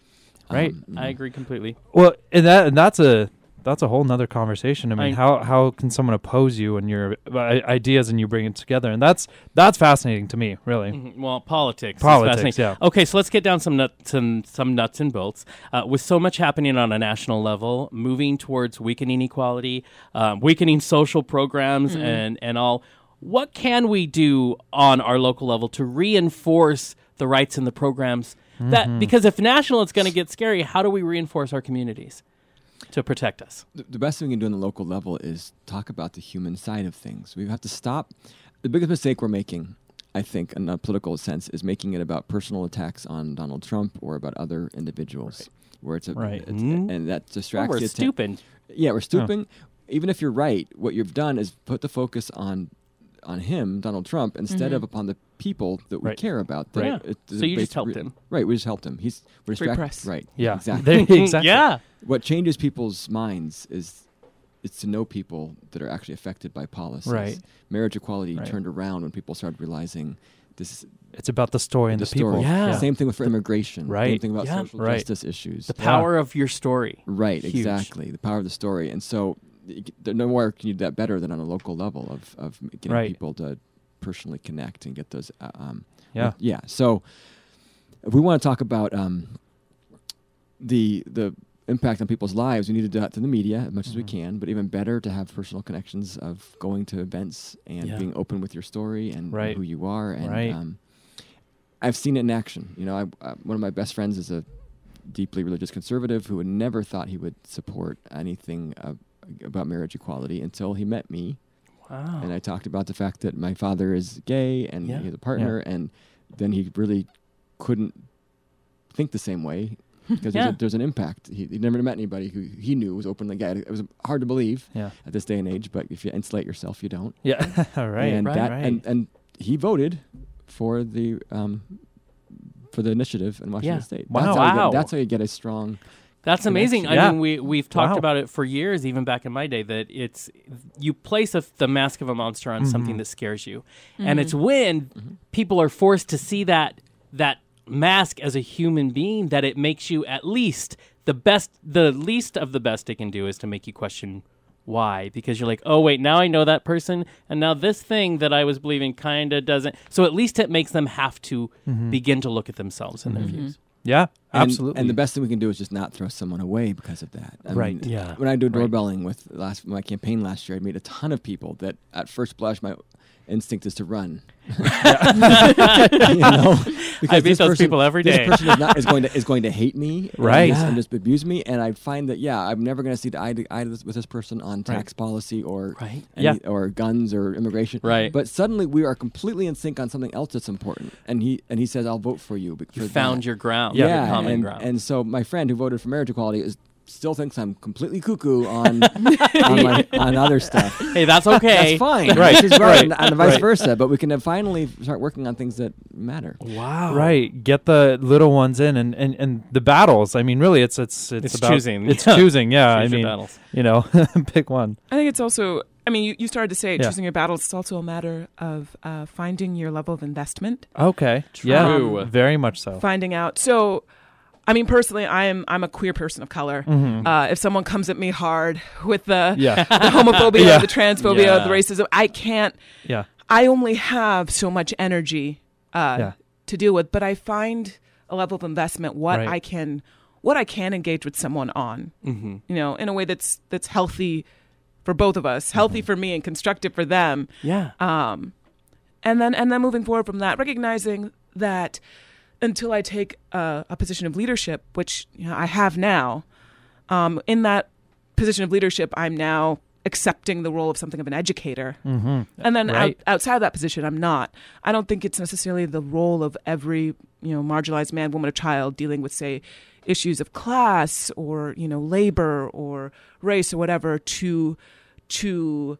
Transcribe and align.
Right. 0.49 0.71
Um, 0.71 0.83
I 0.88 0.91
mm-hmm. 0.91 1.09
agree 1.09 1.31
completely. 1.31 1.75
Well, 1.93 2.13
and 2.31 2.45
that 2.45 2.67
and 2.67 2.77
that's 2.77 2.99
a 2.99 3.29
that's 3.68 3.82
a 3.84 3.88
whole 3.88 4.03
nother 4.03 4.26
conversation. 4.28 4.91
I 4.91 4.95
mean, 4.95 5.13
I- 5.13 5.15
how 5.15 5.43
how 5.43 5.72
can 5.72 5.89
someone 5.91 6.13
oppose 6.13 6.57
you 6.57 6.78
and 6.78 6.89
your 6.89 7.18
uh, 7.32 7.38
ideas 7.80 8.09
and 8.09 8.20
you 8.20 8.28
bring 8.28 8.45
it 8.45 8.55
together? 8.55 8.89
And 8.91 9.01
that's 9.01 9.28
that's 9.53 9.78
fascinating 9.78 10.28
to 10.30 10.38
me, 10.38 10.57
really. 10.65 10.91
Mhm. 10.91 11.18
Well, 11.18 11.41
politics. 11.41 11.99
is 11.99 12.03
Politics, 12.03 12.36
fascinating. 12.43 12.78
yeah. 12.82 12.88
Okay, 12.88 13.05
so 13.05 13.18
let's 13.18 13.30
get 13.30 13.43
down 13.43 13.59
some 13.59 13.76
nuts, 13.78 14.09
some, 14.11 14.43
some 14.45 14.74
nuts 14.74 14.99
and 14.99 15.11
bolts. 15.13 15.45
Uh, 15.74 15.84
with 15.86 16.01
so 16.01 16.20
much 16.20 16.38
happening 16.38 16.78
on 16.78 16.91
a 16.91 16.97
national 16.99 17.41
level, 17.43 17.89
moving 17.91 18.38
towards 18.38 18.80
weakening 18.80 19.22
equality, 19.22 19.84
um, 20.15 20.39
weakening 20.39 20.80
social 20.80 21.22
programs, 21.22 21.95
and 21.95 22.39
and 22.41 22.57
all. 22.57 22.82
What 23.20 23.53
can 23.53 23.88
we 23.89 24.05
do 24.05 24.57
on 24.72 25.01
our 25.01 25.18
local 25.18 25.47
level 25.47 25.68
to 25.70 25.84
reinforce 26.22 26.95
the 27.18 27.28
rights 27.28 27.57
and 27.57 27.65
the 27.65 27.72
programs 27.72 28.36
that? 28.59 28.99
Because 28.99 29.26
if 29.26 29.39
national, 29.39 29.82
it's 29.82 29.91
going 29.91 30.05
to 30.05 30.13
get 30.13 30.30
scary. 30.30 30.61
How 30.61 30.82
do 30.84 30.89
we 30.89 31.01
reinforce 31.01 31.51
our 31.53 31.61
communities 31.61 32.24
to 32.91 33.03
protect 33.03 33.41
us? 33.41 33.65
the, 33.75 33.86
the 33.89 33.99
best 33.99 34.19
thing 34.19 34.30
we 34.30 34.34
can 34.34 34.39
do 34.39 34.45
on 34.45 34.51
the 34.51 34.57
local 34.57 34.86
level 34.86 35.17
is 35.17 35.53
talk 35.65 35.89
about 35.89 36.13
the 36.13 36.21
human 36.21 36.55
side 36.55 36.86
of 36.86 36.95
things. 36.95 37.36
We 37.36 37.47
have 37.47 37.61
to 37.61 37.69
stop. 37.69 38.13
The 38.61 38.69
biggest 38.69 38.89
mistake 38.89 39.21
we're 39.21 39.28
making, 39.28 39.75
I 40.15 40.21
think, 40.21 40.53
in 40.53 40.67
a 40.69 40.78
political 40.78 41.17
sense, 41.17 41.49
is 41.49 41.63
making 41.63 41.93
it 41.93 42.01
about 42.01 42.28
personal 42.28 42.65
attacks 42.65 43.05
on 43.05 43.36
Donald 43.36 43.61
Trump 43.63 43.97
or 44.01 44.15
about 44.15 44.36
other 44.38 44.69
individuals, 44.73 45.49
where 45.82 45.95
it's 45.97 46.07
a 46.07 46.13
Right. 46.13 46.41
it's- 46.41 46.61
Mhm. 46.61 46.89
and 46.91 47.07
that 47.09 47.23
Well, 47.23 47.34
distracts 47.34 47.69
we're 47.73 47.80
the 47.80 47.88
stupid. 47.88 48.41
Yeah, 48.73 48.91
we're 48.91 49.01
stooping. 49.01 49.47
Even 49.89 50.09
if 50.09 50.21
you're 50.21 50.32
right, 50.32 50.67
what 50.75 50.93
you've 50.93 51.13
done 51.13 51.38
is 51.39 51.51
put 51.65 51.82
the 51.82 51.88
focus 51.89 52.30
on 52.32 52.69
on 53.28 53.41
him, 53.41 53.80
Donald 53.82 54.05
Trump, 54.05 54.38
instead 54.38 54.73
of 54.73 54.78
mm-hmm. 54.80 54.86
upon 54.86 55.05
the 55.05 55.15
people 55.38 55.82
that 55.89 55.99
we 56.01 56.09
Right. 56.09 56.17
care 56.17 56.39
about. 56.39 56.73
that 56.73 56.82
Right. 56.82 57.05
it- 57.05 57.17
So 57.28 57.36
you 57.45 57.55
just 57.57 57.57
based- 57.57 57.73
helped 57.75 57.95
him. 57.95 58.13
Right, 58.32 58.47
we 58.47 58.55
just 58.55 58.65
helped 58.65 58.86
him. 58.86 58.97
He's 58.97 59.21
we're 59.45 59.55
Free 59.55 59.75
press. 59.75 60.05
Right. 60.05 60.28
Yeah, 60.36 60.55
Exactly. 60.55 61.05
There- 61.05 61.17
exactly. 61.23 61.47
Yeah. 61.49 61.80
what 62.05 62.21
changes 62.23 62.57
people's 62.57 63.09
minds 63.09 63.67
is 63.69 64.03
it's 64.63 64.80
to 64.82 64.88
know 64.88 65.05
people 65.05 65.55
that 65.71 65.82
are 65.82 65.89
actually 65.89 66.13
affected 66.15 66.53
by 66.53 66.65
policies. 66.65 67.11
Right. 67.11 67.39
Marriage 67.69 67.95
equality 67.95 68.36
Right. 68.36 68.47
turned 68.47 68.65
around 68.65 69.03
when 69.03 69.11
people 69.11 69.36
started 69.36 69.59
realizing 69.61 70.17
this 70.55 70.86
It's 71.13 71.30
about 71.30 71.51
the 71.51 71.59
story 71.59 71.93
and 71.93 72.01
the, 72.01 72.05
story. 72.05 72.38
people. 72.38 72.41
Yeah. 72.41 72.78
Same 72.78 72.95
thing 72.95 73.07
with 73.07 73.15
for 73.17 73.23
immigration. 73.25 73.88
Same 73.89 74.19
thing 74.19 74.32
about 74.32 74.45
Yeah. 74.45 74.61
social 74.61 74.80
Right. 74.80 74.97
justice 74.99 75.23
issues. 75.23 75.67
The 75.67 75.73
power 75.73 76.17
of 76.17 76.34
your 76.36 76.47
story. 76.47 77.03
right. 77.05 77.43
Huge. 77.43 77.55
Exactly. 77.55 78.09
The 78.11 78.17
power 78.17 78.38
of 78.39 78.43
the 78.43 78.49
story. 78.49 78.89
And 78.89 79.01
so 79.03 79.19
y- 79.28 79.34
there- 79.34 79.47
nowhere 80.05 80.51
can 80.51 80.68
you 80.68 80.74
do 80.74 80.86
that 80.86 80.95
better 80.95 81.20
than 81.20 81.32
on 81.32 81.39
a 81.39 81.43
local 81.45 81.76
level 81.76 82.07
of 82.09 82.36
of 82.38 82.59
getting 82.82 82.91
Right. 82.91 83.07
people 83.09 83.34
to 83.36 83.57
personally 84.01 84.39
connect 84.39 84.86
and 84.86 84.95
get 84.95 85.09
those. 85.09 85.32
Uh, 85.41 85.51
um, 85.55 85.86
Yeah. 86.13 86.32
yeah. 86.39 86.59
So 86.65 87.01
if 88.03 88.13
we 88.13 88.22
want 88.22 88.41
to 88.41 88.47
talk 88.47 88.61
about 88.61 88.93
um, 88.93 89.38
the 90.59 91.03
the 91.05 91.36
impact 91.68 91.99
on 91.99 92.07
people's 92.07 92.34
lives, 92.34 92.70
we 92.70 92.74
need 92.74 92.82
to 92.84 92.88
do 92.89 92.99
that 92.99 93.11
to 93.13 93.20
the 93.20 93.28
media 93.28 93.59
as 93.68 93.74
much 93.74 93.88
as 93.88 93.95
we 93.95 94.03
Mm-hmm. 94.03 94.18
can. 94.24 94.38
But 94.39 94.47
even 94.49 94.68
better 94.68 95.01
to 95.01 95.09
have 95.09 95.34
personal 95.36 95.61
connections 95.61 96.18
of 96.18 96.55
going 96.59 96.86
to 96.88 96.99
events 97.01 97.57
and 97.68 97.89
Yeah. 97.89 97.97
being 97.97 98.13
open 98.15 98.39
with 98.39 98.53
your 98.55 98.61
story 98.63 99.11
and 99.11 99.34
Right. 99.34 99.55
who 99.55 99.61
you 99.63 99.86
are. 99.86 100.13
And 100.13 100.30
Right. 100.30 100.53
um, 100.53 100.78
I've 101.82 101.95
seen 101.97 102.15
it 102.18 102.22
in 102.22 102.32
action. 102.32 102.74
You 102.78 102.86
know, 102.86 102.95
I, 102.97 103.26
uh, 103.26 103.36
one 103.43 103.55
of 103.55 103.61
my 103.61 103.70
best 103.70 103.93
friends 103.93 104.18
is 104.18 104.32
a 104.32 104.43
deeply 105.11 105.43
religious 105.43 105.72
conservative 105.72 106.28
who 106.28 106.38
had 106.38 106.47
never 106.47 106.84
thought 106.84 107.09
he 107.09 107.18
would 107.18 107.36
support 107.45 107.97
anything 108.11 108.74
uh, 108.78 108.93
about 109.43 109.67
marriage 109.67 109.95
equality 109.95 110.41
until 110.41 110.73
he 110.73 110.86
met 110.86 111.09
me 111.09 111.38
Wow. 111.89 112.19
and 112.21 112.34
I 112.34 112.39
talked 112.39 112.65
about 112.67 112.88
the 112.88 112.93
fact 112.93 113.21
that 113.21 113.38
my 113.38 113.53
father 113.53 113.93
is 113.93 114.21
gay 114.25 114.67
and 114.67 114.88
Yeah. 114.88 114.99
he 114.99 115.05
has 115.05 115.13
a 115.13 115.17
partner, 115.17 115.59
and 115.59 115.89
then 116.36 116.51
he 116.51 116.69
really 116.75 117.07
couldn't 117.59 117.93
think 118.93 119.11
the 119.11 119.19
same 119.19 119.43
way 119.43 119.78
because 120.09 120.36
Yeah. 120.36 120.43
there's, 120.45 120.53
a, 120.53 120.57
there's 120.57 120.73
an 120.73 120.82
impact. 120.82 121.28
He, 121.28 121.45
he 121.45 121.57
never 121.59 121.82
met 121.82 121.93
anybody 121.93 122.28
who 122.30 122.41
he 122.41 122.75
knew 122.75 122.93
was 122.95 123.07
openly 123.07 123.36
gay. 123.38 123.51
It 123.51 123.69
was 123.71 123.84
hard 124.05 124.19
to 124.21 124.28
believe 124.28 124.67
Yeah. 124.73 124.91
at 125.05 125.13
this 125.13 125.23
day 125.23 125.39
and 125.39 125.47
age, 125.47 125.71
but 125.71 125.88
if 125.89 126.03
you 126.03 126.11
insulate 126.13 126.45
yourself, 126.45 126.84
you 126.84 126.89
don't. 126.89 127.15
Yeah. 127.23 127.38
right. 127.78 128.13
and 128.13 128.28
right, 128.28 128.36
that 128.36 128.51
right. 128.51 128.63
and 128.65 128.86
and 128.86 129.07
he 129.39 129.55
voted 129.55 129.99
for 130.47 130.84
the 130.84 131.19
um 131.32 131.61
for 132.73 132.82
the 132.82 132.91
initiative 132.91 133.39
in 133.41 133.51
Washington 133.51 133.78
Yeah. 133.78 133.84
State. 133.84 134.11
Wow. 134.11 134.21
That's 134.25 134.38
how, 134.38 134.43
you 134.65 134.71
get, 134.71 134.71
that's 134.78 134.91
how 134.91 134.97
you 134.97 135.05
get 135.05 135.21
a 135.21 135.28
strong. 135.28 135.78
That's 136.28 136.45
amazing. 136.45 136.84
connection. 136.84 137.05
I 137.05 137.11
mean, 137.11 137.21
we 137.21 137.39
we've 137.39 137.69
talked 137.69 137.93
Wow. 137.93 137.99
about 137.99 138.17
it 138.17 138.30
for 138.30 138.43
years, 138.43 138.86
even 138.86 139.05
back 139.05 139.25
in 139.25 139.32
my 139.32 139.47
day. 139.47 139.63
That 139.63 139.88
it's 139.89 140.30
you 140.78 140.93
place 140.93 141.34
a, 141.34 141.41
the 141.55 141.69
mask 141.69 142.01
of 142.01 142.09
a 142.09 142.15
monster 142.15 142.51
on 142.51 142.65
something 142.65 142.91
mm-hmm. 142.91 142.97
that 142.97 143.05
scares 143.05 143.47
you, 143.47 143.63
and 143.97 144.19
it's 144.19 144.34
mm-hmm. 144.34 144.43
when 144.43 144.82
mm-hmm. 144.82 145.13
people 145.32 145.61
are 145.61 145.69
forced 145.69 146.09
to 146.09 146.17
see 146.17 146.43
that 146.43 146.82
that 147.13 147.38
mask 147.65 148.19
as 148.19 148.36
a 148.36 148.41
human 148.41 148.89
being 148.89 149.28
that 149.30 149.45
it 149.45 149.55
makes 149.55 149.89
you 149.89 150.05
at 150.05 150.28
least 150.28 150.75
the 151.05 151.13
best. 151.13 151.49
The 151.63 151.93
least 151.93 152.38
of 152.38 152.51
the 152.51 152.59
best 152.59 152.89
it 152.89 152.95
can 152.95 153.09
do 153.09 153.25
is 153.25 153.38
to 153.38 153.47
make 153.47 153.65
you 153.65 153.71
question 153.71 154.23
why, 154.65 155.07
because 155.13 155.39
you're 155.39 155.47
like, 155.47 155.61
oh 155.65 155.80
wait, 155.80 156.01
now 156.01 156.17
I 156.17 156.28
know 156.28 156.43
that 156.43 156.65
person, 156.65 157.05
and 157.30 157.39
now 157.39 157.53
this 157.53 157.82
thing 157.82 158.17
that 158.17 158.34
I 158.34 158.43
was 158.43 158.59
believing 158.59 158.93
kind 158.93 159.32
of 159.32 159.45
doesn't. 159.45 159.75
So 159.89 160.03
at 160.03 160.13
least 160.13 160.39
it 160.39 160.49
makes 160.49 160.71
them 160.71 160.88
have 160.88 161.21
to 161.21 161.49
begin 161.89 162.19
to 162.19 162.30
look 162.30 162.49
at 162.49 162.57
themselves 162.57 163.05
and 163.05 163.15
their 163.15 163.23
views. 163.23 163.59
Yeah. 163.88 164.07
And, 164.33 164.43
Absolutely. 164.51 164.79
And 164.81 164.89
the 164.89 164.93
best 164.93 165.13
thing 165.13 165.23
we 165.23 165.29
can 165.29 165.39
do 165.39 165.49
is 165.49 165.57
just 165.57 165.71
not 165.71 165.93
throw 165.93 166.09
someone 166.09 166.41
away 166.41 166.73
because 166.73 167.01
of 167.01 167.11
that. 167.11 167.39
I 167.45 167.53
Right. 167.53 167.81
mean, 167.81 167.89
Yeah. 167.89 168.13
When 168.15 168.27
I 168.27 168.35
do 168.35 168.47
Right. 168.47 168.53
doorbelling 168.59 169.03
with 169.05 169.27
last 169.31 169.65
my 169.65 169.81
campaign 169.81 170.21
last 170.21 170.47
year, 170.47 170.57
I 170.57 170.59
made 170.59 170.75
a 170.75 170.81
ton 170.81 171.11
of 171.13 171.23
people 171.23 171.55
that 171.59 171.77
at 171.93 172.09
first 172.09 172.35
blush 172.38 172.61
my 172.61 172.75
instinct 173.28 173.65
is 173.65 173.75
to 173.75 173.86
run. 173.86 174.21
you 174.47 174.63
know, 174.63 176.57
I 177.09 177.15
meet 177.17 177.23
this 177.23 177.38
those 177.38 177.57
people 177.57 177.82
every 177.82 178.01
this 178.03 178.28
person 178.28 178.47
is, 178.49 178.57
not, 178.57 178.78
is 178.78 178.86
going 178.86 179.03
to 179.03 179.13
is 179.15 179.23
going 179.25 179.43
to 179.43 179.51
hate 179.51 179.75
me, 179.75 180.09
and 180.15 180.25
Right. 180.25 180.53
and 180.53 180.75
just 180.75 180.93
abuse 180.93 181.25
me. 181.25 181.43
And 181.43 181.61
I 181.61 181.73
find 181.73 182.09
that 182.09 182.19
yeah, 182.19 182.39
I'm 182.39 182.63
never 182.63 182.84
going 182.84 182.93
to 182.95 183.01
see 183.01 183.09
the 183.09 183.21
eye 183.21 183.34
to 183.34 183.45
eye 183.53 183.65
with 183.65 183.93
this 183.95 184.05
person 184.05 184.41
on 184.41 184.63
tax 184.63 184.93
policy 184.93 185.43
or 185.43 185.75
Right. 185.82 186.03
any- 186.15 186.39
or 186.45 186.69
guns 186.69 187.13
or 187.13 187.34
immigration. 187.34 187.80
Right. 187.84 188.11
But 188.11 188.28
suddenly 188.28 188.65
we 188.65 188.84
are 188.86 188.95
completely 188.95 189.47
in 189.47 189.55
sync 189.55 189.80
on 189.80 189.89
something 189.89 190.13
else 190.13 190.34
that's 190.34 190.49
important, 190.49 190.93
and 191.07 191.21
he 191.21 191.41
and 191.49 191.59
he 191.59 191.65
says 191.65 191.86
I'll 191.86 191.99
vote 191.99 192.19
for 192.19 192.38
you. 192.38 192.55
bec- 192.55 192.75
You 192.75 192.88
found 192.88 193.23
that." 193.23 193.25
your 193.25 193.36
ground, 193.36 193.75
yeah, 193.78 194.05
your 194.05 194.13
common 194.15 194.32
and, 194.32 194.43
ground. 194.43 194.63
and 194.63 194.82
so 194.82 195.03
my 195.03 195.23
friend 195.23 195.49
who 195.49 195.55
voted 195.55 195.82
for 195.82 195.89
marriage 195.89 196.09
equality 196.09 196.39
is 196.41 196.57
still 196.89 197.13
thinks 197.13 197.38
I'm 197.38 197.55
completely 197.55 197.99
cuckoo 198.01 198.45
on 198.45 198.83
on, 198.83 199.63
my, 199.63 199.88
on 199.93 200.15
other 200.15 200.39
stuff. 200.39 200.77
hey, 200.93 201.05
that's 201.05 201.27
okay. 201.27 201.47
That's 201.77 201.79
fine, 201.79 202.17
Right, 202.17 202.38
She's 202.38 202.51
right, 202.51 202.59
right, 202.61 202.83
and, 202.83 202.95
and 202.97 203.15
vice 203.15 203.33
right. 203.33 203.41
versa. 203.41 203.75
But 203.75 203.88
we 203.89 203.97
can 203.97 204.17
finally 204.19 204.67
start 204.81 204.99
working 204.99 205.27
on 205.27 205.35
things 205.35 205.57
that 205.57 205.73
matter. 205.93 206.38
Wow. 206.39 206.95
Right, 206.95 207.43
get 207.43 207.65
the 207.65 207.97
little 208.01 208.31
ones 208.31 208.59
in, 208.59 208.77
and, 208.77 208.95
and, 208.95 209.15
and 209.15 209.43
the 209.51 209.61
battles. 209.61 210.15
I 210.15 210.23
mean, 210.23 210.39
really, 210.39 210.61
it's 210.61 210.79
it's 210.79 211.11
it's, 211.11 211.25
It's 211.25 211.35
about 211.35 211.51
choosing. 211.51 211.89
It's 211.89 212.05
Yeah. 212.07 212.15
choosing. 212.15 212.51
Yeah, 212.51 212.81
Choose 212.81 212.93
I 212.93 212.95
mean, 212.95 213.05
battles. 213.05 213.39
you 213.53 213.63
know, 213.63 213.81
pick 214.27 214.49
one. 214.49 214.77
I 214.91 214.95
think 214.95 215.09
it's 215.09 215.19
also. 215.19 215.61
I 215.85 215.89
mean, 215.89 216.03
you, 216.03 216.15
you 216.19 216.27
started 216.27 216.49
to 216.49 216.55
say 216.55 216.75
Yeah. 216.75 216.83
choosing 216.83 217.05
your 217.05 217.13
battles. 217.13 217.39
It's 217.45 217.53
also 217.53 217.77
a 217.77 217.83
matter 217.83 218.27
of 218.39 218.75
uh, 218.83 219.05
finding 219.05 219.55
your 219.55 219.71
level 219.71 219.93
of 219.93 220.03
investment, 220.03 220.67
Okay, 220.77 221.23
True. 221.31 221.49
yeah, 221.99 222.03
very 222.03 222.35
much 222.35 222.59
so. 222.59 222.77
finding 222.81 223.13
out. 223.13 223.39
So, 223.39 223.83
I 224.50 224.54
mean, 224.54 224.66
personally, 224.66 225.06
I 225.06 225.26
am 225.26 225.43
I'm 225.48 225.64
a 225.64 225.68
queer 225.68 225.93
person 225.93 226.24
of 226.24 226.30
color. 226.30 226.64
Uh, 226.68 227.28
if 227.30 227.38
someone 227.38 227.64
comes 227.66 227.89
at 227.89 227.98
me 227.98 228.10
hard 228.12 228.62
with 228.86 229.06
the 229.06 229.14
Mm-hmm. 229.36 229.41
Yeah, 229.41 229.64
the 229.65 229.90
homophobia, 229.90 230.45
Yeah. 230.45 230.57
the 230.60 230.68
transphobia, 230.68 231.26
Yeah. 231.26 231.40
the 231.40 231.49
racism, 231.49 231.86
I 231.91 232.07
can't. 232.07 232.56
yeah, 232.86 233.03
I 233.30 233.45
only 233.48 233.74
have 233.76 234.30
so 234.30 234.49
much 234.49 234.74
energy 234.80 235.41
uh, 235.74 235.98
Yeah. 235.99 236.11
to 236.45 236.56
deal 236.57 236.74
with, 236.74 236.91
but 236.91 237.03
I 237.03 237.14
find 237.14 237.78
a 238.10 238.15
level 238.15 238.36
of 238.38 238.44
investment 238.44 238.95
what 238.95 239.19
Right. 239.19 239.28
I 239.28 239.40
can 239.40 239.82
what 240.22 240.38
I 240.38 240.45
can 240.45 240.74
engage 240.74 241.03
with 241.06 241.15
someone 241.18 241.49
on. 241.52 241.91
Mm-hmm. 242.06 242.38
You 242.48 242.56
know, 242.56 242.76
in 242.76 242.88
a 242.90 242.94
way 242.94 243.03
that's 243.06 243.41
that's 243.49 243.68
healthy 243.68 244.26
for 244.86 244.94
both 244.94 245.18
of 245.18 245.26
us, 245.26 245.52
healthy 245.52 245.82
for 245.82 245.98
me 245.98 246.14
and 246.15 246.24
constructive 246.24 246.74
for 246.74 246.86
them. 246.86 247.28
Yeah. 247.44 247.72
Um, 247.82 248.32
and 249.03 249.19
then 249.19 249.36
and 249.36 249.52
then 249.52 249.61
moving 249.61 249.84
forward 249.84 250.06
from 250.06 250.19
that, 250.19 250.40
recognizing 250.40 251.11
that 251.36 251.82
until 252.41 252.72
I 252.72 252.81
take 252.81 253.15
a, 253.31 253.65
a 253.69 253.76
position 253.76 254.07
of 254.07 254.15
leadership, 254.15 254.64
which 254.76 255.07
you 255.15 255.27
know, 255.27 255.35
I 255.35 255.45
have 255.45 255.77
now, 255.77 256.23
um, 256.89 257.22
in 257.27 257.41
that 257.43 257.69
position 258.15 258.43
of 258.43 258.51
leadership, 258.51 258.93
I'm 258.95 259.15
now 259.15 259.59
accepting 259.85 260.43
the 260.43 260.51
role 260.51 260.69
of 260.69 260.77
something 260.77 260.99
of 260.99 261.07
an 261.07 261.14
educator. 261.14 261.77
mm-hmm. 261.85 262.23
And 262.39 262.55
then 262.55 262.68
Right. 262.68 262.97
out, 263.07 263.14
outside 263.14 263.35
of 263.35 263.41
that 263.41 263.53
position, 263.53 263.85
I'm 263.85 263.97
not. 263.97 264.34
I 264.64 264.72
don't 264.72 264.88
think 264.88 265.05
it's 265.05 265.19
necessarily 265.19 265.65
the 265.65 265.81
role 265.81 266.23
of 266.23 266.35
every 266.45 266.93
you 267.22 267.34
know 267.34 267.41
marginalized 267.41 267.93
man, 267.93 268.11
woman, 268.11 268.27
or 268.27 268.31
child 268.31 268.76
dealing 268.76 269.01
with, 269.01 269.14
say, 269.14 269.41
issues 269.85 270.19
of 270.19 270.34
class 270.34 271.09
or 271.15 271.53
you 271.57 271.68
know 271.68 271.80
labor 271.80 272.49
or 272.49 272.91
race 273.22 273.53
or 273.53 273.57
whatever 273.57 273.97
to 273.97 274.57
to 275.07 275.77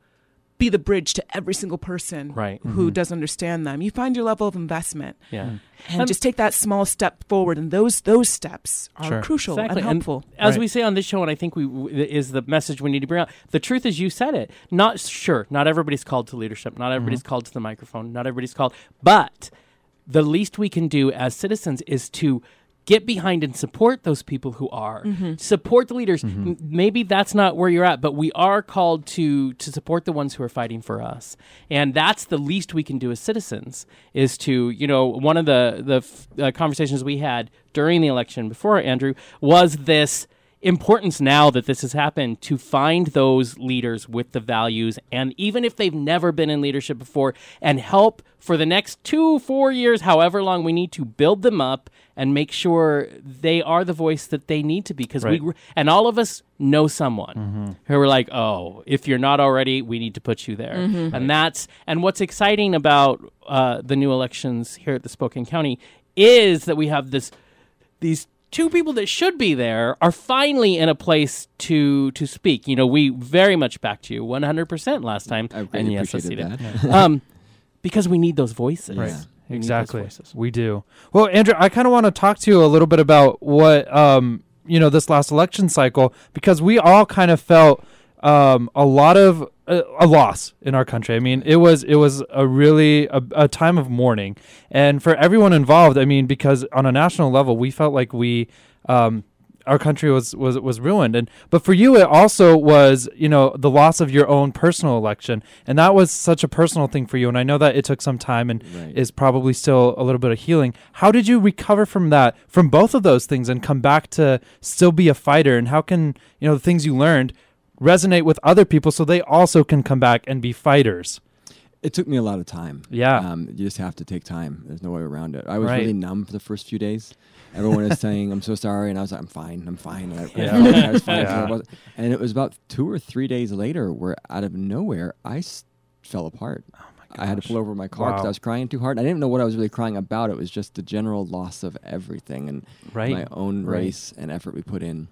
be 0.58 0.70
the 0.70 0.80
bridge 0.80 1.14
to 1.14 1.24
every 1.38 1.54
single 1.54 1.78
person 1.78 2.34
Right. 2.34 2.60
who 2.64 2.86
mm-hmm. 2.86 2.90
doesn't 2.94 3.16
understand 3.16 3.66
them. 3.68 3.82
You 3.82 3.92
find 3.92 4.16
your 4.16 4.26
level 4.26 4.48
of 4.48 4.56
investment 4.56 5.16
Yeah. 5.32 5.46
Mm-hmm. 5.46 5.92
and 5.94 6.02
Um, 6.02 6.08
just 6.08 6.22
take 6.22 6.36
that 6.38 6.54
small 6.54 6.86
step 6.86 7.24
forward 7.28 7.58
and 7.58 7.70
those 7.72 8.02
those 8.02 8.28
steps 8.30 8.90
are 8.96 9.08
Sure. 9.08 9.22
crucial 9.22 9.54
Exactly. 9.60 9.82
and 9.82 9.92
helpful. 9.92 10.24
as 10.40 10.56
Right. 10.56 10.62
we 10.62 10.68
say 10.68 10.82
on 10.82 10.96
this 10.96 11.06
show, 11.06 11.22
and 11.22 11.30
I 11.30 11.36
think 11.36 11.56
we 11.56 11.66
w- 11.66 11.90
is 11.96 12.32
the 12.32 12.42
message 12.48 12.82
we 12.82 12.90
need 12.90 13.02
to 13.02 13.08
bring 13.08 13.22
out. 13.22 13.30
The 13.52 13.60
truth 13.60 13.86
is, 13.86 14.00
you 14.00 14.10
said 14.10 14.34
it. 14.34 14.50
Not 14.72 15.00
sure. 15.00 15.46
Not 15.50 15.68
everybody's 15.68 16.04
called 16.04 16.28
to 16.30 16.36
leadership. 16.36 16.78
Not 16.78 16.86
mm-hmm. 16.86 16.94
everybody's 16.96 17.24
called 17.24 17.46
to 17.46 17.54
the 17.54 17.60
microphone. 17.60 18.12
Not 18.12 18.26
everybody's 18.26 18.54
called. 18.54 18.74
But 19.04 19.50
the 20.08 20.22
least 20.24 20.58
we 20.58 20.70
can 20.70 20.88
do 20.88 21.12
as 21.12 21.36
citizens 21.36 21.82
is 21.84 22.10
to 22.10 22.42
get 22.88 23.06
behind 23.06 23.44
and 23.44 23.56
support 23.56 24.02
those 24.04 24.24
people 24.24 24.54
who 24.54 24.68
are. 24.70 25.04
Support 25.38 25.90
the 25.90 25.94
leaders. 25.94 26.24
M- 26.24 26.58
maybe 26.60 27.04
that's 27.04 27.36
not 27.36 27.56
where 27.56 27.70
you're 27.70 27.86
at 27.86 28.02
but 28.02 28.14
we 28.16 28.32
are 28.34 28.62
called 28.64 29.06
to 29.18 29.54
to 29.54 29.72
support 29.72 30.06
the 30.06 30.12
ones 30.12 30.34
who 30.36 30.42
are 30.44 30.50
fighting 30.50 30.82
for 30.82 31.02
us. 31.04 31.38
And 31.70 31.94
that's 31.94 32.24
the 32.26 32.38
least 32.40 32.74
we 32.74 32.82
can 32.84 32.98
do 32.98 33.12
as 33.12 33.20
citizens 33.20 33.86
is 34.16 34.38
to 34.40 34.70
you 34.72 34.88
know 34.88 35.06
one 35.06 35.38
of 35.38 35.46
the 35.46 35.84
the 35.86 35.98
f- 35.98 36.28
uh, 36.40 36.52
conversations 36.52 37.04
we 37.04 37.18
had 37.20 37.52
during 37.74 38.02
the 38.02 38.08
election 38.08 38.50
before 38.50 38.82
andrew 38.82 39.14
was 39.42 39.70
this 39.94 40.26
importance 40.64 41.22
now 41.22 41.52
that 41.52 41.66
this 41.68 41.82
has 41.82 41.94
happened 41.94 42.42
to 42.42 42.58
find 42.58 43.08
those 43.08 43.58
leaders 43.60 44.10
with 44.10 44.32
the 44.32 44.40
values 44.40 44.98
and 45.12 45.34
even 45.38 45.64
if 45.64 45.76
they've 45.76 45.94
never 45.94 46.32
been 46.32 46.50
in 46.50 46.62
leadership 46.62 46.98
before 46.98 47.36
and 47.62 47.80
help 47.80 48.24
for 48.40 48.58
the 48.58 48.66
next 48.66 49.02
two 49.04 49.38
four 49.38 49.72
years 49.72 50.02
however 50.02 50.42
long 50.42 50.64
we 50.64 50.74
need 50.74 50.92
to 50.92 51.06
build 51.06 51.44
them 51.44 51.62
up 51.62 51.90
and 52.18 52.34
make 52.34 52.52
sure 52.52 53.08
they 53.24 53.62
are 53.62 53.86
the 53.86 53.94
voice 53.94 54.28
that 54.28 54.48
they 54.48 54.62
need 54.62 54.84
to 54.86 54.94
be 54.94 55.04
because 55.06 55.24
Right. 55.24 55.42
we 55.42 55.54
and 55.76 55.90
all 55.90 56.08
of 56.08 56.18
us 56.18 56.42
know 56.60 56.88
someone 56.88 57.78
who 57.86 58.00
are 58.00 58.08
like 58.08 58.28
oh 58.34 58.84
if 58.86 59.08
you're 59.08 59.20
not 59.20 59.40
already 59.40 59.82
we 59.82 60.00
need 60.00 60.16
to 60.16 60.22
put 60.22 60.48
you 60.48 60.56
there 60.58 60.74
and 60.76 61.30
that's 61.30 61.68
and 61.86 62.02
what's 62.04 62.20
exciting 62.20 62.74
about 62.76 63.22
uh, 63.48 63.82
the 63.84 63.96
new 63.96 64.12
elections 64.12 64.76
here 64.76 64.96
at 64.96 65.04
the 65.04 65.10
spokane 65.10 65.46
county 65.46 65.80
is 66.16 66.66
that 66.66 66.76
we 66.76 66.88
have 66.88 67.12
this 67.12 67.32
these 68.02 68.28
two 68.50 68.70
people 68.70 68.94
that 68.94 69.08
should 69.08 69.38
be 69.38 69.54
there 69.54 69.96
are 70.02 70.12
finally 70.12 70.78
in 70.78 70.88
a 70.90 70.96
place 70.96 71.48
to 71.58 72.12
to 72.12 72.26
speak. 72.26 72.66
You 72.68 72.76
know, 72.78 72.88
we 72.88 73.10
very 73.10 73.56
much 73.58 73.82
backed 73.82 74.10
you 74.10 74.24
100% 74.24 75.04
last 75.04 75.28
time. 75.28 75.50
I 75.54 75.60
really 75.60 75.70
and 75.74 75.92
yes, 75.92 76.16
I 76.16 76.20
see 76.20 76.34
appreciated 76.34 76.60
that. 76.60 76.82
that. 76.82 76.92
um, 76.94 77.22
because 77.82 78.08
we 78.08 78.18
need 78.18 78.36
those 78.38 78.54
voices. 78.54 78.98
Right. 78.98 79.14
We 79.50 79.60
need 79.60 79.64
those 79.64 79.66
Exactly. 79.66 80.02
We 80.34 80.52
do. 80.52 80.84
Well, 81.14 81.28
Andrew, 81.32 81.54
I 81.58 81.70
kind 81.70 81.88
of 81.88 81.92
want 81.92 82.06
to 82.06 82.12
talk 82.12 82.40
to 82.40 82.52
you 82.52 82.64
a 82.64 82.68
little 82.68 82.88
bit 82.88 83.00
about 83.00 83.42
what 83.42 83.94
um, 83.96 84.44
you 84.66 84.80
know 84.80 84.90
this 84.90 85.10
last 85.10 85.32
election 85.32 85.70
cycle 85.70 86.14
because 86.34 86.62
we 86.62 86.78
all 86.78 87.06
kind 87.06 87.32
of 87.32 87.40
felt 87.40 87.84
um, 88.22 88.70
a 88.76 88.86
lot 88.86 89.18
of 89.18 89.48
uh, 89.68 89.82
a 90.00 90.08
loss 90.08 90.54
in 90.62 90.76
our 90.76 90.86
country. 90.86 91.16
I 91.16 91.20
mean, 91.20 91.44
it 91.46 91.58
was 91.58 91.84
it 91.84 91.96
was 91.96 92.24
a 92.30 92.48
really 92.48 93.08
a, 93.08 93.22
a 93.36 93.48
time 93.48 93.78
of 93.78 93.90
mourning, 93.90 94.38
and 94.70 95.02
for 95.02 95.16
everyone 95.16 95.54
involved. 95.54 95.98
I 95.98 96.06
mean, 96.06 96.26
because 96.28 96.66
on 96.74 96.86
a 96.86 96.92
national 96.92 97.32
level, 97.32 97.58
we 97.58 97.72
felt 97.72 97.94
like 97.94 98.14
we. 98.14 98.48
Um, 98.90 99.26
our 99.68 99.78
country 99.78 100.10
was, 100.12 100.36
was 100.36 100.58
was 100.60 100.80
ruined 100.80 101.16
and 101.16 101.30
but 101.50 101.64
for 101.64 101.74
you 101.74 101.96
it 101.98 102.04
also 102.04 102.56
was 102.58 103.08
you 103.16 103.30
know 103.30 103.54
the 103.58 103.70
loss 103.70 104.00
of 104.02 104.10
your 104.10 104.28
own 104.28 104.52
personal 104.52 104.98
election 104.98 105.44
and 105.68 105.78
that 105.78 105.94
was 105.94 106.10
such 106.10 106.44
a 106.44 106.48
personal 106.48 106.88
thing 106.88 107.06
for 107.06 107.18
you 107.18 107.28
and 107.30 107.38
I 107.38 107.44
know 107.44 107.58
that 107.58 107.76
it 107.76 107.86
took 107.86 108.02
some 108.02 108.18
time 108.18 108.50
and 108.50 108.64
Right. 108.74 108.98
is 108.98 109.12
probably 109.12 109.54
still 109.54 109.94
a 109.98 110.04
little 110.04 110.20
bit 110.20 110.32
of 110.32 110.40
healing 110.40 110.74
how 110.94 111.12
did 111.12 111.28
you 111.28 111.40
recover 111.40 111.86
from 111.86 112.10
that 112.12 112.36
from 112.48 112.70
both 112.70 112.96
of 112.96 113.04
those 113.04 113.26
things 113.26 113.50
and 113.50 113.62
come 113.62 113.82
back 113.82 114.10
to 114.12 114.40
still 114.62 114.92
be 114.92 115.08
a 115.10 115.14
fighter 115.14 115.58
and 115.58 115.68
how 115.68 115.82
can 115.82 116.16
you 116.40 116.48
know 116.48 116.54
the 116.56 116.60
things 116.68 116.86
you 116.86 116.96
learned 116.96 117.34
resonate 117.82 118.24
with 118.24 118.40
other 118.42 118.66
people 118.66 118.92
so 118.92 119.06
they 119.06 119.22
also 119.22 119.64
can 119.64 119.84
come 119.84 120.00
back 120.00 120.24
and 120.28 120.42
be 120.42 120.52
fighters 120.54 121.20
It 121.84 121.94
took 121.94 122.08
me 122.08 122.18
a 122.18 122.24
lot 122.24 122.40
of 122.40 122.46
time. 122.48 122.82
Yeah. 122.90 123.20
Um, 123.20 123.48
you 123.50 123.64
just 123.66 123.78
have 123.78 123.96
to 123.98 124.04
take 124.04 124.24
time. 124.24 124.64
There's 124.68 124.82
no 124.82 124.90
way 124.92 125.02
around 125.02 125.36
it. 125.36 125.46
I 125.48 125.60
was 125.60 125.68
Right. 125.70 125.82
really 125.82 125.94
numb 125.94 126.26
for 126.26 126.32
the 126.34 126.40
first 126.40 126.68
few 126.68 126.80
days. 126.80 127.14
Everyone 127.56 127.84
is 127.86 128.00
saying, 128.00 128.32
"I'm 128.32 128.42
so 128.42 128.56
sorry," 128.56 128.90
and 128.90 129.00
I 129.00 129.02
was 129.02 129.12
like, 129.12 129.22
"I'm 129.22 129.28
fine. 129.28 129.64
I'm 129.68 129.78
fine." 129.78 130.12
And 130.12 130.20
I, 130.20 130.24
I 130.24 130.32
Yeah. 130.36 130.52
felt 130.64 130.76
I 130.76 130.92
was 130.92 131.04
fine. 131.04 131.18
Yeah. 131.24 131.46
I 131.56 131.62
And 131.98 132.14
it 132.14 132.20
was 132.20 132.32
about 132.32 132.56
two 132.68 132.90
or 132.90 133.00
three 133.00 133.28
days 133.28 133.52
later 133.52 133.92
where, 133.92 134.16
out 134.30 134.44
of 134.44 134.54
nowhere, 134.54 135.14
I 135.26 135.38
s- 135.40 135.64
fell 136.02 136.26
apart. 136.26 136.64
Oh 136.74 136.84
I 137.20 137.26
had 137.26 137.42
to 137.42 137.48
pull 137.48 137.58
over 137.58 137.74
my 137.74 137.88
car 137.88 138.12
because 138.12 138.24
Wow. 138.24 138.28
I 138.28 138.30
was 138.30 138.40
crying 138.40 138.68
too 138.68 138.80
hard. 138.80 139.00
I 139.00 139.02
didn't 139.04 139.20
know 139.20 139.28
what 139.30 139.42
I 139.42 139.44
was 139.46 139.56
really 139.56 139.70
crying 139.70 139.98
about. 139.98 140.30
It 140.30 140.38
was 140.38 140.52
just 140.52 140.76
the 140.76 140.82
general 140.84 141.26
loss 141.26 141.64
of 141.64 141.78
everything 141.84 142.48
and 142.50 142.66
Right. 142.94 143.12
my 143.12 143.26
own 143.32 143.66
Right. 143.66 143.80
race 143.80 144.14
and 144.18 144.30
effort 144.30 144.54
we 144.54 144.62
put 144.62 144.84
in, 144.84 145.08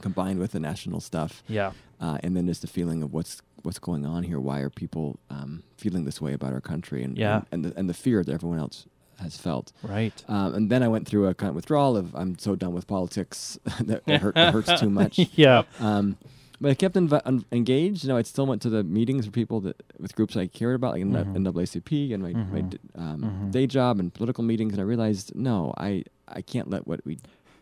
combined 0.00 0.38
with 0.38 0.52
the 0.52 0.60
national 0.60 1.00
stuff 1.00 1.42
yeah 1.48 1.72
uh, 2.00 2.18
and 2.22 2.36
then 2.36 2.46
just 2.46 2.60
the 2.60 2.66
feeling 2.68 3.02
of 3.02 3.12
what's 3.12 3.40
what's 3.62 3.78
going 3.80 4.06
on 4.06 4.22
here. 4.22 4.38
Why 4.38 4.60
are 4.60 4.70
people 4.70 5.18
um, 5.30 5.62
feeling 5.76 6.04
this 6.04 6.20
way 6.20 6.32
about 6.32 6.52
our 6.52 6.60
country? 6.60 7.02
And 7.02 7.18
Yeah. 7.18 7.36
and, 7.36 7.46
and 7.50 7.64
the 7.64 7.78
and 7.80 7.88
the 7.88 7.94
fear 7.94 8.22
that 8.22 8.32
everyone 8.32 8.58
else 8.60 8.86
has 9.20 9.36
felt. 9.36 9.72
right 9.82 10.24
Um, 10.28 10.54
and 10.54 10.70
then 10.70 10.82
I 10.82 10.88
went 10.88 11.06
through 11.08 11.26
a 11.26 11.34
kind 11.34 11.50
of 11.50 11.54
withdrawal 11.56 11.96
of 11.96 12.14
I'm 12.14 12.38
so 12.38 12.54
done 12.56 12.72
with 12.74 12.86
politics 12.86 13.58
that 13.80 14.02
it, 14.06 14.20
hurt, 14.20 14.36
it 14.36 14.52
hurts 14.52 14.78
too 14.80 14.90
much. 14.90 15.18
yeah 15.34 15.62
Um, 15.80 16.16
but 16.60 16.70
I 16.70 16.74
kept 16.74 16.94
inv- 16.96 17.20
un- 17.26 17.44
engaged. 17.52 18.04
You 18.04 18.08
know, 18.08 18.16
I 18.16 18.22
still 18.22 18.46
went 18.46 18.62
to 18.62 18.70
the 18.70 18.82
meetings 18.82 19.26
with 19.26 19.34
people 19.34 19.60
that 19.60 19.76
with 19.98 20.14
groups 20.16 20.36
I 20.38 20.46
cared 20.46 20.74
about, 20.76 20.92
like 20.94 21.02
in 21.02 21.12
Mhm. 21.12 21.34
NAACP 21.36 22.14
and 22.14 22.22
my, 22.22 22.32
my 22.32 22.62
Mhm. 22.62 22.70
d- 22.70 22.78
um, 22.94 23.20
Mhm. 23.22 23.50
day 23.52 23.66
job 23.66 24.00
and 24.00 24.12
political 24.12 24.42
meetings. 24.42 24.72
And 24.72 24.80
I 24.80 24.84
realized, 24.84 25.34
no, 25.34 25.74
I 25.76 26.04
I 26.28 26.40
can't 26.42 26.68
let 26.70 26.86
what 26.86 27.00
we 27.04 27.18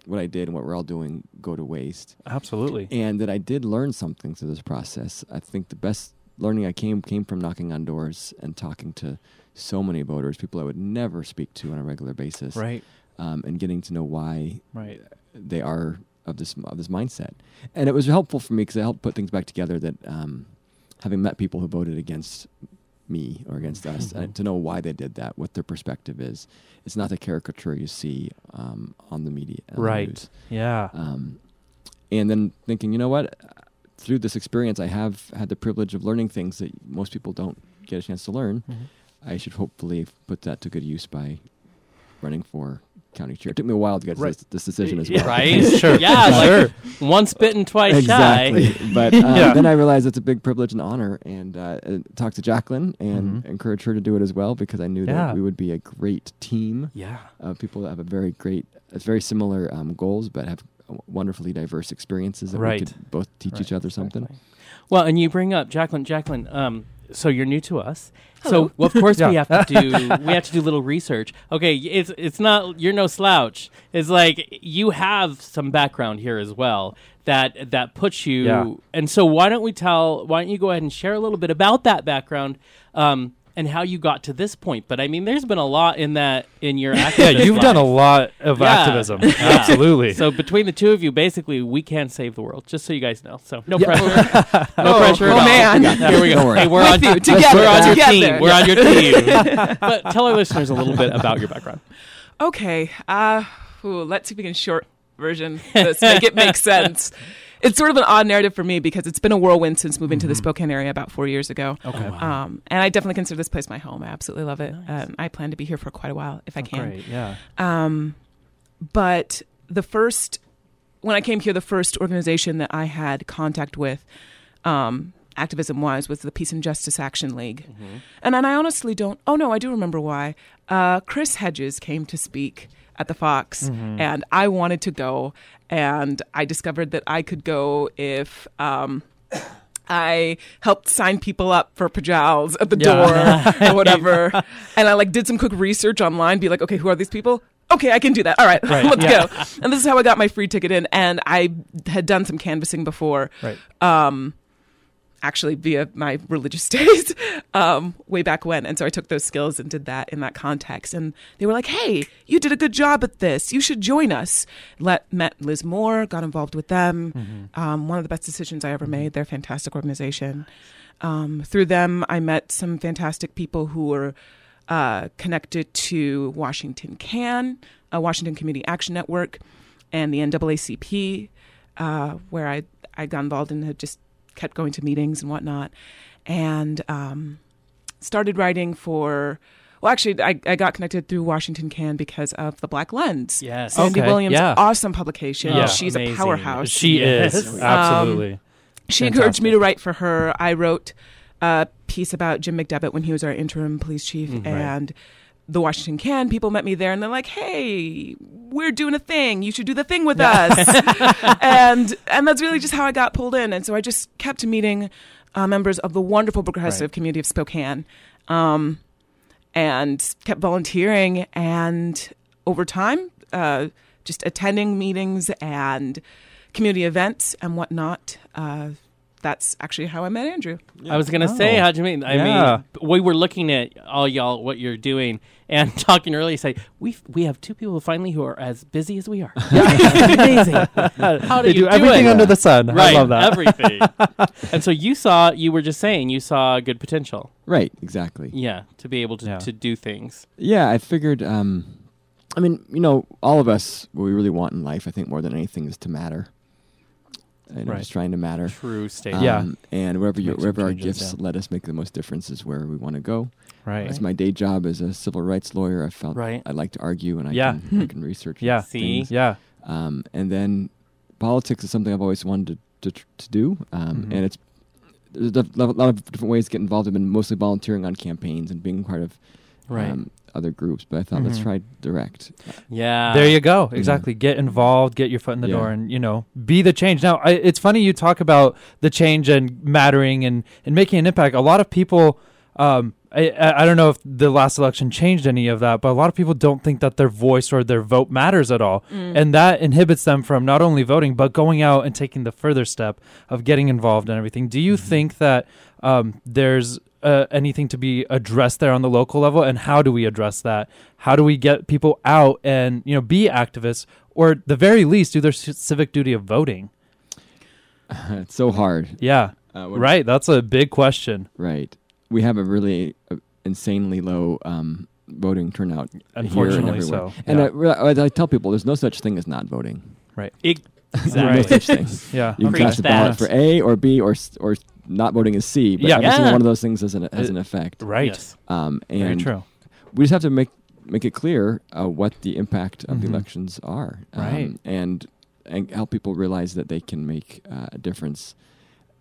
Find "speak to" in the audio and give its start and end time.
11.24-11.72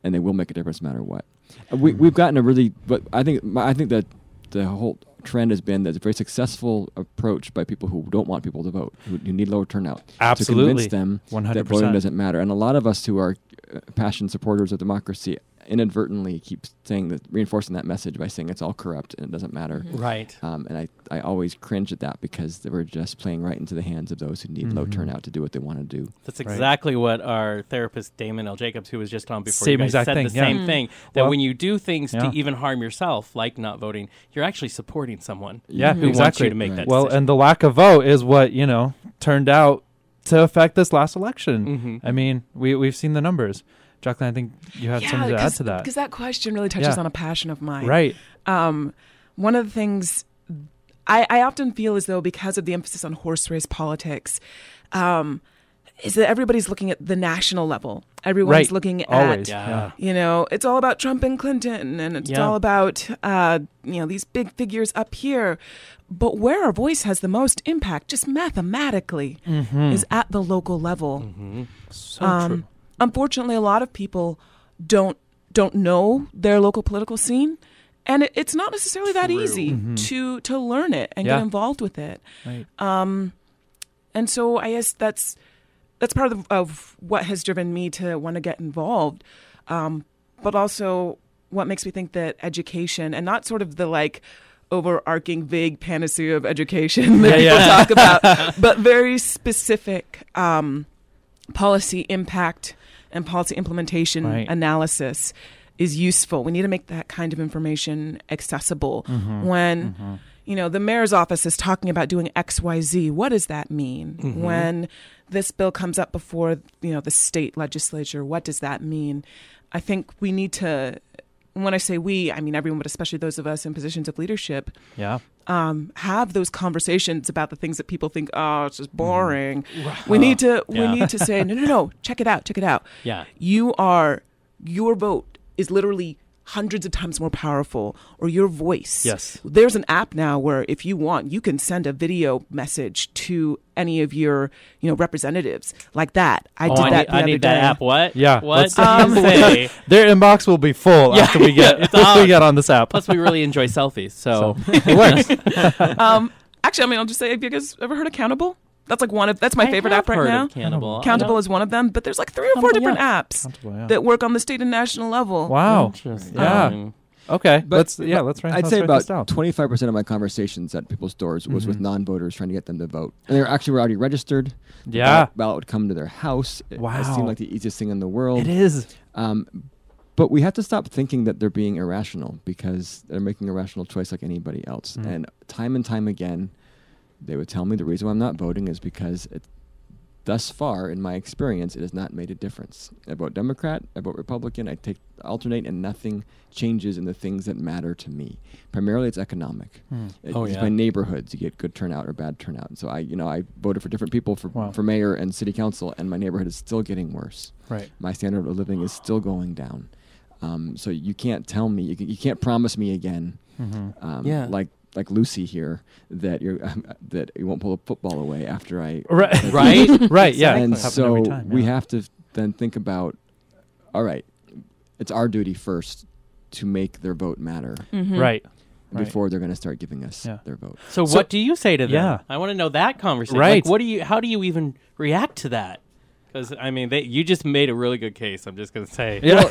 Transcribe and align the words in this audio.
and 0.03 0.13
they 0.15 0.19
will 0.19 0.33
make 0.33 0.49
a 0.51 0.53
difference 0.53 0.81
no 0.81 0.89
matter 0.89 1.03
what. 1.03 1.25
Uh, 1.71 1.77
we 1.77 1.93
we've 1.93 2.13
gotten 2.13 2.37
a 2.37 2.41
really, 2.41 2.71
but 2.87 3.01
I 3.11 3.21
think 3.23 3.43
my- 3.43 3.67
I 3.67 3.73
think 3.73 3.89
that 3.89 4.05
the 4.51 4.65
whole 4.65 4.97
trend 5.23 5.51
has 5.51 5.59
been 5.61 5.83
that 5.83 5.89
it's 5.89 5.97
a 5.97 6.01
very 6.01 6.13
successful 6.13 6.89
approach 6.97 7.53
by 7.53 7.63
people 7.65 7.89
who 7.89 8.05
don't 8.09 8.27
want 8.27 8.43
people 8.43 8.61
to 8.63 8.71
vote, 8.71 8.93
who, 9.09 9.17
who 9.17 9.31
need 9.33 9.47
lower 9.49 9.65
turnout, 9.65 10.01
absolutely, 10.21 10.63
to 10.65 10.69
convince 10.69 10.91
them 10.91 11.19
one 11.31 11.43
that 11.43 11.65
voting 11.65 11.91
doesn't 11.93 12.15
matter. 12.15 12.39
And 12.39 12.51
a 12.51 12.53
lot 12.53 12.75
of 12.77 12.85
us 12.87 13.05
who 13.05 13.17
are 13.17 13.35
uh, 13.73 13.79
passionate 13.95 14.31
supporters 14.31 14.71
of 14.73 14.79
democracy 14.79 15.37
inadvertently 15.67 16.39
keep 16.39 16.65
saying 16.83 17.07
that, 17.09 17.21
reinforcing 17.31 17.73
that 17.75 17.85
message 17.85 18.17
by 18.17 18.27
saying 18.27 18.49
it's 18.49 18.61
all 18.61 18.73
corrupt 18.73 19.13
and 19.15 19.25
it 19.25 19.31
doesn't 19.31 19.53
matter. 19.53 19.85
Right. 19.91 20.35
Um, 20.41 20.65
and 20.69 20.77
I, 20.77 20.87
I 21.11 21.19
always 21.21 21.53
cringe 21.55 21.91
at 21.91 21.99
that 22.01 22.19
because 22.21 22.59
they 22.59 22.69
we're 22.69 22.83
just 22.83 23.17
playing 23.17 23.41
right 23.43 23.57
into 23.57 23.73
the 23.75 23.81
hands 23.81 24.11
of 24.11 24.19
those 24.19 24.41
who 24.41 24.49
need 24.53 24.73
low 24.73 24.85
Mhm. 24.85 24.91
turnout 24.91 25.23
to 25.23 25.31
do 25.31 25.41
what 25.41 25.51
they 25.51 25.59
want 25.59 25.77
to 25.79 25.83
do. 25.85 26.09
That's 26.25 26.39
Right. 26.39 26.51
exactly 26.51 26.95
what 26.95 27.21
our 27.21 27.63
therapist 27.69 28.15
Damon 28.17 28.47
L. 28.47 28.55
Jacobs, 28.55 28.89
who 28.89 28.97
was 28.99 29.09
just 29.09 29.29
on 29.31 29.43
before, 29.43 29.65
Same 29.65 29.71
you 29.73 29.77
guys 29.79 29.89
exact 29.89 30.05
said 30.05 30.13
thing, 30.15 30.27
the 30.27 30.33
yeah. 30.33 30.43
same 30.45 30.57
Mm. 30.59 30.65
thing. 30.65 30.89
That 31.13 31.21
Well, 31.21 31.29
when 31.29 31.39
you 31.39 31.53
do 31.53 31.77
things 31.77 32.13
yeah. 32.13 32.29
to 32.29 32.37
even 32.37 32.55
harm 32.55 32.81
yourself, 32.81 33.35
like 33.35 33.57
not 33.57 33.79
voting, 33.79 34.09
you're 34.33 34.43
actually 34.45 34.69
supporting 34.69 35.19
someone 35.19 35.61
Yeah, 35.67 35.93
who 35.93 36.01
wants 36.07 36.17
exactly. 36.19 36.45
you 36.45 36.49
to 36.49 36.55
make 36.55 36.69
Right. 36.71 36.75
that 36.77 36.87
Well, 36.87 37.03
decision. 37.05 37.17
and 37.19 37.29
the 37.29 37.35
lack 37.35 37.63
of 37.63 37.75
vote 37.75 38.05
is 38.05 38.23
what 38.23 38.51
you 38.53 38.65
know 38.65 38.93
turned 39.19 39.47
out 39.49 39.83
to 40.25 40.39
affect 40.41 40.75
this 40.75 40.93
last 40.93 41.15
election. 41.15 41.99
Mhm. 42.01 42.07
I 42.07 42.11
mean, 42.11 42.43
we 42.53 42.75
we've 42.75 42.95
seen 42.95 43.13
the 43.13 43.21
numbers. 43.21 43.63
Jaclyn, 44.03 44.27
I 44.27 44.31
think 44.31 44.51
you 44.73 44.89
had 44.89 45.01
something 45.03 45.29
to 45.29 45.39
add 45.41 45.53
to 45.55 45.63
that. 45.63 45.77
Because 45.79 45.95
that 45.95 46.11
question 46.11 46.53
really 46.53 46.69
touches 46.69 46.95
Yeah. 46.95 46.99
on 46.99 47.05
a 47.05 47.09
passion 47.09 47.49
of 47.49 47.61
mine. 47.61 47.87
Right. 47.87 48.15
um, 48.45 48.93
one 49.35 49.55
of 49.55 49.65
the 49.65 49.71
things 49.71 50.25
I, 51.07 51.25
I 51.29 51.41
often 51.41 51.71
feel 51.71 51.95
as 51.95 52.05
though 52.05 52.21
because 52.21 52.57
of 52.57 52.65
the 52.65 52.73
emphasis 52.73 53.03
on 53.03 53.13
horse 53.13 53.49
race 53.49 53.65
politics, 53.65 54.39
um, 54.91 55.41
is 56.03 56.13
that 56.15 56.27
everybody's 56.29 56.69
looking 56.69 56.91
at 56.91 57.03
the 57.05 57.15
national 57.15 57.67
level 57.67 58.03
Everyone's 58.25 58.55
Right. 58.67 58.71
looking 58.71 59.03
Always. 59.09 59.49
at 59.49 59.67
Yeah. 59.67 59.91
you 59.97 60.13
know, 60.13 60.47
it's 60.49 60.63
all 60.63 60.77
about 60.77 60.97
Trump 60.97 61.23
and 61.23 61.37
Clinton, 61.37 61.99
and 61.99 62.15
it's 62.15 62.29
Yeah. 62.29 62.45
all 62.47 62.55
about 62.55 63.05
uh, 63.21 63.59
you 63.83 63.99
know 63.99 64.05
these 64.05 64.23
big 64.23 64.49
figures 64.53 64.93
up 64.95 65.13
here. 65.13 65.57
But 66.09 66.37
where 66.37 66.63
our 66.63 66.71
voice 66.71 67.03
has 67.03 67.19
the 67.19 67.27
most 67.27 67.61
impact, 67.65 68.07
just 68.07 68.25
mathematically, 68.27 69.39
is 69.45 70.05
at 70.09 70.31
the 70.31 70.41
local 70.41 70.79
level. 70.79 71.33
So 71.91 72.25
Um, 72.25 72.47
true. 72.49 72.63
Unfortunately, 73.03 73.55
a 73.55 73.61
lot 73.61 73.81
of 73.81 73.91
people 73.93 74.39
don't 74.85 75.17
don't 75.51 75.75
know 75.75 76.27
their 76.33 76.59
local 76.59 76.81
political 76.83 77.17
scene, 77.17 77.57
and 78.05 78.23
it, 78.23 78.31
it's 78.33 78.55
not 78.55 78.71
necessarily 78.71 79.13
that 79.13 79.29
easy 79.31 79.77
to 80.07 80.39
to 80.41 80.57
learn 80.57 80.93
it 80.93 81.13
and 81.15 81.27
Yeah. 81.27 81.35
get 81.37 81.43
involved 81.43 81.79
with 81.81 81.97
it. 81.97 82.21
Right. 82.45 82.65
Um, 82.79 83.33
and 84.15 84.29
so 84.29 84.57
I 84.57 84.71
guess 84.71 84.93
that's 84.93 85.35
that's 85.99 86.13
part 86.13 86.31
of, 86.31 86.45
of 86.49 86.95
what 86.99 87.25
has 87.25 87.43
driven 87.43 87.73
me 87.73 87.89
to 87.91 88.17
want 88.17 88.35
to 88.35 88.41
get 88.41 88.59
involved, 88.59 89.23
um, 89.67 90.03
but 90.41 90.53
also 90.55 91.17
what 91.49 91.67
makes 91.67 91.85
me 91.85 91.91
think 91.91 92.11
that 92.13 92.35
education 92.41 93.13
and 93.13 93.25
not 93.25 93.45
sort 93.45 93.61
of 93.61 93.75
the 93.75 93.85
like 93.85 94.21
overarching 94.71 95.43
vague 95.45 95.79
panacea 95.79 96.35
of 96.35 96.45
education 96.47 97.21
that 97.21 97.39
Yeah, 97.39 97.51
people 97.53 97.57
yeah. 97.59 97.77
talk 97.77 97.89
about, 97.91 98.55
but 98.61 98.79
very 98.79 99.17
specific 99.19 100.23
um, 100.35 100.87
policy 101.53 102.01
impact 102.09 102.75
and 103.13 103.25
policy 103.25 103.55
implementation 103.55 104.25
Right. 104.25 104.47
analysis 104.49 105.33
is 105.77 105.97
useful. 105.97 106.43
We 106.43 106.51
need 106.51 106.61
to 106.63 106.67
make 106.67 106.87
that 106.87 107.07
kind 107.07 107.33
of 107.33 107.39
information 107.39 108.21
accessible. 108.29 109.05
Mm-hmm. 109.07 109.43
When 109.43 110.19
you 110.45 110.55
know 110.55 110.67
the 110.69 110.79
mayor's 110.79 111.13
office 111.13 111.45
is 111.45 111.55
talking 111.55 111.89
about 111.89 112.09
doing 112.09 112.29
X, 112.35 112.61
Y, 112.61 112.81
Z, 112.81 113.11
what 113.11 113.29
does 113.29 113.45
that 113.47 113.71
mean? 113.71 114.19
Mm-hmm. 114.21 114.41
When 114.41 114.87
this 115.29 115.51
bill 115.51 115.71
comes 115.71 115.97
up 115.97 116.11
before 116.11 116.57
you 116.81 116.91
know 116.93 117.01
the 117.01 117.11
state 117.11 117.55
legislature, 117.57 118.23
what 118.25 118.43
does 118.43 118.59
that 118.59 118.81
mean? 118.81 119.23
I 119.71 119.79
think 119.79 120.11
we 120.19 120.31
need 120.31 120.51
to. 120.53 120.99
When 121.53 121.73
I 121.73 121.77
say 121.77 121.97
we, 121.99 122.31
I 122.31 122.39
mean 122.41 122.55
everyone, 122.55 122.79
but 122.79 122.87
especially 122.87 123.19
those 123.19 123.37
of 123.37 123.45
us 123.45 123.65
in 123.65 123.73
positions 123.75 124.07
of 124.07 124.17
leadership, 124.17 124.71
Yeah. 124.97 125.19
Um, 125.47 125.91
have 125.97 126.33
those 126.33 126.49
conversations 126.49 127.29
about 127.29 127.49
the 127.49 127.55
things 127.55 127.77
that 127.77 127.87
people 127.87 128.09
think, 128.09 128.29
oh, 128.33 128.65
it's 128.65 128.75
Mm-hmm. 128.75 128.83
just 128.83 128.95
boring. 128.97 129.65
We 130.07 130.17
need 130.17 130.39
to 130.39 130.63
we 130.67 130.87
need 130.87 131.09
to 131.09 131.19
say, 131.19 131.43
no, 131.43 131.53
no, 131.53 131.63
no, 131.65 131.91
check 132.01 132.19
it 132.21 132.27
out, 132.27 132.45
check 132.45 132.57
it 132.57 132.63
out. 132.63 132.83
Yeah. 133.03 133.25
You 133.37 133.73
are 133.75 134.23
your 134.63 134.95
vote 134.95 135.37
is 135.57 135.69
literally 135.69 136.17
hundreds 136.45 136.85
of 136.85 136.91
times 136.91 137.19
more 137.19 137.29
powerful 137.29 137.95
or 138.17 138.27
your 138.27 138.47
voice. 138.47 139.05
Yes. 139.05 139.39
There's 139.45 139.75
an 139.75 139.85
app 139.87 140.13
now 140.13 140.37
where 140.39 140.65
if 140.67 140.85
you 140.85 140.97
want, 140.97 141.31
you 141.31 141.39
can 141.41 141.57
send 141.57 141.87
a 141.87 141.93
video 141.93 142.45
message 142.49 143.13
to 143.13 143.59
any 143.77 144.01
of 144.01 144.13
your, 144.13 144.51
you 144.81 144.89
know, 144.89 144.95
representatives 144.95 145.73
like 145.93 146.13
that. 146.13 146.49
I 146.57 146.67
oh, 146.69 146.75
did 146.75 146.85
I 146.85 146.89
that 146.89 146.97
need, 146.97 147.07
the 147.07 147.13
I 147.13 147.17
other 147.19 147.25
need 147.27 147.41
day. 147.41 147.47
that 147.47 147.63
app. 147.63 147.79
What? 147.79 148.15
Yeah, 148.15 148.41
What 148.41 148.77
Um, 148.77 149.13
say? 149.15 149.69
Their 149.87 150.07
inbox 150.13 150.45
will 150.45 150.57
be 150.57 150.73
full 150.73 151.15
Yeah, 151.15 151.23
after 151.23 151.39
we 151.39 151.53
get 151.53 151.79
yeah, 151.79 151.85
it's 151.85 151.93
after 151.93 152.15
we 152.19 152.21
all- 152.21 152.27
get 152.27 152.41
on 152.41 152.55
this 152.55 152.69
app. 152.69 152.89
Plus, 152.89 153.07
we 153.07 153.17
really 153.17 153.43
enjoy 153.43 153.67
selfies. 153.67 154.11
So, 154.11 154.55
it 154.67 154.97
works. 154.97 155.97
Um, 155.99 156.31
actually, 156.63 156.83
I 156.83 156.87
mean, 156.87 156.99
I'll 156.99 157.05
just 157.05 157.19
say, 157.19 157.29
have 157.31 157.43
you 157.43 157.49
guys 157.49 157.75
ever 157.81 157.95
heard 157.95 158.07
of 158.07 158.13
Countable? 158.13 158.57
That's 158.87 159.01
like 159.01 159.11
one 159.11 159.29
of 159.29 159.39
that's 159.39 159.55
my 159.55 159.63
I 159.65 159.71
favorite 159.71 159.91
have 159.91 159.99
app 160.03 160.09
right 160.09 160.15
heard 160.17 160.27
now. 160.27 160.45
of 160.45 160.51
Cannibal. 160.51 161.01
Countable 161.03 161.37
is 161.37 161.47
one 161.47 161.61
of 161.61 161.69
them, 161.69 161.89
but 161.89 162.03
there's 162.03 162.19
like 162.19 162.31
three 162.33 162.47
or 162.55 162.61
four 162.61 162.71
Countable, 162.71 162.79
different 162.95 162.99
apps 162.99 163.55
yeah. 163.63 163.87
that 163.87 164.03
work 164.03 164.23
on 164.23 164.33
the 164.33 164.39
state 164.39 164.61
and 164.61 164.69
national 164.71 165.09
level. 165.09 165.47
Wow. 165.47 165.87
Interesting. 165.87 166.35
Yeah. 166.35 166.89
Okay. 167.29 167.63
But- 167.65 167.77
let's 167.77 167.97
yeah. 167.99 168.17
but 168.17 168.25
Let's 168.25 168.43
write. 168.43 168.53
I'd 168.53 168.63
let's 168.63 168.69
say 168.69 168.81
write 168.81 169.05
about 169.09 169.27
twenty 169.27 169.53
five 169.53 169.69
percent 169.69 169.87
of 169.87 169.93
my 169.93 170.03
conversations 170.03 170.75
at 170.75 170.89
people's 170.89 171.13
doors 171.13 171.47
was 171.47 171.63
Mm-hmm. 171.63 171.69
with 171.69 171.79
non 171.79 172.03
voters 172.03 172.35
trying 172.35 172.49
to 172.49 172.53
get 172.53 172.65
them 172.65 172.77
to 172.79 172.87
vote, 172.87 173.13
and 173.29 173.37
they 173.37 173.41
were 173.41 173.47
actually 173.47 173.71
were 173.73 173.79
already 173.79 173.95
registered. 173.95 174.53
Yeah. 174.85 175.05
ballot, 175.05 175.37
ballot 175.37 175.55
would 175.55 175.67
come 175.67 175.87
to 175.87 175.93
their 175.93 176.07
house. 176.07 176.61
It, 176.69 176.75
it 176.75 176.79
Wow. 176.81 177.01
seemed 177.15 177.27
like 177.27 177.37
the 177.37 177.53
easiest 177.55 177.79
thing 177.79 177.87
in 177.89 177.99
the 178.01 178.07
world. 178.09 178.41
It 178.41 178.47
is. 178.49 178.85
Um, 179.15 179.47
but 180.17 180.29
we 180.29 180.41
have 180.41 180.53
to 180.55 180.63
stop 180.63 180.89
thinking 180.89 181.23
that 181.23 181.39
they're 181.39 181.49
being 181.49 181.77
irrational 181.77 182.37
because 182.43 183.05
they're 183.07 183.21
making 183.21 183.47
a 183.47 183.53
rational 183.53 183.85
choice 183.85 184.11
like 184.11 184.21
anybody 184.23 184.61
else. 184.67 184.97
Mm. 184.97 185.05
And 185.05 185.25
time 185.47 185.75
and 185.77 185.85
time 185.85 186.09
again, 186.09 186.49
they 187.25 187.35
would 187.35 187.47
tell 187.49 187.65
me 187.65 187.75
the 187.75 187.85
reason 187.85 188.05
why 188.07 188.11
I'm 188.11 188.19
not 188.19 188.35
voting 188.35 188.67
is 188.67 188.79
because 188.79 189.25
it, 189.31 189.43
thus 190.25 190.49
far, 190.49 190.89
in 190.89 191.01
my 191.01 191.15
experience, 191.15 191.75
it 191.75 191.81
has 191.81 191.93
not 191.93 192.13
made 192.13 192.31
a 192.31 192.35
difference. 192.35 192.91
I 193.07 193.13
vote 193.13 193.33
Democrat, 193.33 193.83
I 193.95 193.99
vote 193.99 194.15
Republican, 194.15 194.67
I 194.67 194.75
take 194.75 194.97
alternate, 195.23 195.65
and 195.65 195.81
nothing 195.81 196.23
changes 196.51 196.97
in 196.97 197.05
the 197.05 197.13
things 197.13 197.45
that 197.45 197.57
matter 197.57 197.93
to 197.95 198.09
me. 198.09 198.37
Primarily, 198.71 199.07
it's 199.07 199.17
economic. 199.17 199.81
It- 200.23 200.35
Oh, 200.35 200.45
it's 200.45 200.53
yeah. 200.55 200.61
by 200.61 200.69
neighborhoods. 200.69 201.33
You 201.33 201.39
get 201.39 201.57
good 201.57 201.75
turnout 201.75 202.07
or 202.07 202.13
bad 202.13 202.39
turnout. 202.39 202.69
And 202.69 202.77
so 202.77 202.87
I, 202.87 202.99
you 202.99 203.15
know, 203.15 203.27
I 203.27 203.43
voted 203.61 203.81
for 203.83 203.89
different 203.89 204.11
people 204.13 204.35
for, 204.35 204.47
Wow. 204.49 204.71
for 204.71 204.83
mayor 204.83 205.13
and 205.13 205.33
city 205.35 205.51
council, 205.51 205.93
and 205.97 206.09
my 206.09 206.17
neighborhood 206.17 206.47
is 206.47 206.55
still 206.55 206.81
getting 206.81 207.11
worse 207.11 207.51
Right. 207.69 207.89
my 207.99 208.13
standard 208.13 208.45
of 208.47 208.57
living 208.57 208.81
is 208.81 208.91
still 208.91 209.19
going 209.19 209.53
down. 209.55 209.89
Um, 210.41 210.75
so 210.77 210.89
you 210.89 211.13
can't 211.13 211.47
tell 211.47 211.69
me, 211.69 211.83
you, 211.83 211.95
can, 211.95 212.09
you 212.09 212.17
can't 212.17 212.39
promise 212.41 212.77
me 212.77 212.93
again, 212.93 213.37
Mm-hmm. 213.61 213.89
um, 214.05 214.25
Yeah. 214.25 214.47
like 214.49 214.67
like 214.95 215.09
Lucy 215.11 215.45
here, 215.45 215.81
that 216.09 216.41
you're 216.41 216.59
that 217.09 217.31
you 217.35 217.47
won't 217.47 217.61
pull 217.61 217.73
a 217.73 217.77
football 217.77 218.19
away 218.19 218.45
after 218.45 218.81
I. 218.81 219.03
Right. 219.09 219.43
Right? 219.53 220.09
right. 220.09 220.35
Yeah. 220.35 220.55
and 220.55 220.73
Happen 220.75 220.91
so 220.91 221.15
every 221.15 221.29
time, 221.29 221.49
we 221.49 221.63
have 221.63 221.87
to 221.89 222.03
then 222.33 222.53
think 222.53 222.75
about, 222.75 223.17
all 223.93 224.03
right, 224.03 224.25
it's 224.99 225.11
our 225.11 225.27
duty 225.27 225.53
first 225.53 226.05
to 226.51 226.65
make 226.65 227.01
their 227.01 227.13
vote 227.13 227.37
matter 227.39 227.75
Mhm. 227.91 228.19
Right. 228.19 228.45
Right. 228.91 229.05
before 229.05 229.27
they're 229.31 229.39
going 229.39 229.49
to 229.49 229.55
start 229.55 229.79
giving 229.79 230.03
us 230.03 230.23
Yeah. 230.23 230.37
their 230.45 230.55
vote. 230.55 230.77
So, 230.89 231.05
So- 231.05 231.15
what 231.15 231.27
do 231.27 231.39
you 231.39 231.55
say 231.55 231.75
to 231.77 231.85
them? 231.87 231.93
Yeah. 231.93 232.19
I 232.29 232.37
want 232.37 232.51
to 232.51 232.53
know 232.53 232.69
that 232.69 232.99
conversation. 232.99 233.39
Right. 233.39 233.65
Like, 233.65 233.65
what 233.65 233.79
do 233.79 233.85
you? 233.85 234.03
How 234.03 234.19
do 234.19 234.27
you 234.27 234.43
even 234.43 234.75
react 234.99 235.37
to 235.37 235.49
that? 235.49 235.79
Because 236.27 236.53
I 236.59 236.69
mean, 236.71 236.89
they, 236.89 237.01
you 237.01 237.23
just 237.23 237.43
made 237.45 237.69
a 237.69 237.75
really 237.75 237.97
good 237.97 238.13
case. 238.15 238.45
I'm 238.47 238.55
just 238.55 238.71
gonna 238.73 238.85
say. 238.87 239.19
Yeah. 239.23 239.49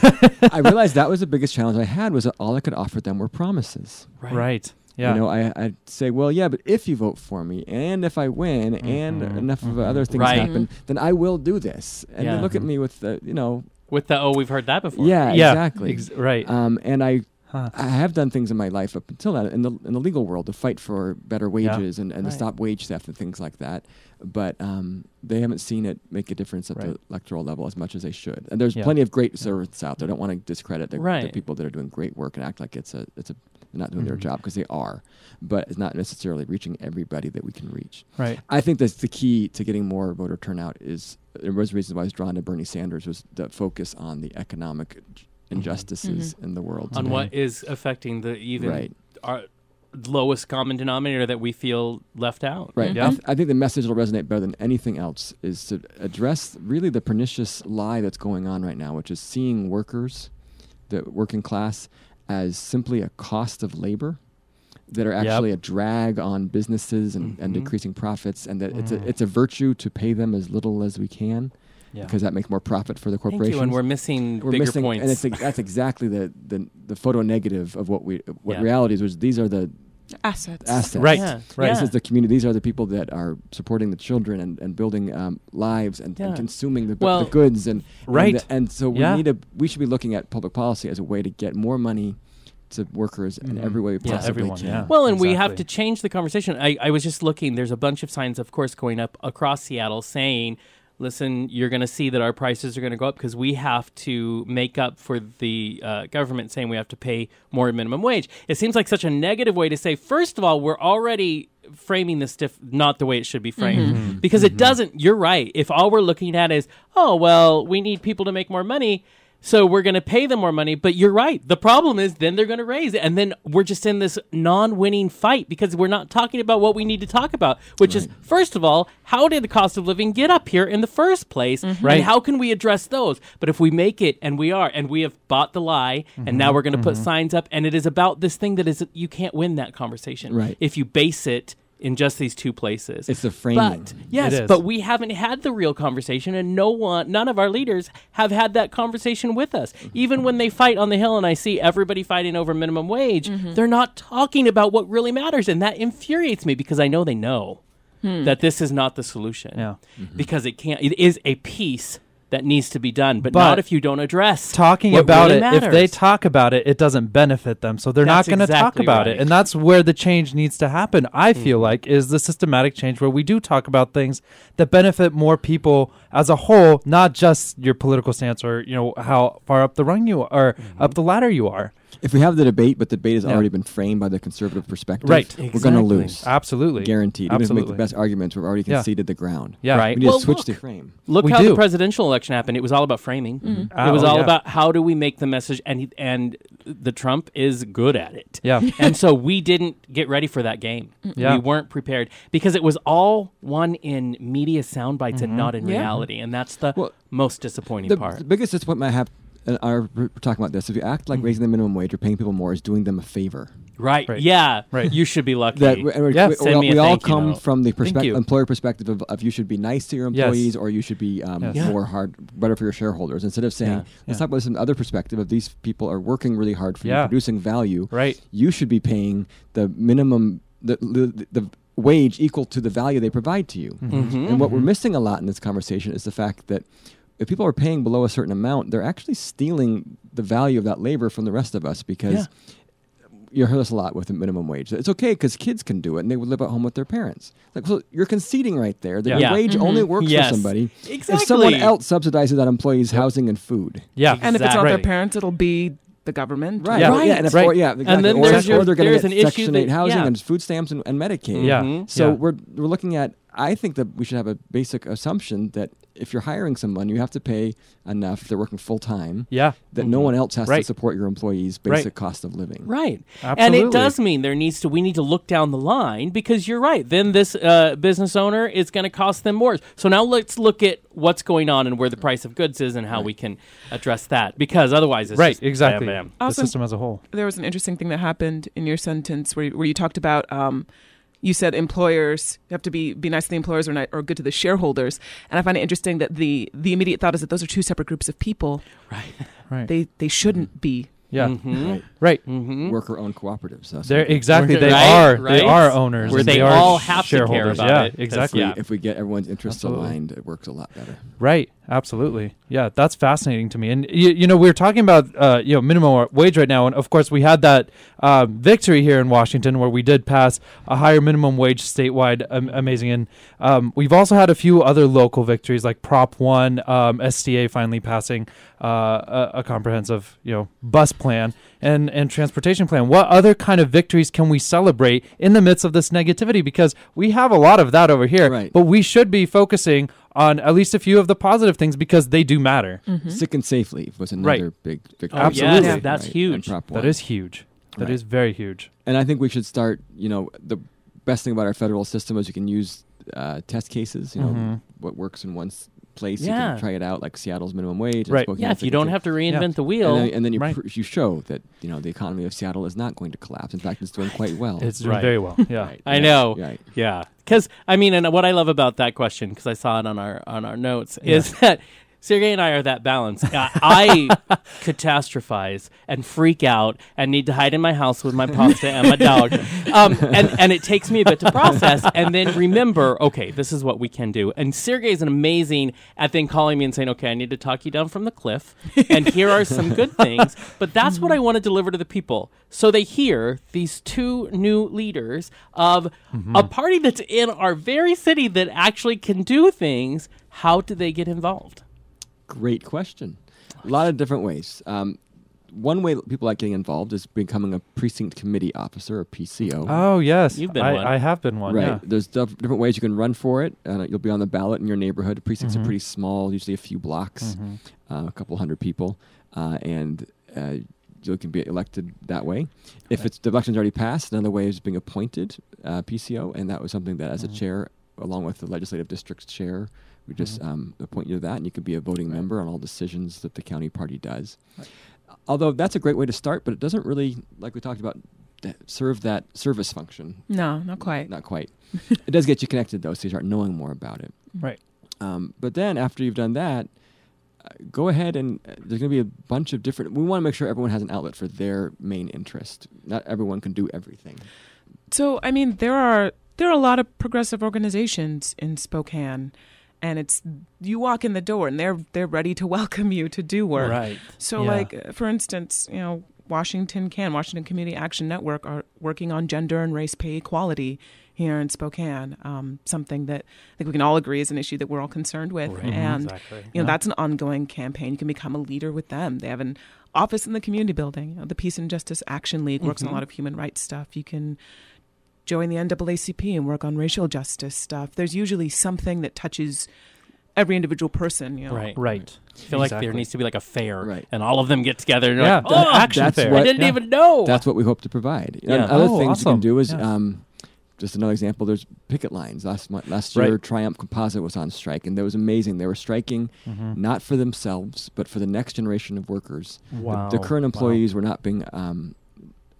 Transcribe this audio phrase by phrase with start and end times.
[0.52, 3.00] I realized that was the biggest challenge I had was that all I could offer
[3.00, 4.06] them were promises.
[4.20, 4.72] right.
[4.96, 5.14] Yeah.
[5.14, 8.18] You know, I, I'd say, well, yeah, but if you vote for me, and if
[8.18, 9.36] I win, and Mhm.
[9.38, 9.86] enough of Mhm.
[9.86, 10.38] other things Right.
[10.40, 12.04] happen, then I will do this.
[12.14, 12.36] And Yeah.
[12.36, 15.06] they look at me with the, you know, With the oh, we've heard that before.
[15.06, 15.52] yeah, yeah.
[15.52, 15.92] exactly.
[15.92, 16.48] Ex- right.
[16.48, 17.68] Um, and I, Huh.
[17.74, 20.24] I have done things in my life up until that in the in the legal
[20.26, 21.76] world to fight for better Yeah.
[21.76, 22.30] wages and, and Right.
[22.30, 23.84] to stop wage theft and things like that.
[24.24, 26.86] But um, they haven't seen it make a difference at Right.
[26.94, 28.48] the electoral level as much as they should.
[28.50, 28.84] And there's Yeah.
[28.84, 30.06] plenty of great servants out there.
[30.06, 32.58] I don't want to discredit the, the people that are doing great work and act
[32.58, 33.36] like it's a it's a
[33.72, 34.20] they're not doing their Mhm.
[34.20, 35.02] job because they are,
[35.40, 38.04] but it's not necessarily reaching everybody that we can reach.
[38.18, 38.38] right.
[38.48, 40.76] I think that's the key to getting more voter turnout.
[40.80, 44.20] Is there was reasons why I was drawn to Bernie Sanders was the focus on
[44.20, 45.02] the economic
[45.50, 46.90] injustices in the world.
[46.96, 47.12] On today.
[47.12, 48.92] what is affecting the even Right.
[49.22, 49.42] our
[50.08, 52.72] lowest common denominator that we feel left out.
[52.74, 52.94] Right.
[52.94, 53.08] Yeah.
[53.08, 56.56] I, th- I think the message will resonate better than anything else is to address
[56.62, 60.30] really the pernicious lie that's going on right now, which is seeing workers,
[60.88, 61.90] the working class,
[62.32, 64.18] as simply a cost of labor
[64.90, 65.26] that are Yep.
[65.26, 67.58] actually a drag on businesses and, and Mhm.
[67.60, 69.02] decreasing profits, and that it's Mm.
[69.02, 71.52] a it's a virtue to pay them as little as we can
[71.92, 72.04] Yeah.
[72.04, 73.60] because that makes more profit for the corporation.
[73.62, 75.02] And we're missing We're bigger missing, points.
[75.02, 78.62] and it's, that's exactly the, the the photo negative of what we what Yeah.
[78.62, 79.02] reality is.
[79.02, 79.70] Which these are the
[80.24, 80.68] Assets.
[80.68, 80.96] assets.
[80.96, 81.18] Right.
[81.18, 81.40] Yeah.
[81.56, 81.70] Right.
[81.70, 82.34] This is the community.
[82.34, 86.18] These are the people that are supporting the children and, and building um, lives and,
[86.20, 88.34] and consuming the, Well- the goods and Right.
[88.34, 89.16] And, and so we Yeah.
[89.16, 89.38] need to.
[89.56, 92.16] We should be looking at public policy as a way to get more money
[92.70, 93.62] to workers in Mhm.
[93.64, 94.20] every way possible.
[94.22, 94.86] Yeah, everyone, yeah.
[94.88, 96.56] Well, and we have to change the conversation.
[96.58, 97.54] I, I was just looking.
[97.54, 100.56] There's a bunch of signs, of course, going up across Seattle saying,
[101.02, 103.54] listen, you're going to see that our prices are going to go up because we
[103.54, 108.00] have to make up for the uh, government saying we have to pay more minimum
[108.00, 108.28] wage.
[108.48, 112.20] It seems like such a negative way to say, first of all, we're already framing
[112.20, 114.20] this diff- not the way it should be framed.
[114.20, 115.50] Because it doesn't you're right.
[115.54, 119.04] If all we're looking at is oh well we need people to make more money
[119.42, 121.46] so we're going to pay them more money but you're right.
[121.46, 124.18] The problem is then they're going to raise it and then we're just in this
[124.32, 128.08] non-winning fight because we're not talking about what we need to talk about which is
[128.22, 131.28] first of all how did the cost of living get up here in the first
[131.28, 131.62] place?
[131.62, 131.84] Mm-hmm.
[131.84, 131.94] Right.
[131.96, 133.20] and how can we address those?
[133.40, 136.28] But if we make it and we are and we have bought the lie and
[136.28, 136.36] mm-hmm.
[136.36, 137.04] now we're going to put mm-hmm.
[137.04, 140.34] signs up and it is about this thing that is you can't win that conversation.
[140.34, 140.56] Right.
[140.60, 143.82] if you base it in just these two places It's the framing.
[143.82, 147.50] but yes, but we haven't had the real conversation, and no one, none of our
[147.50, 149.72] leaders have had that conversation with us.
[149.72, 149.88] Mm-hmm.
[149.94, 153.28] Even when they fight on the hill, and I see everybody fighting over minimum wage,
[153.28, 153.54] mm-hmm.
[153.54, 157.14] they're not talking about what really matters, and that infuriates me because I know they
[157.14, 157.60] know
[158.00, 158.24] hmm.
[158.24, 159.54] that this is not the solution.
[159.56, 159.74] Yeah.
[160.00, 160.16] Mm-hmm.
[160.16, 160.80] because it can't.
[160.80, 161.98] It is a piece
[162.32, 165.42] that needs to be done, but, But not if you don't address talking about really
[165.56, 168.46] it if they talk about it it doesn't benefit them so they're That's not going
[168.46, 169.16] to talk about right.
[169.16, 171.62] it and that's where the change needs to happen i feel Mm-hmm.
[171.62, 174.22] like is the systematic change where we do talk about things
[174.56, 178.94] that benefit more people as a whole not just your political stance or you know
[178.96, 180.82] how far up the rung you are Mm-hmm.
[180.82, 183.32] up the ladder you are If we have the debate, but the debate has Yeah.
[183.32, 185.34] already been framed by the conservative perspective, Right.
[185.38, 186.24] we're going to lose.
[186.26, 187.26] absolutely Guaranteed.
[187.32, 188.76] Even if we make the best arguments, we've already Yeah.
[188.76, 189.56] conceded the ground.
[189.62, 189.96] yeah Right.
[189.96, 190.46] We need Well, to switch look.
[190.46, 190.92] the frame.
[191.06, 191.48] Look We how do.
[191.50, 192.56] the presidential election happened.
[192.56, 193.40] It was all about framing.
[193.44, 194.22] It Ah, was oh, all yeah.
[194.22, 198.14] about how do we make the message, and he, and the Trump is good at
[198.14, 198.40] it.
[198.42, 198.60] Yeah.
[198.78, 200.90] and so we didn't get ready for that game.
[201.16, 201.34] Yeah.
[201.34, 205.24] We weren't prepared because it was all one in media sound bites Mm-hmm.
[205.24, 205.78] and not in Yeah.
[205.80, 208.18] reality, and that's the Well, most disappointing The, part.
[208.18, 209.08] the biggest disappointment I have,
[209.46, 211.12] and are we're talking about this, if you act Mm-hmm.
[211.12, 213.50] like raising the minimum wage or paying people more is doing them a favor.
[213.78, 214.08] right.
[214.08, 214.20] Right.
[214.22, 214.62] Yeah.
[214.70, 214.92] Right.
[214.92, 215.60] You should be lucky.
[215.60, 217.42] That we, and we're- Yeah, we, send we, me a we all thank come note.
[217.42, 220.24] from the Thank perspective, employer perspective of, of you should be nice to your Yes.
[220.26, 221.56] employees or you should be um, Yes.
[221.56, 221.70] Yeah.
[221.70, 223.24] more hard, better for your shareholders.
[223.24, 223.76] Instead of saying, Yeah.
[223.78, 224.14] let's Yeah.
[224.14, 226.86] talk about this from the other perspective of these people are working really hard for
[226.86, 227.02] Yeah.
[227.02, 227.88] you, producing value.
[227.90, 233.00] right You should be paying the minimum, the, the, the wage equal to the value
[233.00, 233.78] they provide to you.
[233.82, 234.28] Mhm.
[234.28, 236.62] And what we're missing a lot in this conversation is the fact that
[237.22, 240.80] if people are paying below a certain amount, they're actually stealing the value of that
[240.80, 242.24] labor from the rest of us because Yeah.
[243.30, 244.72] you hear this a lot with the minimum wage.
[244.72, 246.84] It's okay because kids can do it and they would live at home with their
[246.84, 247.32] parents.
[247.54, 249.14] Like, so you're conceding right there that Yeah.
[249.18, 249.32] your Yeah.
[249.32, 250.28] wage only works Yes.
[250.28, 251.14] for somebody Exactly.
[251.14, 253.82] if someone else subsidizes that employee's housing and food.
[253.94, 255.72] yeah And if it's not their parents, it'll be
[256.04, 256.66] the government.
[256.66, 256.80] Right.
[256.80, 256.88] Yeah.
[256.90, 257.06] Right.
[257.06, 257.14] Yeah.
[257.14, 257.46] And Right.
[257.46, 257.72] or, yeah.
[257.72, 258.02] Exactly.
[258.02, 259.68] then or, there's your- or they're going there's to an get issue Section that- 8
[259.70, 260.06] housing yeah.
[260.06, 261.44] and food stamps and, and Medicaid.
[261.44, 261.62] Yeah.
[261.62, 261.88] Mhm.
[261.88, 262.14] So Yeah.
[262.14, 263.14] we're we're looking at.
[263.34, 266.98] I think that we should have a basic assumption that if you're hiring someone, you
[266.98, 267.54] have to pay
[267.86, 268.22] enough.
[268.22, 270.58] If they're working full time, yeah that no one else has Right.
[270.58, 271.76] to support your employees' Right.
[271.76, 272.62] basic cost of living.
[272.66, 273.02] Right.
[273.22, 273.44] Absolutely.
[273.44, 276.48] And it does mean there needs to we need to look down the line because
[276.48, 276.88] you're right.
[276.88, 279.58] Then this uh, business owner is going to cost them more.
[279.76, 282.74] So now let's look at what's going on and where the price of goods is
[282.76, 283.36] and how we can
[283.70, 286.28] address that because otherwise it's right just exactly bam, bam.
[286.28, 289.34] the system as a whole There was an interesting thing that happened in your sentence
[289.36, 290.30] where, where you talked about.
[290.32, 290.66] Um,
[291.22, 294.02] you said employers you have to be be nice to the employers or, not, or
[294.02, 295.00] good to the shareholders,
[295.30, 297.62] and I find it interesting that the the immediate thought is that those are two
[297.62, 298.62] separate groups of people.
[298.90, 299.04] right
[299.50, 299.68] Right.
[299.68, 300.88] They they shouldn't be.
[301.10, 301.70] yeah Mhm.
[301.70, 301.84] Right.
[302.00, 302.70] right Mhm.
[302.70, 303.70] Worker-owned cooperatives.
[303.70, 304.16] That's They're what it is.
[304.16, 305.32] exactly they Right, are right.
[305.40, 307.58] they are owners Where and they are all have to care shareholders.
[307.58, 308.54] about yeah it, 'cause, exactly yeah.
[308.56, 309.86] If we get everyone's interests Absolutely.
[309.88, 310.96] aligned, it works a lot better.
[311.18, 312.34] Right, absolutely.
[312.48, 313.70] Yeah, that's fascinating to me.
[313.70, 316.74] And you, you know, we're talking about uh, you know minimum wage right now, and
[316.76, 317.70] of course, we had that
[318.00, 322.26] um, victory here in Washington where we did pass a higher minimum wage statewide.
[322.30, 323.06] Um, amazing, and
[323.40, 327.80] um, we've also had a few other local victories like Prop One, um, STA finally
[327.80, 328.28] passing
[328.62, 331.32] uh, a, a comprehensive you know bus plan
[331.62, 332.88] and and transportation plan.
[332.88, 336.44] What other kind of victories can we celebrate in the midst of this negativity?
[336.44, 338.52] Because we have a lot of that over here, Right.
[338.52, 342.08] but we should be focusing on at least a few of the positive things because
[342.08, 342.80] they do matter.
[343.08, 344.62] Sick and safe leave was another Right.
[344.62, 345.10] big victory.
[345.18, 345.68] Oh, Absolutely.
[345.68, 346.46] yes, that's and huge.
[346.48, 346.84] Prop That one.
[346.86, 347.46] is huge.
[347.78, 348.70] That is very huge.
[348.84, 349.80] And I think we should start.
[349.96, 350.58] You know, the
[351.04, 352.84] best thing about our federal system is you can use
[353.14, 354.14] uh, test cases.
[354.14, 354.60] You know, Mhm.
[354.78, 358.08] what works in one s- place, you can try it out, like Seattle's minimum wage.
[358.08, 358.26] Right.
[358.36, 359.96] Yeah, if you don't have to reinvent the And wheel.
[359.96, 360.54] then, and then you, Right.
[360.54, 363.52] pr- you show that you know the economy of Seattle is not going to collapse.
[363.54, 364.58] In fact, it's doing quite well.
[364.62, 365.02] It's doing Right.
[365.02, 365.36] very well.
[365.48, 365.64] Yeah.
[365.66, 365.82] Right.
[365.84, 366.00] I Yeah.
[366.00, 366.36] know.
[366.38, 366.60] Right.
[366.76, 369.86] Yeah, because I mean, and what I love about that question, because I saw it
[369.86, 371.60] on our on our notes, is that
[372.02, 373.24] Sergey and I are that balance.
[373.32, 374.08] Uh, I
[374.60, 378.88] catastrophize and freak out and need to hide in my house with my pasta and
[378.88, 379.32] my dog,
[379.72, 383.00] um, and and it takes me a bit to process and then remember.
[383.00, 384.30] Okay, this is what we can do.
[384.36, 387.38] And Sergey is an amazing at then calling me and saying, "Okay, I need to
[387.38, 388.54] talk you down from the cliff,
[388.90, 391.86] and here are some good things." But that's what I want to deliver to the
[391.86, 395.88] people, so they hear these two new leaders of
[396.34, 400.92] a party that's in our very city that actually can do things how do they
[400.92, 401.62] get involved?
[402.32, 403.16] Great question.
[403.64, 404.62] A lot of different ways.
[404.66, 404.98] Um,
[405.52, 409.66] one way people like getting involved is becoming a precinct committee officer, or PCO.
[409.68, 410.86] Oh yes, You've been I, one.
[410.86, 411.54] I have been one.
[411.54, 411.66] right.
[411.66, 411.78] Yeah.
[411.82, 413.54] There's dif- different ways you can run for it.
[413.66, 415.22] Uh, you'll be on the ballot in your neighborhood.
[415.26, 415.60] Precincts Mhm.
[415.60, 417.58] are pretty small, usually a few blocks, Mhm.
[417.90, 418.96] uh, a couple hundred people,
[419.34, 420.54] uh, and uh,
[421.02, 422.46] you can be elected that way.
[422.88, 423.06] If Right.
[423.06, 426.72] it's the election's already passed, another way is being appointed uh, PCO, and that was
[426.72, 427.28] something that, as Mhm.
[427.28, 427.68] a chair,
[427.98, 429.68] along with the legislative district chair,
[430.08, 430.46] we just Mhm.
[430.46, 432.16] um, appoint you to that, and you can be a voting Right.
[432.16, 434.36] member on all decisions that the county party does.
[434.58, 434.68] Right.
[435.28, 437.98] Although that's a great way to start, but it doesn't really, like we talked about,
[438.66, 441.08] serve that service function No, not quite.
[441.08, 441.50] not quite.
[441.90, 444.12] it does get you connected though, so you start knowing more about it.
[444.38, 444.58] Right.
[445.00, 446.68] Um, but then after you've done that,
[447.44, 449.92] uh, go ahead and uh, there's going to be a bunch of different.
[449.92, 452.66] We want to make sure everyone has an outlet for their main interest.
[452.84, 454.18] Not everyone can do everything.
[454.90, 459.32] So, I mean, there are there are a lot of progressive organizations in Spokane,
[459.82, 460.22] and it's
[460.60, 463.70] you walk in the door and they're they're ready to welcome you to do work.
[463.70, 463.98] Right.
[464.18, 464.50] So, Yeah.
[464.50, 469.62] like for instance, you know, Washington CAN Washington Community Action Network are working on gender
[469.62, 470.78] and race pay equality
[471.14, 472.16] here in Spokane.
[472.22, 474.88] Um, something that I think we can all agree is an issue that we're all
[474.88, 475.64] concerned with, Right.
[475.66, 476.38] and exactly.
[476.38, 476.72] you know Yeah.
[476.72, 477.92] that's an ongoing campaign.
[477.92, 479.18] You can become a leader with them.
[479.18, 479.58] They have an
[479.94, 481.10] office in the community building.
[481.10, 482.92] You know, the Peace and Justice Action League works on Mhm.
[482.92, 483.94] a lot of human rights stuff.
[483.94, 484.38] You can
[485.24, 487.94] join the NAACP and work on racial justice stuff.
[487.94, 489.68] There's usually something that touches
[490.36, 491.38] every individual person.
[491.38, 491.76] You know, Right.
[491.78, 492.18] Right.
[492.34, 494.06] I feel like there needs to be like a fair, Right.
[494.10, 496.30] and all of them get together and you're Yeah, like, the oh, action that's fair.
[496.32, 496.68] what- I didn't Yeah.
[496.68, 497.24] even know.
[497.26, 498.38] That's what we hope to provide.
[498.42, 498.64] And Yeah.
[498.64, 499.94] other Oh, things you can do is Yeah.
[499.94, 500.24] um,
[500.78, 501.44] just another example.
[501.46, 502.44] There's picket lines.
[502.46, 503.42] Last month, last year, Right.
[503.42, 505.58] Triumph Composite was on strike, and that was amazing.
[505.58, 506.76] They were striking Mhm.
[506.78, 509.58] not for themselves, but for the next generation of workers.
[509.70, 510.08] The- Wow.
[510.08, 510.46] The, current Wow.
[510.46, 511.94] employees were not being um,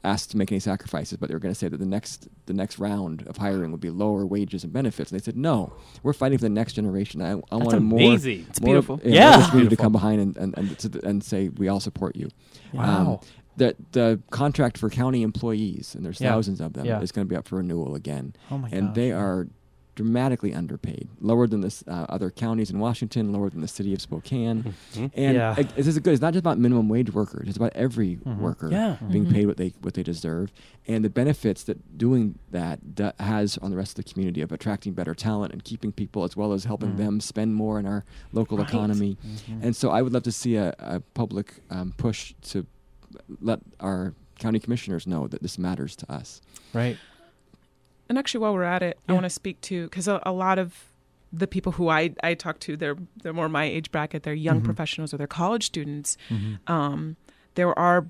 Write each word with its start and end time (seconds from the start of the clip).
asked 0.05 0.31
to 0.33 0.37
make 0.37 0.51
any 0.51 0.59
sacrifices, 0.59 1.17
but 1.19 1.29
they 1.29 1.35
were 1.35 1.39
going 1.39 1.55
to 1.55 1.59
say 1.59 1.69
that 1.69 1.77
the 1.79 1.87
next 1.87 2.29
the 2.47 2.53
next 2.55 2.79
round 2.79 3.27
of 3.29 3.37
hiring 3.37 3.71
would 3.71 3.81
be 3.81 3.91
lower 3.91 4.27
wages 4.27 4.65
and 4.65 4.73
benefits. 4.73 5.11
And 5.13 5.21
they 5.21 5.25
said, 5.25 5.37
"No, 5.37 5.73
we're 6.03 6.13
fighting 6.13 6.39
for 6.39 6.43
the 6.45 6.49
next 6.51 6.73
generation. 6.75 7.23
I, 7.23 7.33
I 7.53 7.57
want 7.57 7.81
more." 7.83 7.99
amazing. 8.01 8.47
It's 8.49 8.61
more- 8.61 8.75
beautiful. 8.75 9.01
Yeah, 9.05 9.13
Yeah. 9.13 9.37
more 9.53 9.63
of 9.63 9.71
this 9.71 9.79
to 9.79 9.83
come 9.83 9.93
behind 9.93 10.21
and 10.21 10.37
and 10.37 10.59
and, 10.59 10.79
to, 10.81 11.01
and 11.07 11.23
say 11.23 11.49
we 11.51 11.69
all 11.69 11.81
support 11.81 12.17
you. 12.17 12.29
Wow. 12.73 13.21
Um, 13.23 13.29
the 13.57 13.77
the 13.93 14.21
contract 14.31 14.79
for 14.79 14.89
county 14.91 15.23
employees, 15.23 15.95
and 15.95 16.05
there's 16.05 16.21
Yeah. 16.21 16.31
thousands 16.31 16.61
of 16.61 16.73
them, 16.73 16.87
Yeah. 16.87 17.01
is 17.01 17.13
going 17.13 17.27
to 17.27 17.31
be 17.31 17.37
up 17.37 17.47
for 17.47 17.57
renewal 17.57 17.95
again, 17.95 18.35
oh 18.51 18.59
my 18.59 18.69
and 18.71 18.89
gosh. 18.89 18.95
they 18.97 19.13
are 19.13 19.47
dramatically 19.95 20.55
underpaid, 20.55 21.09
lower 21.21 21.47
than 21.47 21.61
the 21.61 21.85
uh, 21.87 22.07
other 22.09 22.31
counties 22.31 22.71
in 22.71 22.79
Washington, 22.79 23.31
lower 23.33 23.51
than 23.51 23.61
the 23.61 23.69
city 23.69 23.93
of 23.93 24.01
Spokane. 24.01 24.75
Mhm. 24.95 25.11
And 25.15 25.35
Yeah. 25.37 25.55
it- 25.61 25.75
this 25.77 25.87
is 25.87 25.99
good. 25.99 26.13
It's 26.15 26.23
not 26.23 26.33
just 26.33 26.41
about 26.41 26.59
minimum 26.59 26.89
wage 26.89 27.13
workers; 27.13 27.47
it's 27.49 27.57
about 27.59 27.73
every 27.75 28.17
Mhm. 28.17 28.39
worker 28.39 28.71
Yeah. 28.71 28.97
being 29.11 29.27
Mhm. 29.27 29.33
paid 29.33 29.47
what 29.47 29.57
they 29.59 29.75
what 29.83 29.93
they 29.95 30.03
deserve, 30.03 30.51
and 30.89 31.05
the 31.05 31.11
benefits 31.11 31.63
that 31.65 31.99
doing 31.99 32.39
that 32.51 32.95
do- 32.95 33.11
has 33.21 33.59
on 33.59 33.71
the 33.71 33.77
rest 33.77 33.99
of 33.99 34.05
the 34.05 34.11
community 34.13 34.41
of 34.41 34.51
attracting 34.51 34.95
better 34.95 35.15
talent 35.15 35.53
and 35.53 35.63
keeping 35.63 35.93
people, 35.93 36.25
as 36.25 36.37
well 36.37 36.53
as 36.55 36.65
helping 36.65 36.93
Mm. 36.93 36.97
them 36.97 37.21
spend 37.21 37.55
more 37.55 37.79
in 37.79 37.85
our 37.85 38.05
local 38.33 38.57
Right. 38.59 38.69
economy. 38.69 39.19
Mhm. 39.27 39.63
And 39.63 39.77
so, 39.77 39.91
I 39.91 40.01
would 40.01 40.13
love 40.15 40.23
to 40.25 40.33
see 40.33 40.57
a, 40.57 40.75
a 40.79 41.01
public 41.01 41.61
um, 41.71 41.93
push 41.99 42.33
to 42.43 42.65
let 43.43 43.61
our 43.79 44.15
county 44.39 44.59
commissioners 44.59 45.07
know 45.07 45.29
that 45.29 45.43
this 45.43 45.59
matters 45.59 45.95
to 45.97 46.11
us. 46.11 46.41
right. 46.73 46.97
And 48.09 48.19
actually, 48.19 48.41
while 48.41 48.53
we're 48.55 48.63
at 48.65 48.83
it, 48.83 48.99
I 49.09 49.13
want 49.13 49.25
to 49.25 49.31
speak 49.31 49.61
to 49.63 49.85
because 49.85 50.09
a, 50.09 50.21
a 50.25 50.33
lot 50.33 50.59
of 50.59 50.75
the 51.33 51.47
people 51.47 51.73
who 51.73 51.89
I, 51.89 52.15
I 52.23 52.35
talk 52.35 52.59
to, 52.61 52.77
they're 52.77 52.97
they're 53.23 53.33
more 53.33 53.49
my 53.49 53.65
age 53.65 53.91
bracket. 53.91 54.23
They're 54.23 54.35
young 54.35 54.61
Mhm. 54.61 54.65
professionals 54.65 55.15
or 55.15 55.17
they're 55.17 55.27
college 55.27 55.65
students. 55.65 56.19
Mhm. 56.31 56.59
Um, 56.69 57.17
there 57.55 57.77
are 57.79 58.07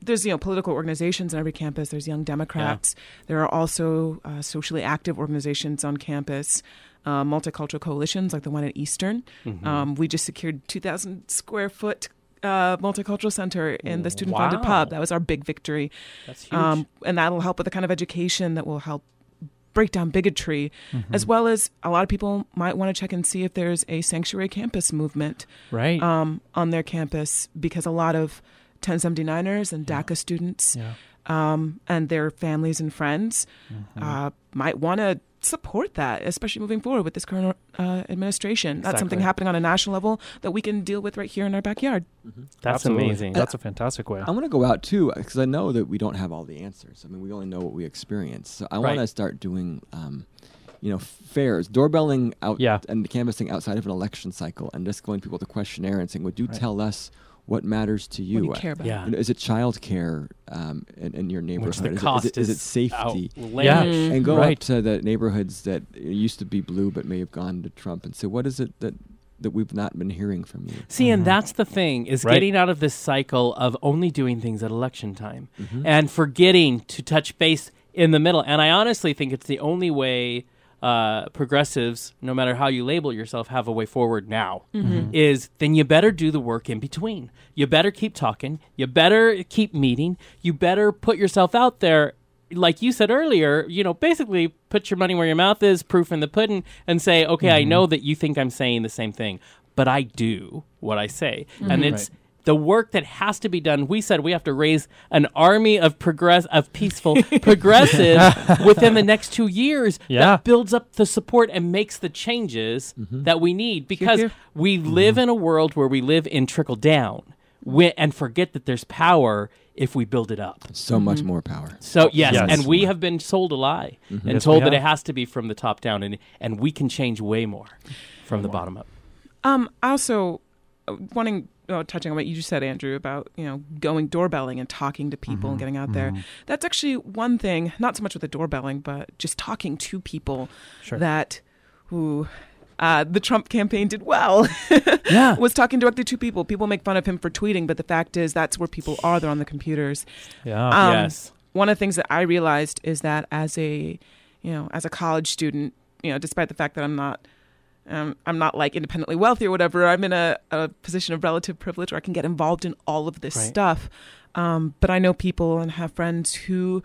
there's 0.00 0.24
you 0.24 0.30
know 0.32 0.38
political 0.38 0.72
organizations 0.72 1.32
on 1.34 1.40
every 1.40 1.52
campus. 1.52 1.88
There's 1.90 2.06
Young 2.08 2.22
Democrats. 2.24 2.94
There 3.26 3.40
are 3.40 3.52
also 3.52 4.20
uh, 4.24 4.42
socially 4.42 4.82
active 4.82 5.18
organizations 5.18 5.84
on 5.84 5.96
campus. 5.96 6.62
Uh, 7.04 7.24
multicultural 7.24 7.80
coalitions 7.80 8.32
like 8.32 8.44
the 8.44 8.50
one 8.50 8.62
at 8.62 8.76
Eastern. 8.76 9.24
Mhm. 9.44 9.66
Um, 9.66 9.94
we 9.96 10.06
just 10.06 10.24
secured 10.24 10.66
2,000 10.68 11.28
square 11.28 11.68
foot 11.68 12.08
uh, 12.44 12.76
multicultural 12.78 13.32
center 13.32 13.74
in 13.74 14.02
the 14.02 14.10
student 14.10 14.36
funded 14.36 14.60
Wow. 14.60 14.66
pub. 14.66 14.90
That 14.90 14.98
was 15.00 15.10
our 15.12 15.20
big 15.20 15.44
victory. 15.44 15.90
That's 16.26 16.42
huge. 16.44 16.52
Um, 16.54 16.86
and 17.06 17.16
that'll 17.18 17.40
help 17.40 17.58
with 17.58 17.64
the 17.66 17.70
kind 17.70 17.84
of 17.84 17.90
education 17.92 18.54
that 18.54 18.66
will 18.66 18.80
help 18.80 19.04
break 19.74 19.90
down 19.90 20.10
bigotry, 20.10 20.70
Mm-hmm. 20.92 21.14
as 21.14 21.24
well 21.26 21.46
as 21.46 21.70
a 21.82 21.90
lot 21.90 22.02
of 22.02 22.08
people 22.08 22.46
might 22.54 22.76
want 22.76 22.94
to 22.94 23.00
check 23.00 23.12
and 23.12 23.26
see 23.26 23.44
if 23.44 23.54
there's 23.54 23.84
a 23.88 24.00
sanctuary 24.02 24.48
campus 24.48 24.92
movement 24.92 25.46
Right. 25.70 26.02
um, 26.02 26.40
on 26.54 26.70
their 26.70 26.82
campus 26.82 27.48
because 27.58 27.86
a 27.86 27.90
lot 27.90 28.14
of 28.16 28.42
1079ers 28.82 29.72
and 29.72 29.86
DACA 29.86 30.16
students 30.16 30.76
yeah. 30.76 30.94
um, 31.26 31.80
and 31.88 32.08
their 32.08 32.30
families 32.30 32.80
and 32.80 32.92
friends 32.92 33.46
Mhm. 33.72 34.02
uh, 34.02 34.30
might 34.54 34.78
want 34.78 34.98
to 34.98 35.20
support 35.44 35.94
that, 35.94 36.22
especially 36.22 36.60
moving 36.60 36.80
forward 36.80 37.02
with 37.02 37.14
this 37.14 37.24
current 37.24 37.56
uh, 37.78 38.02
administration. 38.08 38.80
That's 38.82 38.98
something 38.98 39.20
happening 39.20 39.48
on 39.48 39.54
a 39.54 39.60
national 39.60 39.92
level 39.94 40.20
that 40.42 40.50
we 40.52 40.62
can 40.62 40.82
deal 40.82 41.00
with 41.00 41.16
right 41.16 41.30
here 41.30 41.44
in 41.46 41.54
our 41.54 41.62
backyard. 41.62 42.04
That's 42.60 42.76
Absolutely. 42.76 43.04
amazing. 43.06 43.32
That's 43.32 43.54
a 43.54 43.58
fantastic 43.58 44.08
way. 44.08 44.20
I 44.26 44.30
want 44.30 44.44
to 44.44 44.48
go 44.48 44.64
out 44.64 44.82
too 44.82 45.12
because 45.16 45.38
I 45.38 45.44
know 45.44 45.72
that 45.72 45.86
we 45.86 45.98
don't 45.98 46.14
have 46.14 46.32
all 46.32 46.44
the 46.44 46.60
answers. 46.60 47.04
I 47.04 47.10
mean, 47.10 47.20
we 47.20 47.32
only 47.32 47.46
know 47.46 47.60
what 47.60 47.72
we 47.72 47.84
experience. 47.84 48.50
So 48.50 48.68
I 48.70 48.78
want 48.78 48.98
to 48.98 49.06
start 49.06 49.40
doing, 49.40 49.82
um, 49.92 50.26
you 50.80 50.90
know, 50.92 50.98
fairs, 50.98 51.68
doorbelling 51.68 52.34
out 52.42 52.60
Yeah. 52.60 52.78
and 52.88 53.08
canvassing 53.08 53.50
outside 53.50 53.78
of 53.78 53.84
an 53.86 53.90
election 53.92 54.32
cycle, 54.32 54.70
and 54.74 54.84
just 54.84 55.02
going 55.02 55.20
to 55.20 55.24
people 55.24 55.36
with 55.36 55.42
a 55.48 55.52
questionnaire 55.52 55.98
and 56.00 56.10
saying, 56.10 56.24
"Would 56.24 56.38
you 56.38 56.46
Right. 56.46 56.58
tell 56.58 56.80
us 56.80 57.10
what 57.46 57.64
matters 57.64 58.06
to 58.08 58.22
you?" 58.22 58.46
What 58.46 58.54
do 58.54 58.58
you 58.58 58.60
care 58.62 58.72
about? 58.72 58.86
Yeah. 58.86 59.04
You 59.04 59.10
know, 59.12 59.18
is 59.18 59.30
it 59.30 59.36
child 59.38 59.80
care 59.80 60.28
um, 60.48 60.86
in, 60.96 61.14
in 61.14 61.30
your 61.30 61.42
neighborhood? 61.42 61.68
Which 61.68 61.78
the 61.78 61.92
is, 61.92 62.00
cost 62.00 62.24
it, 62.26 62.36
is, 62.38 62.48
it, 62.48 62.52
is 62.52 62.56
is 62.56 62.56
it 62.56 62.60
safety? 62.60 63.30
outlandish. 63.38 63.64
Yeah. 63.64 63.84
Mm. 63.84 64.16
And 64.16 64.24
go 64.24 64.36
Right. 64.36 64.56
up 64.56 64.58
to 64.66 64.82
the 64.82 65.00
neighborhoods 65.02 65.62
that 65.62 65.82
used 65.94 66.38
to 66.40 66.44
be 66.44 66.60
blue 66.60 66.90
but 66.90 67.04
may 67.04 67.18
have 67.18 67.30
gone 67.32 67.62
to 67.62 67.70
Trump 67.70 68.04
and 68.04 68.14
say, 68.14 68.26
"What 68.26 68.46
is 68.46 68.60
it 68.60 68.78
that 68.80 68.94
that 69.40 69.50
we've 69.50 69.74
not 69.74 69.98
been 69.98 70.10
hearing 70.10 70.44
from 70.44 70.66
you?" 70.68 70.74
See, 70.88 71.10
and 71.10 71.22
Mhm. 71.22 71.26
that's 71.26 71.52
the 71.52 71.64
thing 71.64 72.06
is 72.06 72.24
Right. 72.24 72.34
getting 72.34 72.54
out 72.56 72.68
of 72.68 72.78
this 72.80 72.94
cycle 72.94 73.54
of 73.54 73.76
only 73.82 74.10
doing 74.10 74.40
things 74.40 74.62
at 74.62 74.70
election 74.70 75.14
time 75.16 75.48
Mhm. 75.60 75.82
and 75.84 76.10
forgetting 76.10 76.80
to 76.88 77.02
touch 77.02 77.36
base 77.38 77.70
in 77.92 78.12
the 78.12 78.20
middle. 78.20 78.40
And 78.46 78.62
I 78.62 78.70
honestly 78.70 79.12
think 79.12 79.32
it's 79.32 79.46
the 79.46 79.58
only 79.58 79.90
way 79.90 80.44
uh, 80.82 81.28
progressives, 81.28 82.12
no 82.20 82.34
matter 82.34 82.56
how 82.56 82.66
you 82.66 82.84
label 82.84 83.12
yourself, 83.12 83.48
have 83.48 83.68
a 83.68 83.72
way 83.72 83.86
forward 83.86 84.28
now. 84.28 84.64
Mm-hmm. 84.74 85.14
Is 85.14 85.48
then 85.58 85.74
you 85.74 85.84
better 85.84 86.10
do 86.10 86.30
the 86.30 86.40
work 86.40 86.68
in 86.68 86.80
between. 86.80 87.30
You 87.54 87.66
better 87.66 87.90
keep 87.90 88.14
talking. 88.14 88.58
You 88.76 88.86
better 88.88 89.44
keep 89.44 89.72
meeting. 89.72 90.18
You 90.40 90.52
better 90.52 90.90
put 90.90 91.16
yourself 91.18 91.54
out 91.54 91.80
there. 91.80 92.14
Like 92.50 92.82
you 92.82 92.92
said 92.92 93.10
earlier, 93.10 93.64
you 93.68 93.82
know, 93.82 93.94
basically 93.94 94.48
put 94.68 94.90
your 94.90 94.98
money 94.98 95.14
where 95.14 95.26
your 95.26 95.36
mouth 95.36 95.62
is, 95.62 95.82
proof 95.82 96.12
in 96.12 96.20
the 96.20 96.28
pudding, 96.28 96.64
and 96.86 97.00
say, 97.00 97.24
okay, 97.24 97.50
I 97.50 97.64
know 97.64 97.86
that 97.86 98.02
you 98.02 98.14
think 98.14 98.36
I'm 98.36 98.50
saying 98.50 98.82
the 98.82 98.90
same 98.90 99.12
thing, 99.12 99.40
but 99.74 99.88
I 99.88 100.02
do 100.02 100.64
what 100.80 100.98
I 100.98 101.06
say. 101.06 101.46
And 101.60 101.84
it's 101.84 102.10
the 102.44 102.54
work 102.56 102.90
that 102.92 103.04
has 103.04 103.38
to 103.40 103.48
be 103.48 103.60
done. 103.60 103.86
We 103.86 104.00
said 104.00 104.20
we 104.20 104.32
have 104.32 104.44
to 104.44 104.52
raise 104.52 104.88
an 105.10 105.26
army 105.34 105.78
of 105.78 105.98
progress 105.98 106.44
of 106.46 106.72
peaceful 106.72 107.16
progressives 107.42 108.34
within 108.64 108.94
the 108.94 109.02
next 109.02 109.32
two 109.32 109.46
years 109.46 109.98
Yeah. 110.08 110.20
that 110.20 110.44
builds 110.44 110.74
up 110.74 110.92
the 110.94 111.06
support 111.06 111.50
and 111.52 111.70
makes 111.72 111.98
the 111.98 112.08
changes 112.08 112.94
that 112.96 113.40
we 113.40 113.54
need 113.54 113.86
because 113.86 114.18
here. 114.20 114.32
we 114.54 114.78
live 114.78 115.18
in 115.18 115.28
a 115.28 115.34
world 115.34 115.74
where 115.76 115.88
we 115.88 116.00
live 116.00 116.26
in 116.26 116.46
trickle 116.46 116.76
down. 116.76 117.22
wi- 117.64 117.94
and 117.96 118.12
forget 118.14 118.52
that 118.54 118.66
there's 118.66 118.84
power 118.84 119.48
if 119.74 119.94
we 119.94 120.04
build 120.04 120.30
it 120.32 120.40
up. 120.40 120.58
So 120.72 120.98
much 121.00 121.22
more 121.22 121.40
power. 121.40 121.76
So 121.80 122.10
yes, 122.12 122.34
Yes. 122.34 122.48
and 122.50 122.66
we 122.66 122.84
have 122.84 122.98
been 123.00 123.20
sold 123.20 123.52
a 123.52 123.54
lie 123.54 123.98
and 124.10 124.20
Yes, 124.24 124.44
told 124.44 124.64
that 124.64 124.74
it 124.74 124.82
has 124.82 125.02
to 125.04 125.12
be 125.12 125.24
from 125.24 125.48
the 125.48 125.54
top 125.54 125.80
down, 125.80 126.02
and 126.02 126.18
and 126.40 126.58
we 126.60 126.72
can 126.72 126.88
change 126.88 127.20
way 127.20 127.46
more 127.46 127.66
from 128.26 128.42
the 128.42 128.48
bottom 128.48 128.76
up. 128.76 128.86
Um, 129.44 129.70
also 129.82 130.40
uh, 130.88 130.96
wanting 131.14 131.48
uh, 131.72 131.84
touching 131.86 132.10
on 132.12 132.16
what 132.16 132.26
you 132.26 132.34
just 132.34 132.48
said, 132.48 132.62
Andrew, 132.62 132.94
about 132.94 133.30
you 133.36 133.44
know 133.44 133.62
going 133.80 134.06
doorbelling 134.08 134.60
and 134.60 134.68
talking 134.68 135.10
to 135.10 135.16
people 135.16 135.50
and 135.50 135.58
getting 135.58 135.76
out 135.76 135.92
there. 135.92 136.12
That's 136.46 136.64
actually 136.64 136.96
one 136.96 137.38
thing. 137.38 137.72
Not 137.78 137.96
so 137.96 138.02
much 138.02 138.14
with 138.14 138.20
the 138.20 138.28
doorbelling, 138.28 138.80
but 138.80 139.16
just 139.18 139.38
talking 139.38 139.76
to 139.78 140.00
people 140.00 140.48
Sure. 140.82 140.98
that 140.98 141.40
who. 141.86 142.28
Uh, 142.78 143.04
the 143.04 143.20
Trump 143.20 143.48
campaign 143.48 143.86
did 143.86 144.02
well. 144.02 144.48
Yeah. 145.10 145.36
was 145.38 145.52
talking 145.54 145.78
directly 145.78 146.02
to 146.04 146.16
people. 146.16 146.44
People 146.44 146.66
make 146.66 146.82
fun 146.82 146.96
of 146.96 147.04
him 147.06 147.18
for 147.18 147.28
tweeting, 147.30 147.66
but 147.66 147.76
the 147.76 147.82
fact 147.84 148.16
is 148.16 148.32
that's 148.32 148.58
where 148.58 148.66
people 148.66 148.98
are. 149.04 149.20
They're 149.20 149.30
on 149.30 149.38
the 149.38 149.44
computers. 149.44 150.04
Yeah. 150.42 150.68
Um, 150.68 150.92
yes. 150.94 151.32
one 151.52 151.68
of 151.68 151.76
the 151.76 151.78
things 151.78 151.94
that 151.96 152.06
I 152.10 152.22
realized 152.22 152.80
is 152.82 153.02
that 153.02 153.26
as 153.30 153.56
a, 153.58 153.98
you 154.40 154.50
know, 154.52 154.68
as 154.72 154.84
a 154.84 154.90
college 154.90 155.28
student, 155.30 155.74
you 156.02 156.10
know, 156.10 156.18
despite 156.18 156.48
the 156.48 156.54
fact 156.54 156.74
that 156.74 156.82
I'm 156.82 156.96
not, 156.96 157.28
um, 157.88 158.16
I'm 158.26 158.38
not 158.38 158.56
like 158.56 158.74
independently 158.76 159.16
wealthy 159.16 159.46
or 159.46 159.50
whatever, 159.50 159.86
I'm 159.86 160.04
in 160.04 160.12
a, 160.12 160.38
a 160.50 160.68
position 160.68 161.14
of 161.14 161.22
relative 161.24 161.58
privilege 161.58 161.92
where 161.92 161.96
I 161.96 162.00
can 162.00 162.12
get 162.12 162.24
involved 162.24 162.64
in 162.64 162.74
all 162.86 163.08
of 163.08 163.20
this 163.20 163.36
Right. 163.36 163.46
stuff. 163.46 163.90
Um, 164.34 164.74
but 164.80 164.88
I 164.90 164.98
know 164.98 165.12
people 165.12 165.58
and 165.58 165.72
have 165.72 165.92
friends 165.92 166.34
who 166.34 166.82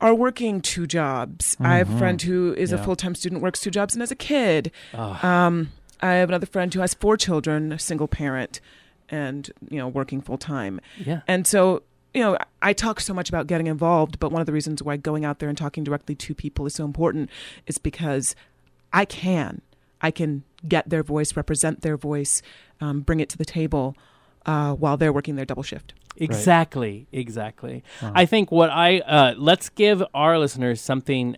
are 0.00 0.14
working 0.14 0.60
two 0.60 0.86
jobs. 0.86 1.56
I 1.60 1.78
have 1.78 1.90
a 1.92 1.98
friend 1.98 2.20
who 2.22 2.54
is 2.54 2.72
a 2.72 2.78
full 2.78 2.94
time 2.96 3.14
student, 3.14 3.42
works 3.42 3.60
two 3.60 3.70
jobs, 3.70 3.94
and 3.94 4.02
as 4.02 4.10
a 4.10 4.16
kid, 4.16 4.70
Oh, 4.94 5.18
um, 5.26 5.72
I 6.00 6.12
have 6.14 6.28
another 6.28 6.46
friend 6.46 6.72
who 6.72 6.80
has 6.80 6.94
four 6.94 7.16
children, 7.16 7.72
a 7.72 7.78
single 7.78 8.06
parent, 8.06 8.60
and 9.08 9.50
you 9.70 9.78
know, 9.78 9.88
working 9.88 10.20
full 10.20 10.38
time. 10.38 10.80
yeah. 10.98 11.22
And 11.26 11.46
so, 11.46 11.82
you 12.14 12.20
know, 12.20 12.36
I 12.62 12.72
talk 12.74 13.00
so 13.00 13.12
much 13.14 13.28
about 13.28 13.46
getting 13.48 13.66
involved, 13.66 14.18
but 14.20 14.30
one 14.30 14.40
of 14.40 14.46
the 14.46 14.52
reasons 14.52 14.82
why 14.82 14.96
going 14.96 15.24
out 15.24 15.38
there 15.40 15.48
and 15.48 15.56
talking 15.58 15.82
directly 15.84 16.14
to 16.16 16.34
people 16.34 16.66
is 16.66 16.74
so 16.74 16.84
important 16.84 17.30
is 17.66 17.78
because 17.78 18.36
I 18.92 19.04
can. 19.04 19.62
I 20.00 20.10
can 20.10 20.44
get 20.66 20.88
their 20.88 21.02
voice, 21.02 21.36
represent 21.36 21.82
their 21.82 21.96
voice, 21.96 22.42
um, 22.80 23.00
bring 23.00 23.20
it 23.20 23.28
to 23.30 23.38
the 23.38 23.44
table 23.44 23.96
uh, 24.46 24.74
while 24.74 24.96
they're 24.96 25.12
working 25.12 25.36
their 25.36 25.44
double 25.44 25.62
shift. 25.62 25.94
Exactly, 26.16 27.06
exactly. 27.12 27.84
I 28.02 28.26
think 28.26 28.50
what 28.50 28.70
I 28.70 28.98
uh, 29.00 29.34
let's 29.36 29.68
give 29.68 30.02
our 30.14 30.38
listeners 30.38 30.80
something 30.80 31.36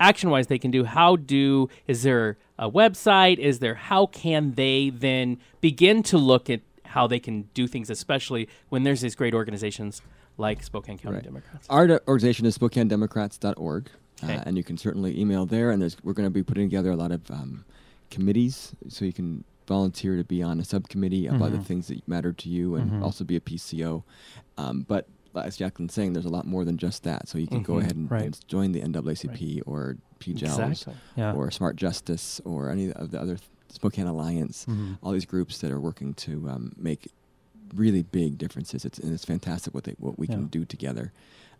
action 0.00 0.30
wise 0.30 0.46
they 0.46 0.58
can 0.58 0.70
do. 0.70 0.84
How 0.84 1.16
do 1.16 1.68
is 1.86 2.02
there 2.02 2.38
a 2.58 2.70
website? 2.70 3.38
Is 3.38 3.58
there 3.58 3.74
how 3.74 4.06
can 4.06 4.52
they 4.52 4.90
then 4.90 5.38
begin 5.60 6.02
to 6.04 6.16
look 6.18 6.48
at 6.48 6.60
how 6.86 7.06
they 7.06 7.18
can 7.18 7.42
do 7.54 7.66
things, 7.66 7.90
especially 7.90 8.48
when 8.70 8.82
there's 8.84 9.00
these 9.00 9.14
great 9.14 9.34
organizations 9.34 10.00
like 10.38 10.62
Spokane 10.62 10.96
County 10.98 11.16
Right. 11.16 11.24
Democrats. 11.24 11.66
Our 11.68 11.86
de- 11.86 12.00
organization 12.08 12.46
is 12.46 12.56
SpokaneDemocrats.org, 12.58 13.90
Okay. 14.22 14.36
uh, 14.36 14.42
and 14.46 14.56
you 14.56 14.64
can 14.64 14.76
certainly 14.78 15.18
email 15.20 15.44
there. 15.46 15.70
And 15.70 15.82
there's, 15.82 15.96
we're 16.02 16.12
going 16.12 16.26
to 16.26 16.30
be 16.30 16.42
putting 16.42 16.68
together 16.68 16.90
a 16.90 16.96
lot 16.96 17.12
of 17.12 17.28
um, 17.30 17.64
committees, 18.10 18.74
so 18.88 19.04
you 19.04 19.12
can 19.12 19.44
volunteer 19.66 20.16
to 20.16 20.24
be 20.24 20.42
on 20.42 20.60
a 20.60 20.64
subcommittee 20.64 21.26
about 21.26 21.50
the 21.52 21.58
things 21.58 21.88
that 21.88 22.06
matter 22.06 22.32
to 22.32 22.48
you, 22.48 22.74
and 22.76 23.02
also 23.02 23.24
be 23.24 23.36
a 23.36 23.40
PCO. 23.40 24.02
Um, 24.58 24.84
but 24.86 25.08
as 25.34 25.56
Jaclyn's 25.56 25.92
saying, 25.94 26.12
there's 26.12 26.26
a 26.26 26.30
lot 26.30 26.46
more 26.46 26.64
than 26.64 26.76
just 26.78 27.02
that. 27.04 27.28
So 27.28 27.38
you 27.38 27.46
can 27.48 27.62
go 27.62 27.74
Mhm. 27.74 27.80
ahead 27.80 27.96
and, 27.96 28.10
Right. 28.10 28.24
and 28.26 28.38
join 28.46 28.72
the 28.72 28.80
NAACP 28.82 29.62
or 29.66 29.96
PJALS 30.20 30.70
Exactly. 30.70 30.94
Yeah. 31.16 31.32
or 31.32 31.50
Smart 31.50 31.74
Justice 31.76 32.40
or 32.44 32.70
any 32.70 32.92
of 32.92 33.10
the 33.10 33.20
other 33.20 33.38
Spokane 33.68 34.06
Alliance. 34.06 34.64
Mhm. 34.68 34.98
All 35.02 35.10
these 35.12 35.24
groups 35.24 35.58
that 35.58 35.72
are 35.72 35.80
working 35.80 36.14
to 36.14 36.48
um, 36.48 36.72
make 36.76 37.10
really 37.74 38.02
big 38.04 38.38
differences. 38.38 38.84
It's 38.84 39.00
and 39.00 39.12
it's 39.12 39.24
fantastic 39.24 39.74
what 39.74 39.82
they 39.84 39.96
what 39.98 40.18
we 40.18 40.28
Yeah. 40.28 40.34
can 40.36 40.46
do 40.46 40.64
together. 40.64 41.12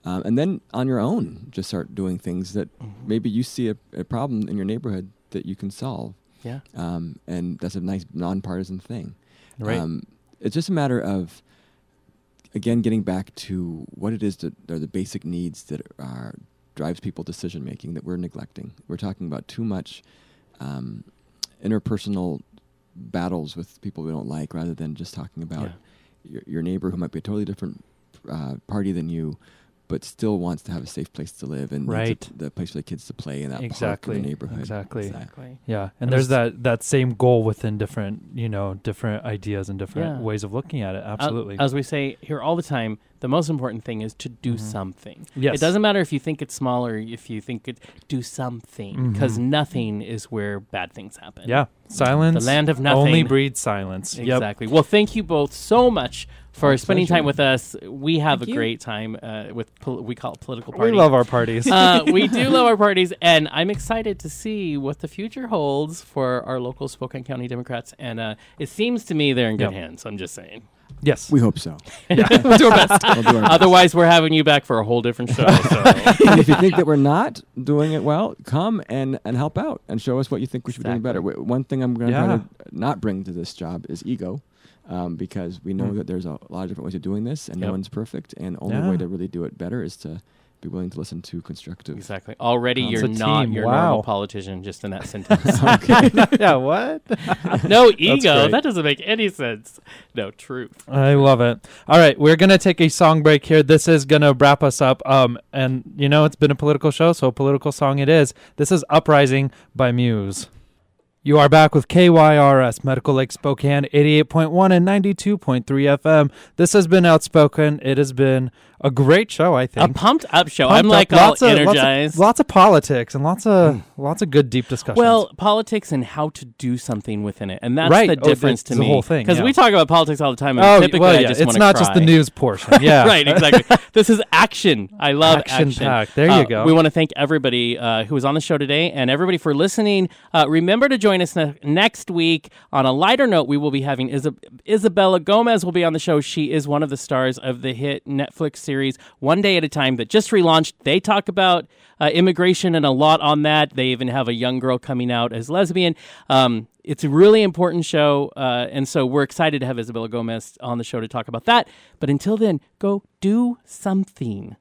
Um, 0.05 0.23
and 0.25 0.39
then 0.39 0.61
on 0.73 0.87
your 0.87 1.01
own, 1.01 1.49
just 1.51 1.69
start 1.69 1.95
doing 1.95 2.19
things 2.19 2.53
that 2.53 2.69
Mm-hmm. 2.79 3.09
maybe 3.09 3.29
you 3.31 3.43
see 3.43 3.69
a, 3.71 3.77
a 3.95 4.05
problem 4.05 4.49
in 4.49 4.57
your 4.57 4.67
neighborhood 4.67 5.11
that 5.31 5.47
you 5.47 5.57
can 5.57 5.71
solve. 5.73 6.15
Yeah. 6.45 6.61
Um, 6.77 7.19
and 7.27 7.59
that's 7.59 7.75
a 7.75 7.81
nice 7.81 8.05
nonpartisan 8.13 8.79
thing. 8.79 9.15
Right. 9.59 9.79
Um, 9.79 10.03
it's 10.41 10.55
just 10.55 10.69
a 10.69 10.73
matter 10.73 11.01
of, 11.01 11.43
again, 12.55 12.83
getting 12.83 13.03
back 13.03 13.35
to 13.37 13.85
what 13.91 14.13
it 14.13 14.23
is 14.23 14.37
that 14.39 14.53
are 14.71 14.79
the 14.79 14.87
basic 14.87 15.25
needs 15.25 15.65
that 15.65 15.81
are 15.99 16.35
drives 16.75 17.01
people 17.01 17.25
decision 17.25 17.65
making 17.65 17.95
that 17.95 18.05
we're 18.05 18.17
neglecting. 18.17 18.73
We're 18.89 18.97
talking 18.97 19.27
about 19.27 19.47
too 19.49 19.65
much 19.65 20.03
um, 20.61 21.05
interpersonal 21.65 22.41
battles 22.97 23.57
with 23.57 23.81
people 23.81 24.05
we 24.05 24.11
don't 24.13 24.29
like, 24.29 24.53
rather 24.55 24.75
than 24.75 24.95
just 24.95 25.15
talking 25.15 25.43
about 25.43 25.63
Yeah. 25.63 25.73
your, 26.33 26.43
your 26.47 26.63
neighbor 26.63 26.91
who 26.91 26.97
might 26.97 27.11
be 27.13 27.21
a 27.21 27.23
totally 27.23 27.45
different 27.45 27.83
uh, 28.31 28.57
party 28.67 28.93
than 28.93 29.09
you, 29.09 29.39
but 29.87 30.03
still 30.05 30.39
wants 30.39 30.63
to 30.63 30.73
have 30.73 30.83
a 30.83 30.87
safe 30.87 31.13
place 31.13 31.31
to 31.33 31.47
live 31.47 31.71
and 31.71 31.83
needs 31.87 31.89
a- 31.95 31.97
Right. 31.97 32.29
the 32.37 32.51
place 32.51 32.71
for 32.73 32.79
the 32.79 32.83
kids 32.83 33.07
to 33.07 33.13
play 33.15 33.43
in 33.43 33.51
that 33.51 33.63
Exactly. 33.63 34.15
park 34.15 34.17
in 34.17 34.23
the 34.23 34.29
neighborhood. 34.29 34.59
Exactly. 34.61 35.07
Exactly. 35.07 35.59
Yeah, 35.67 35.83
and 35.83 35.91
And 36.01 36.13
there's 36.13 36.29
that 36.29 36.63
that 36.63 36.83
same 36.83 37.11
goal 37.15 37.43
within 37.45 37.77
different, 37.79 38.23
you 38.35 38.49
know, 38.49 38.75
different 38.83 39.25
ideas 39.25 39.69
and 39.69 39.79
different 39.79 40.17
Yeah. 40.19 40.21
ways 40.23 40.43
of 40.43 40.53
looking 40.55 40.81
at 40.83 40.95
it. 40.95 41.05
Uh, 41.05 41.09
Absolutely. 41.19 41.57
as 41.59 41.75
we 41.75 41.83
say 41.83 42.17
here 42.23 42.41
all 42.41 42.57
the 42.57 42.63
time, 42.63 42.99
the 43.21 43.29
most 43.29 43.49
important 43.49 43.85
thing 43.85 44.01
is 44.03 44.13
to 44.15 44.29
do 44.29 44.55
Mhm. 44.55 44.61
something. 44.61 45.27
Yes. 45.37 45.55
It 45.57 45.61
doesn't 45.61 45.81
matter 45.83 46.01
if 46.01 46.13
you 46.13 46.19
think 46.19 46.43
it's 46.43 46.55
small 46.55 46.87
or 46.87 46.97
if 46.99 47.29
you 47.31 47.41
think 47.41 47.69
it. 47.69 47.79
Do 48.09 48.21
something 48.23 49.13
because 49.13 49.39
Mhm. 49.39 49.43
nothing 49.49 50.03
is 50.03 50.25
where 50.25 50.61
bad 50.61 50.93
things 50.93 51.17
happen. 51.19 51.45
yeah, 51.49 51.67
silence. 51.89 52.45
The 52.45 52.47
land 52.47 52.69
of 52.69 52.81
nothing. 52.81 52.99
Only 52.99 53.11
nothing. 53.13 53.27
breeds 53.29 53.61
silence. 53.61 54.17
Yep. 54.19 54.37
Exactly. 54.39 54.67
Well, 54.67 54.83
thank 54.83 55.15
you 55.17 55.23
both 55.23 55.53
so 55.53 55.91
much 55.91 56.27
for 56.55 56.71
My 56.71 56.77
spending 56.77 57.07
pleasure. 57.07 57.19
time 57.19 57.27
with 57.27 57.41
us. 57.41 57.77
We 57.83 58.21
have 58.21 58.39
Thank 58.39 58.49
a 58.49 58.51
you. 58.53 58.57
great 58.57 58.81
time 58.81 59.19
uh, 59.23 59.47
with 59.53 59.75
pol- 59.81 60.01
we 60.03 60.15
call 60.15 60.33
it 60.33 60.41
political 60.41 60.73
parties. 60.73 60.93
We 60.93 60.97
love 60.99 61.13
our 61.13 61.25
parties. 61.25 61.71
uh, 61.71 62.03
we 62.13 62.27
do 62.29 62.49
love 62.49 62.67
our 62.67 62.77
parties, 62.77 63.13
and 63.21 63.49
I'm 63.53 63.71
excited 63.71 64.19
to 64.21 64.31
see 64.31 64.77
what 64.77 65.01
the 65.01 65.09
future 65.09 65.49
holds 65.49 66.01
for 66.01 66.43
our 66.45 66.59
local 66.61 66.89
Spokane 66.89 67.25
County 67.25 67.47
Democrats. 67.49 67.93
And 67.99 68.19
uh, 68.19 68.35
it 68.59 68.69
seems 68.69 69.05
to 69.07 69.15
me 69.15 69.33
they're 69.35 69.51
in 69.51 69.57
good 69.59 69.65
Yep. 69.65 69.73
hands. 69.73 70.07
I'm 70.07 70.17
just 70.17 70.33
saying. 70.35 70.63
yes. 71.03 71.31
We 71.31 71.41
hope 71.41 71.59
so. 71.59 71.77
we'll 72.11 72.57
do 72.59 72.69
our 72.71 72.77
best. 72.87 73.03
We'll 73.15 73.23
do 73.23 73.29
our 73.37 73.43
best. 73.43 73.51
Otherwise, 73.53 73.95
we're 73.95 74.07
having 74.07 74.33
you 74.33 74.45
back 74.45 74.65
for 74.65 74.79
a 74.79 74.85
whole 74.85 75.03
different 75.03 75.31
show. 75.33 75.47
So. 75.47 75.83
and 76.29 76.39
if 76.41 76.47
you 76.49 76.55
think 76.57 76.77
that 76.77 76.87
we're 76.87 76.97
not 76.97 77.41
doing 77.63 77.93
it 77.93 78.03
well, 78.05 78.37
come 78.45 78.81
and, 78.89 79.19
and 79.25 79.37
help 79.37 79.59
out 79.59 79.83
and 79.89 80.01
show 80.01 80.19
us 80.21 80.31
what 80.31 80.41
you 80.41 80.47
think 80.47 80.67
we 80.67 80.73
should 80.73 80.83
be 80.85 80.89
doing 80.91 81.03
better. 81.03 81.19
W- 81.21 81.43
One 81.43 81.65
thing 81.65 81.83
I'm 81.83 81.95
going 81.95 82.13
to 82.13 82.17
Yeah. 82.17 82.27
to 82.39 82.45
not 82.71 83.01
bring 83.01 83.25
to 83.25 83.33
this 83.33 83.55
job 83.55 83.87
is 83.89 84.05
ego, 84.07 84.41
um, 84.89 85.17
because 85.17 85.61
we 85.65 85.75
know 85.75 85.85
Mm. 85.85 85.97
that 85.97 86.07
there's 86.07 86.27
a 86.27 86.39
lot 86.51 86.63
of 86.65 86.69
different 86.69 86.85
ways 86.87 86.95
of 86.95 87.03
doing 87.03 87.25
this, 87.25 87.49
and 87.49 87.61
no 87.61 87.71
one's 87.71 87.89
perfect. 87.89 88.35
And 88.37 88.57
the 88.57 88.61
only 88.61 88.77
Yeah. 88.77 88.91
way 88.91 88.97
to 88.99 89.07
really 89.09 89.29
do 89.29 89.45
it 89.45 89.57
better 89.59 89.83
is 89.83 89.97
to 89.99 90.21
be 90.61 90.69
willing 90.71 90.89
to 90.89 90.97
listen 90.99 91.21
to 91.21 91.43
constructive. 91.43 91.95
Exactly. 91.95 92.35
Already, 92.41 92.85
It's 92.85 92.93
you're 93.03 93.07
not 93.09 93.43
team. 93.45 93.53
your 93.53 93.67
Wow. 93.67 93.83
normal 93.89 94.03
politician 94.03 94.63
just 94.63 94.83
in 94.83 94.93
that 94.93 95.07
sentence. 95.13 95.61
yeah. 96.41 96.55
What? 96.55 97.03
no 97.69 97.93
ego. 97.99 98.49
That 98.49 98.63
doesn't 98.63 98.83
make 98.83 99.03
any 99.05 99.29
sense. 99.29 99.79
No 100.15 100.31
truth. 100.31 100.83
I 100.89 101.13
love 101.15 101.43
it. 101.43 101.67
All 101.87 101.99
right, 101.99 102.19
we're 102.19 102.37
gonna 102.37 102.57
take 102.57 102.81
a 102.81 102.89
song 102.89 103.23
break 103.23 103.45
here. 103.45 103.63
This 103.63 103.87
is 103.89 104.07
gonna 104.07 104.33
wrap 104.33 104.63
us 104.63 104.81
up. 104.81 105.03
Um, 105.05 105.39
and 105.53 105.85
you 105.99 106.09
know 106.09 106.25
it's 106.25 106.37
been 106.37 106.51
a 106.51 106.55
political 106.57 106.91
show, 106.91 107.13
so 107.13 107.27
a 107.27 107.33
political 107.33 107.71
song 107.71 107.99
it 107.99 108.09
is. 108.09 108.33
This 108.57 108.73
is 108.73 108.83
"Uprising" 108.89 109.51
by 109.77 109.93
Muse. 109.93 110.49
You 111.27 111.39
are 111.39 111.49
back 111.49 111.75
with 111.75 111.89
KYRS 111.89 112.85
Medical 112.85 113.15
Lake 113.15 113.33
Spokane 113.33 113.85
88.1 113.95 114.77
and 114.77 114.87
92.3 114.87 115.65
FM. 115.65 116.31
This 116.57 116.75
has 116.75 116.87
been 116.87 117.07
Outspoken. 117.07 117.81
It 117.83 117.97
has 117.97 118.13
been 118.13 118.51
a 118.85 118.91
great 118.91 119.31
show, 119.31 119.55
I 119.55 119.67
think. 119.67 119.91
A 119.91 119.93
pumped 119.93 120.25
up 120.31 120.49
show. 120.49 120.69
Pumped 120.69 120.79
I'm 120.79 120.87
up. 120.87 120.93
like 120.93 121.13
all 121.13 121.29
Lots 121.31 121.43
of- 121.43 121.49
lots 121.49 121.61
of- 121.61 121.69
energized. 121.69 122.19
Lots 122.19 122.39
of, 122.41 122.47
politics 122.47 123.15
and 123.15 123.25
lots 123.25 123.47
of 123.47 123.83
lots 123.97 124.23
of 124.23 124.31
good 124.31 124.51
deep 124.51 124.69
discussions. 124.69 124.99
Well, 124.99 125.31
politics 125.37 125.91
and 125.91 126.05
how 126.05 126.29
to 126.31 126.45
do 126.45 126.77
something 126.77 127.23
within 127.23 127.51
it, 127.51 127.59
and 127.63 127.77
that's 127.77 127.91
Right. 127.91 128.09
the 128.09 128.19
Oh, 128.21 128.29
difference 128.29 128.61
it's 128.61 128.69
to 128.69 128.75
the 128.75 128.81
me. 128.81 128.87
whole 128.87 129.03
thing, 129.03 129.25
because 129.25 129.39
yeah. 129.39 129.45
we 129.45 129.53
talk 129.53 129.71
about 129.71 129.89
politics 129.89 130.21
all 130.21 130.31
the 130.31 130.37
time, 130.37 130.59
and 130.59 130.67
oh, 130.67 130.81
typically 130.81 131.01
well, 131.01 131.21
yeah, 131.21 131.31
it's 131.35 131.57
not 131.57 131.77
just 131.77 131.95
the 131.95 132.01
news 132.01 132.29
portion. 132.29 132.75
Yeah, 132.83 133.07
right, 133.07 133.27
exactly. 133.27 133.77
this 133.95 134.11
is 134.11 134.21
action. 134.33 134.91
I 135.01 135.13
love 135.13 135.39
action. 135.39 135.69
Action-packed. 135.69 136.15
There 136.15 136.27
you 136.27 136.33
Uh, 136.33 136.45
go. 136.45 136.65
We 136.65 136.73
want 136.73 136.85
to 136.85 136.91
thank 136.91 137.11
everybody 137.17 137.79
uh, 137.79 138.05
who 138.05 138.15
was 138.15 138.25
on 138.25 138.35
the 138.35 138.41
show 138.41 138.59
today 138.59 138.91
and 138.93 139.11
everybody 139.11 139.39
for 139.39 139.55
listening. 139.55 140.09
Uh, 140.35 140.45
remember 140.49 140.89
to 140.89 140.99
join 140.99 141.23
us 141.23 141.35
ne- 141.35 141.55
next 141.65 142.11
week. 142.11 142.51
On 142.73 142.85
a 142.85 142.93
lighter 142.93 143.27
note, 143.27 143.49
we 143.49 143.57
will 143.57 143.71
be 143.71 143.81
having 143.83 144.11
Isa- 144.11 144.35
Isabella 144.69 145.19
Gomez 145.21 145.65
will 145.65 145.73
be 145.73 145.85
on 145.85 145.93
the 145.95 145.99
show. 145.99 146.21
She 146.21 146.51
is 146.53 146.69
one 146.69 146.83
of 146.83 146.91
the 146.91 146.97
stars 146.99 147.39
of 147.39 147.63
the 147.63 147.73
hit 147.73 148.07
Netflix 148.07 148.59
series 148.75 148.99
One 149.21 149.41
Day 149.41 149.57
at 149.57 149.63
a 149.63 149.69
Time 149.69 149.95
that 149.97 150.09
just 150.09 150.33
relaunched. 150.33 150.73
They 150.83 150.99
talk 150.99 151.29
about 151.29 151.69
uh, 152.01 152.11
immigration 152.13 152.75
and 152.75 152.85
a 152.85 152.91
lot 152.91 153.21
on 153.21 153.43
that. 153.43 153.77
They 153.77 153.87
even 153.87 154.09
have 154.09 154.27
a 154.27 154.33
young 154.33 154.59
girl 154.59 154.81
coming 154.81 155.13
out 155.13 155.33
as 155.33 155.49
lesbian. 155.49 155.95
Um, 156.29 156.67
it's 156.83 157.05
a 157.05 157.09
really 157.09 157.45
important 157.45 157.85
show, 157.85 158.33
uh, 158.37 158.67
and 158.73 158.89
so 158.89 159.07
we're 159.07 159.23
excited 159.23 159.61
to 159.61 159.67
have 159.67 159.79
Isabella 159.79 160.09
Gomez 160.09 160.59
on 160.61 160.79
the 160.79 160.85
show 160.85 161.01
to 161.01 161.07
talk 161.07 161.29
about 161.29 161.45
that. 161.45 161.69
But 162.01 162.11
until 162.11 162.37
then, 162.37 162.61
go 162.81 163.05
do 163.21 163.59
something. 163.65 164.57